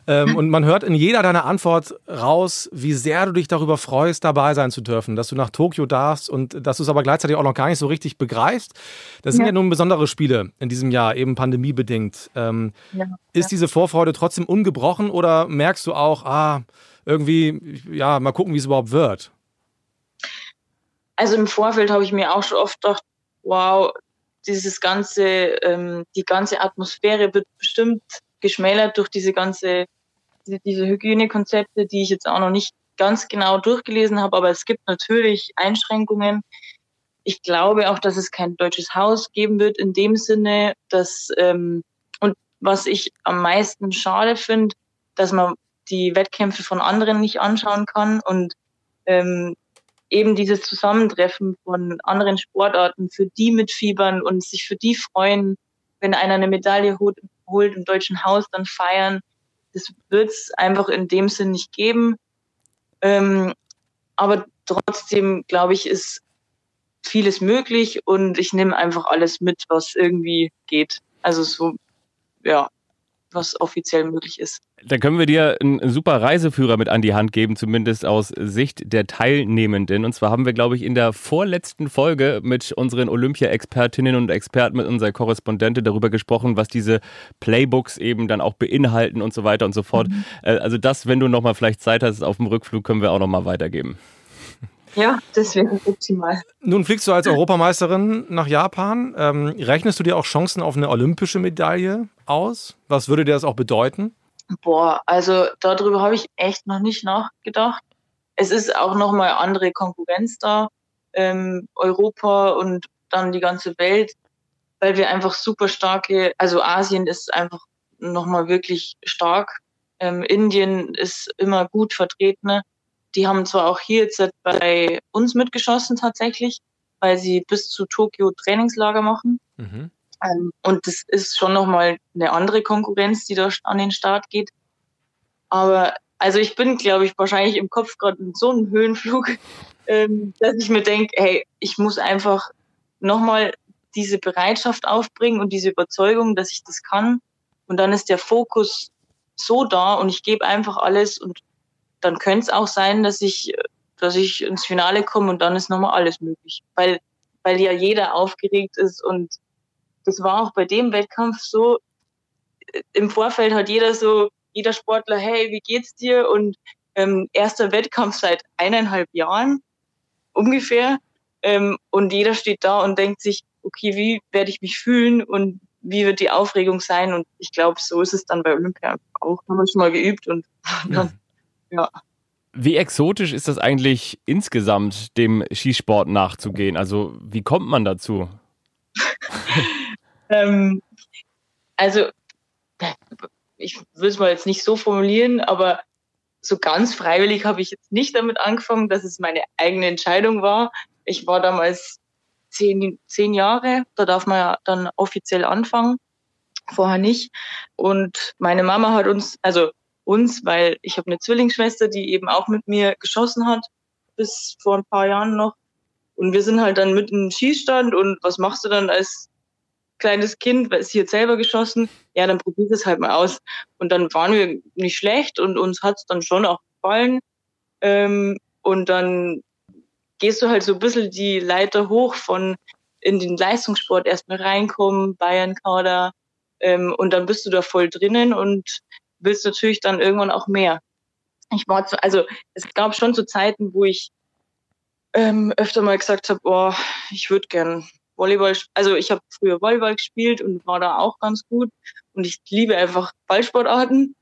Ähm, 0.07 0.37
und 0.37 0.51
man 0.51 0.65
hört 0.65 0.83
in 0.83 0.95
jeder 0.95 1.23
deiner 1.23 1.45
Antwort 1.45 1.95
raus, 2.09 2.69
wie 2.73 2.93
sehr 2.95 3.27
du 3.27 3.33
dich 3.33 3.49
darüber 3.49 3.77
freust, 3.77 4.25
dabei 4.25 4.55
sein 4.55 4.71
zu 4.71 4.81
dürfen, 4.81 5.17
dass 5.17 5.29
du 5.29 5.37
nach 5.37 5.51
Tokio 5.51 5.87
darfst 5.87 6.31
und 6.31 6.67
dass 6.67 6.79
du 6.79 6.83
es 6.83 6.89
aber 6.89 7.03
gleichzeitig 7.03 7.37
auch 7.37 7.43
noch 7.43 7.55
gar 7.55 7.69
nicht 7.69 7.79
so 7.79 7.87
richtig 7.87 8.19
begreifst. 8.19 8.75
Das 9.23 9.35
sind 9.35 9.43
ja, 9.45 9.49
Ja. 9.49 9.53
nun 9.53 9.71
besondere 9.71 10.07
Spiele 10.07 10.51
in 10.59 10.69
diesem 10.69 10.91
Jahr, 10.91 11.17
eben 11.17 11.35
pandemiebedingt. 11.35 12.31
Ähm, 12.35 12.73
Ja, 12.93 13.07
ist 13.33 13.51
diese 13.51 13.69
Vorfreude 13.69 14.13
trotzdem 14.13 14.45
ungebrochen 14.47 15.11
oder 15.11 15.47
merkst 15.49 15.87
du 15.87 15.95
auch, 15.95 16.25
ah, 16.25 16.63
irgendwie, 17.05 17.81
ja, 17.91 18.21
mal 18.21 18.33
gucken, 18.33 18.55
wie 18.55 18.59
es 18.59 18.67
überhaupt 18.67 18.91
wird? 18.91 19.31
Also 21.17 21.37
im 21.37 21.47
Vorfeld 21.47 21.91
habe 21.91 22.05
ich 22.05 22.13
mir 22.13 22.35
auch 22.35 22.43
schon 22.43 22.59
oft 22.59 22.81
gedacht, 22.81 23.03
wow, 23.43 23.91
dieses 24.47 24.81
ganze, 24.81 25.25
ähm, 25.63 26.05
die 26.17 26.23
ganze 26.25 26.61
Atmosphäre 26.61 27.33
wird 27.35 27.47
bestimmt 27.59 28.03
geschmälert 28.41 28.97
durch 28.97 29.09
diese 29.09 29.33
ganze, 29.33 29.87
diese, 30.47 30.87
Hygienekonzepte, 30.87 31.87
die 31.87 32.03
ich 32.03 32.11
jetzt 32.11 32.27
auch 32.27 32.39
noch 32.39 32.51
nicht 32.51 32.73
ganz 32.97 33.29
genau 33.29 33.59
durchgelesen 33.59 34.21
habe, 34.21 34.37
aber 34.37 34.51
es 34.51 34.65
gibt 34.65 34.87
natürlich 34.87 35.53
Einschränkungen. 35.57 36.43
Ich 37.25 37.43
glaube 37.43 37.91
auch, 37.91 37.99
dass 37.99 38.17
es 38.17 38.31
kein 38.31 38.57
deutsches 38.57 38.95
Haus 38.95 39.31
geben 39.33 39.59
wird 39.59 39.79
in 39.79 39.93
dem 39.93 40.17
Sinne, 40.17 40.75
dass 40.89 41.29
ähm, 41.39 41.83
und 42.21 42.35
was 42.61 42.87
ich 42.87 43.13
am 43.25 43.41
meisten 43.43 43.93
schade 43.93 44.37
finde, 44.37 44.75
dass 45.15 45.33
man 45.33 45.55
die 45.91 46.15
Wettkämpfe 46.15 46.63
von 46.63 46.81
anderen 46.81 47.21
nicht 47.21 47.41
anschauen 47.41 47.87
kann 47.87 48.21
und 48.25 48.55
ähm, 49.07 49.55
eben 50.11 50.35
dieses 50.35 50.63
Zusammentreffen 50.63 51.57
von 51.65 51.99
anderen 52.03 52.37
Sportarten, 52.37 53.09
für 53.11 53.27
die 53.39 53.53
mitfiebern 53.53 54.23
und 54.23 54.45
sich 54.45 54.67
für 54.67 54.77
die 54.77 54.95
freuen, 54.95 55.57
wenn 56.01 56.15
einer 56.15 56.35
eine 56.35 56.49
Medaille 56.49 56.99
holt, 56.99 57.19
holt 57.51 57.75
im 57.75 57.85
deutschen 57.85 58.25
Haus, 58.25 58.47
dann 58.51 58.65
feiern. 58.65 59.21
Das 59.73 59.93
wird 60.09 60.31
es 60.31 60.51
einfach 60.57 60.89
in 60.89 61.09
dem 61.09 61.29
Sinn 61.29 61.51
nicht 61.51 61.73
geben. 61.73 62.17
Ähm, 63.03 63.55
aber 64.17 64.47
trotzdem, 64.67 65.45
glaube 65.49 65.75
ich, 65.75 65.87
ist 65.87 66.23
vieles 67.03 67.41
möglich 67.41 68.01
und 68.07 68.39
ich 68.39 68.53
nehme 68.53 68.77
einfach 68.77 69.07
alles 69.07 69.41
mit, 69.41 69.65
was 69.69 69.95
irgendwie 69.95 70.53
geht. 70.67 70.99
Also 71.23 71.43
so, 71.43 71.75
ja, 72.45 72.69
was 73.33 73.61
offiziell 73.61 74.05
möglich 74.05 74.41
ist. 74.41 74.61
Da 74.85 74.99
können 74.99 75.19
wir 75.19 75.27
dir 75.27 75.57
einen 75.61 75.91
super 75.91 76.23
Reiseführer 76.23 76.77
mit 76.77 76.89
an 76.89 77.03
die 77.03 77.15
Hand 77.15 77.33
geben, 77.33 77.57
zumindest 77.57 78.07
aus 78.07 78.29
Sicht 78.29 78.93
der 78.93 79.07
Teilnehmenden. 79.07 80.05
Und 80.05 80.15
zwar 80.15 80.31
haben 80.31 80.47
wir, 80.47 80.53
glaube 80.53 80.77
ich, 80.77 80.83
in 80.83 80.95
der 80.95 81.13
vorletzten 81.13 81.91
Folge 81.91 82.41
mit 82.43 82.73
unseren 82.73 83.09
Olympia-Expertinnen 83.09 84.17
und 84.17 84.31
Experten, 84.31 84.79
mit 84.79 84.87
unserer 84.87 85.13
Korrespondentin 85.13 85.85
darüber 85.85 86.09
gesprochen, 86.09 86.57
was 86.57 86.69
diese 86.69 87.01
Playbooks 87.41 87.99
eben 87.99 88.27
dann 88.27 88.41
auch 88.41 88.55
beinhalten 88.55 89.21
und 89.21 89.35
so 89.35 89.45
weiter 89.45 89.67
und 89.67 89.75
so 89.75 89.83
fort. 89.83 90.09
Mhm. 90.09 90.25
Äh, 90.43 90.57
also 90.57 90.79
das, 90.79 91.07
wenn 91.07 91.21
du 91.21 91.29
nochmal 91.29 91.55
vielleicht 91.55 91.83
Zeit 91.83 92.03
hast 92.03 92.23
auf 92.23 92.39
dem 92.39 92.47
Rückflug, 92.47 92.85
können 92.85 93.03
wir 93.03 93.13
auch 93.13 93.19
nochmal 93.19 93.45
weitergeben. 93.45 93.99
Ja, 94.95 95.19
das 95.35 95.55
wäre 95.55 95.81
optimal. 95.85 96.43
Nun 96.61 96.85
fliegst 96.85 97.07
du 97.07 97.13
als 97.13 97.27
Europameisterin 97.27 98.27
nach 98.29 98.47
Japan. 98.47 99.15
Ähm, 99.17 99.47
rechnest 99.59 99.99
du 99.99 100.03
dir 100.03 100.17
auch 100.17 100.25
Chancen 100.25 100.63
auf 100.63 100.77
eine 100.77 100.89
olympische 100.89 101.39
Medaille 101.39 102.09
aus? 102.27 102.77
Was 102.89 103.09
würde 103.09 103.25
dir 103.25 103.33
das 103.33 103.45
auch 103.45 103.55
bedeuten? 103.55 104.15
Boah, 104.63 105.01
also 105.07 105.47
darüber 105.61 106.01
habe 106.01 106.17
ich 106.17 106.27
echt 106.37 106.67
noch 106.67 106.81
nicht 106.81 107.05
nachgedacht. 107.05 107.83
Es 108.35 108.51
ist 108.51 108.75
auch 108.75 108.97
nochmal 108.97 109.31
andere 109.31 109.71
Konkurrenz 109.71 110.39
da. 110.39 110.69
Ähm, 111.13 111.69
Europa 111.77 112.51
und 112.51 112.87
dann 113.11 113.33
die 113.33 113.41
ganze 113.41 113.77
Welt, 113.79 114.13
weil 114.81 114.97
wir 114.97 115.09
einfach 115.09 115.35
super 115.35 115.69
starke, 115.69 116.33
also 116.39 116.63
Asien 116.63 117.07
ist 117.07 117.33
einfach 117.35 117.61
nochmal 117.99 118.49
wirklich 118.49 118.95
stark. 119.05 119.59
Ähm, 119.99 120.23
Indien 120.23 120.95
ist 120.95 121.33
immer 121.37 121.69
gut 121.69 121.93
vertreten. 121.93 122.61
Die 123.15 123.27
haben 123.27 123.47
zwar 123.47 123.67
auch 123.67 123.81
hier 123.81 124.05
jetzt 124.05 124.23
bei 124.43 125.01
uns 125.11 125.35
mitgeschossen 125.35 125.97
tatsächlich, 125.97 126.59
weil 127.01 127.19
sie 127.19 127.45
bis 127.47 127.69
zu 127.69 127.87
Tokio 127.87 128.31
Trainingslager 128.31 129.03
machen. 129.03 129.41
Mhm. 129.57 129.91
Ähm, 130.23 130.53
und 130.63 130.87
das 130.87 131.03
ist 131.09 131.39
schon 131.39 131.53
nochmal 131.53 131.97
eine 132.15 132.33
andere 132.33 132.63
Konkurrenz, 132.63 133.27
die 133.27 133.35
da 133.35 133.49
an 133.65 133.79
den 133.79 133.91
Start 133.91 134.29
geht. 134.31 134.51
Aber 135.49 135.95
also 136.19 136.39
ich 136.39 136.55
bin, 136.55 136.77
glaube 136.77 137.07
ich, 137.07 137.17
wahrscheinlich 137.17 137.57
im 137.57 137.71
Kopf 137.71 137.97
gerade 137.99 138.23
in 138.23 138.35
so 138.35 138.51
einem 138.51 138.71
Höhenflug, 138.71 139.31
ähm, 139.87 140.35
dass 140.39 140.57
ich 140.57 140.69
mir 140.69 140.83
denke, 140.83 141.15
hey, 141.17 141.47
ich 141.59 141.79
muss 141.79 141.99
einfach 141.99 142.51
nochmal 143.01 143.55
diese 143.95 144.19
Bereitschaft 144.19 144.87
aufbringen 144.87 145.41
und 145.41 145.53
diese 145.53 145.71
Überzeugung, 145.71 146.37
dass 146.37 146.53
ich 146.53 146.63
das 146.63 146.83
kann. 146.83 147.21
Und 147.67 147.79
dann 147.79 147.93
ist 147.93 148.09
der 148.09 148.19
Fokus 148.19 148.91
so 149.35 149.65
da 149.65 149.95
und 149.95 150.11
ich 150.11 150.23
gebe 150.23 150.45
einfach 150.45 150.77
alles 150.77 151.19
und 151.19 151.41
dann 152.01 152.19
könnte 152.19 152.41
es 152.41 152.49
auch 152.51 152.67
sein, 152.67 153.03
dass 153.03 153.21
ich, 153.21 153.55
dass 153.99 154.17
ich 154.17 154.43
ins 154.43 154.65
Finale 154.65 155.03
komme 155.03 155.31
und 155.31 155.43
dann 155.43 155.57
ist 155.57 155.71
nochmal 155.71 155.95
alles 155.95 156.21
möglich. 156.21 156.63
Weil, 156.75 157.01
weil 157.43 157.61
ja 157.61 157.73
jeder 157.73 158.15
aufgeregt 158.15 158.79
ist 158.79 159.03
und 159.05 159.35
das 160.05 160.23
war 160.23 160.43
auch 160.43 160.53
bei 160.53 160.65
dem 160.65 160.93
Wettkampf 160.93 161.41
so. 161.41 161.79
Im 162.93 163.11
Vorfeld 163.11 163.53
hat 163.53 163.69
jeder 163.69 163.95
so, 163.95 164.31
jeder 164.53 164.73
Sportler, 164.73 165.19
hey, 165.19 165.51
wie 165.51 165.61
geht's 165.61 165.95
dir? 165.95 166.29
Und 166.31 166.57
ähm, 166.95 167.29
erster 167.33 167.73
Wettkampf 167.73 168.17
seit 168.17 168.43
eineinhalb 168.57 169.09
Jahren 169.13 169.63
ungefähr. 170.33 170.99
Ähm, 171.43 171.79
und 171.91 172.13
jeder 172.13 172.35
steht 172.35 172.65
da 172.65 172.83
und 172.83 172.99
denkt 172.99 173.21
sich, 173.21 173.43
okay, 173.63 173.95
wie 173.97 174.21
werde 174.33 174.51
ich 174.51 174.61
mich 174.63 174.79
fühlen 174.79 175.23
und 175.23 175.61
wie 175.83 176.05
wird 176.05 176.21
die 176.21 176.31
Aufregung 176.31 176.81
sein? 176.81 177.13
Und 177.13 177.27
ich 177.39 177.53
glaube, 177.53 177.81
so 177.81 178.01
ist 178.01 178.13
es 178.13 178.25
dann 178.25 178.43
bei 178.43 178.53
Olympia 178.53 178.97
auch. 179.21 179.43
Haben 179.49 179.57
wir 179.57 179.67
schon 179.67 179.81
mal 179.81 179.93
geübt 179.93 180.29
und 180.29 180.47
dann 180.89 181.07
ja. 181.07 181.13
Wie 182.53 182.77
exotisch 182.77 183.33
ist 183.33 183.49
das 183.49 183.59
eigentlich 183.59 184.19
insgesamt, 184.27 185.17
dem 185.17 185.45
Skisport 185.53 186.09
nachzugehen? 186.09 186.77
Also 186.77 187.17
wie 187.23 187.43
kommt 187.43 187.67
man 187.67 187.85
dazu? 187.85 188.29
ähm, 190.29 190.83
also 191.77 192.07
ich 193.57 193.81
will 193.95 194.09
es 194.09 194.19
mal 194.19 194.31
jetzt 194.31 194.47
nicht 194.47 194.65
so 194.65 194.77
formulieren, 194.77 195.41
aber 195.41 195.81
so 196.41 196.59
ganz 196.59 196.95
freiwillig 196.95 197.45
habe 197.45 197.61
ich 197.61 197.71
jetzt 197.71 197.93
nicht 197.93 198.17
damit 198.17 198.41
angefangen, 198.41 198.89
dass 198.89 199.05
es 199.05 199.19
meine 199.19 199.43
eigene 199.57 199.87
Entscheidung 199.87 200.43
war. 200.43 200.73
Ich 201.05 201.27
war 201.27 201.41
damals 201.41 202.01
zehn, 202.49 202.99
zehn 203.07 203.35
Jahre, 203.35 203.85
da 203.95 204.07
darf 204.07 204.27
man 204.27 204.39
ja 204.39 204.59
dann 204.65 204.89
offiziell 204.97 205.45
anfangen, 205.45 205.99
vorher 206.73 206.99
nicht. 206.99 207.31
Und 207.77 208.35
meine 208.39 208.63
Mama 208.63 208.95
hat 208.95 209.07
uns, 209.07 209.39
also 209.43 209.71
uns, 210.11 210.45
weil 210.45 210.77
ich 210.83 210.99
habe 210.99 211.07
eine 211.07 211.21
Zwillingsschwester, 211.21 211.87
die 211.87 212.13
eben 212.13 212.29
auch 212.29 212.49
mit 212.49 212.67
mir 212.67 212.97
geschossen 212.99 213.47
hat, 213.47 213.65
bis 214.17 214.57
vor 214.61 214.79
ein 214.79 214.85
paar 214.85 215.07
Jahren 215.07 215.37
noch. 215.37 215.55
Und 216.17 216.33
wir 216.33 216.43
sind 216.43 216.61
halt 216.61 216.79
dann 216.79 216.95
mit 216.95 217.13
im 217.13 217.31
Schießstand 217.31 217.95
und 217.95 218.19
was 218.23 218.37
machst 218.39 218.65
du 218.65 218.69
dann 218.69 218.91
als 218.91 219.29
kleines 219.99 220.39
Kind, 220.41 220.71
weil 220.71 220.83
sie 220.83 221.01
hat 221.01 221.09
selber 221.09 221.37
geschossen, 221.37 221.89
ja, 222.15 222.27
dann 222.27 222.39
probier 222.39 222.71
es 222.73 222.87
halt 222.87 222.99
mal 222.99 223.13
aus. 223.13 223.39
Und 223.79 223.93
dann 223.93 224.13
waren 224.13 224.33
wir 224.33 224.61
nicht 224.75 224.97
schlecht 224.97 225.39
und 225.39 225.57
uns 225.57 225.81
hat 225.83 225.99
es 225.99 226.07
dann 226.07 226.23
schon 226.23 226.45
auch 226.45 226.59
gefallen. 226.75 227.21
Ähm, 227.81 228.39
und 228.63 228.89
dann 228.89 229.43
gehst 230.19 230.43
du 230.43 230.49
halt 230.49 230.65
so 230.65 230.75
ein 230.75 230.81
bisschen 230.81 231.11
die 231.11 231.39
Leiter 231.39 231.89
hoch 231.89 232.15
von 232.15 232.57
in 233.01 233.19
den 233.21 233.37
Leistungssport 233.37 234.07
erstmal 234.07 234.43
reinkommen, 234.43 235.17
Bayern-Kader, 235.17 236.13
ähm, 236.61 236.95
und 236.97 237.13
dann 237.13 237.27
bist 237.27 237.47
du 237.47 237.51
da 237.51 237.63
voll 237.63 237.89
drinnen 237.89 238.35
und 238.35 238.81
willst 239.21 239.45
natürlich 239.45 239.81
dann 239.81 240.01
irgendwann 240.01 240.31
auch 240.31 240.47
mehr. 240.47 240.81
Ich 241.53 241.67
war 241.67 241.87
zu, 241.87 242.03
also 242.03 242.25
es 242.55 242.73
gab 242.75 242.95
schon 242.95 243.15
so 243.15 243.23
Zeiten, 243.23 243.75
wo 243.75 243.85
ich 243.85 244.11
ähm, 245.15 245.53
öfter 245.57 245.83
mal 245.83 245.99
gesagt 245.99 246.29
habe, 246.31 246.41
boah, 246.43 246.77
ich 247.11 247.31
würde 247.31 247.49
gern 247.49 247.89
Volleyball, 248.17 248.57
also 248.75 248.95
ich 248.97 249.11
habe 249.11 249.21
früher 249.31 249.61
Volleyball 249.61 249.97
gespielt 249.97 250.41
und 250.41 250.67
war 250.67 250.79
da 250.79 250.99
auch 250.99 251.19
ganz 251.19 251.43
gut 251.49 251.71
und 252.13 252.27
ich 252.27 252.39
liebe 252.49 252.77
einfach 252.77 253.13
Ballsportarten. 253.27 254.15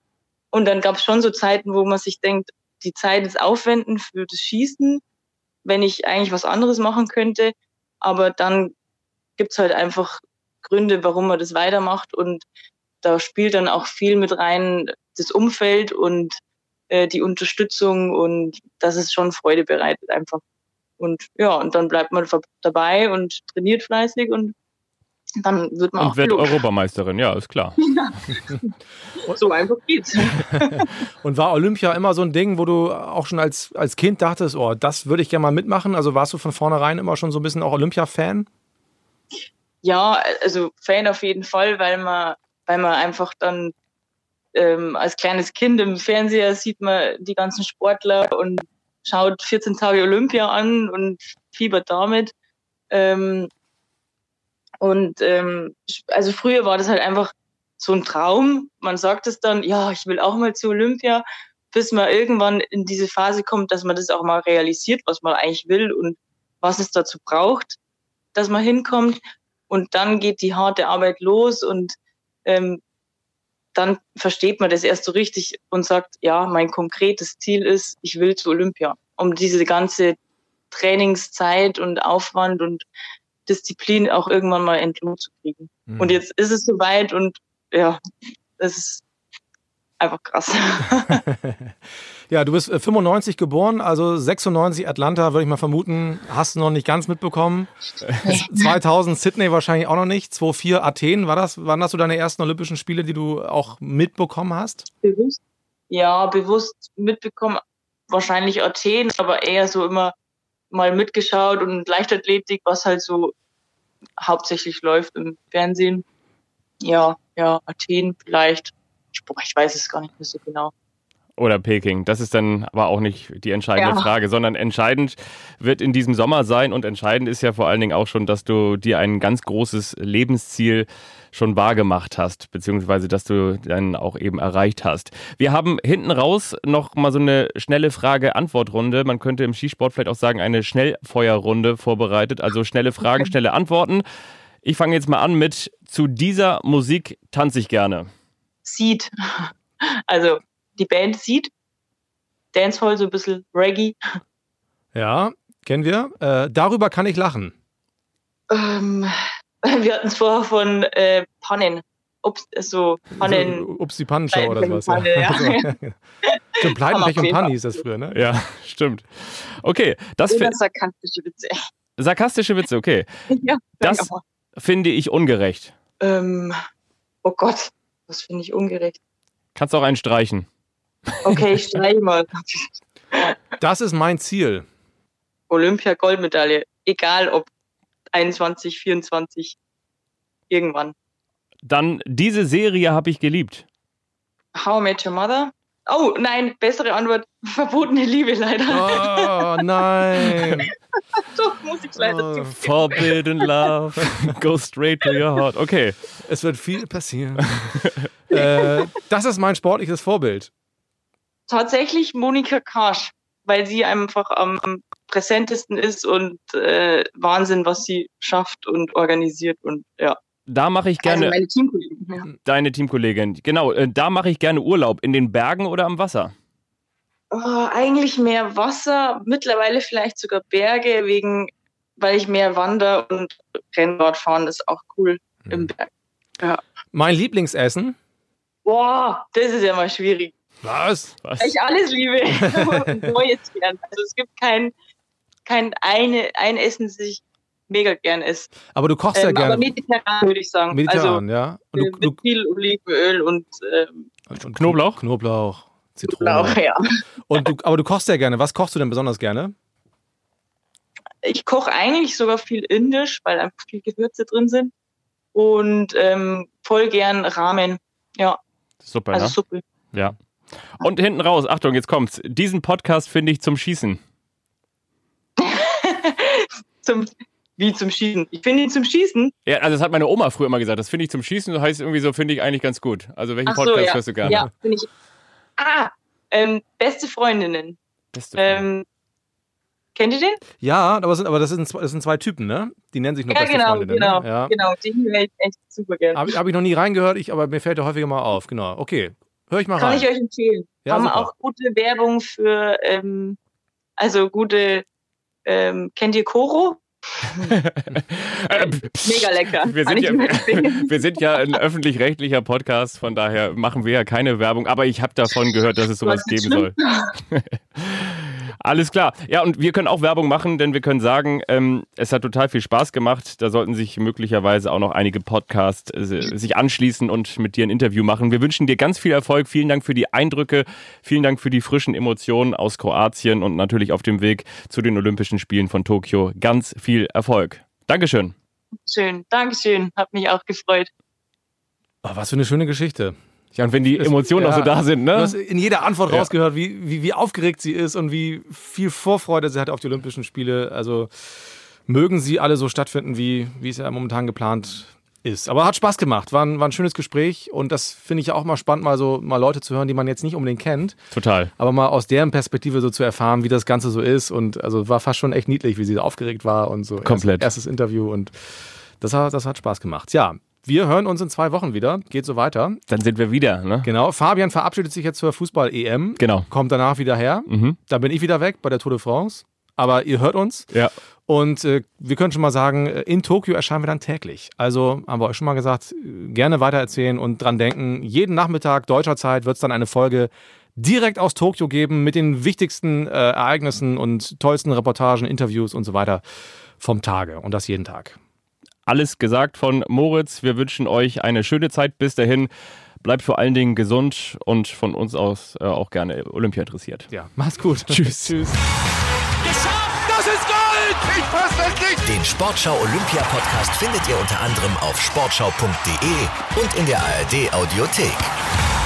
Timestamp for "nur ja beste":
293.26-293.56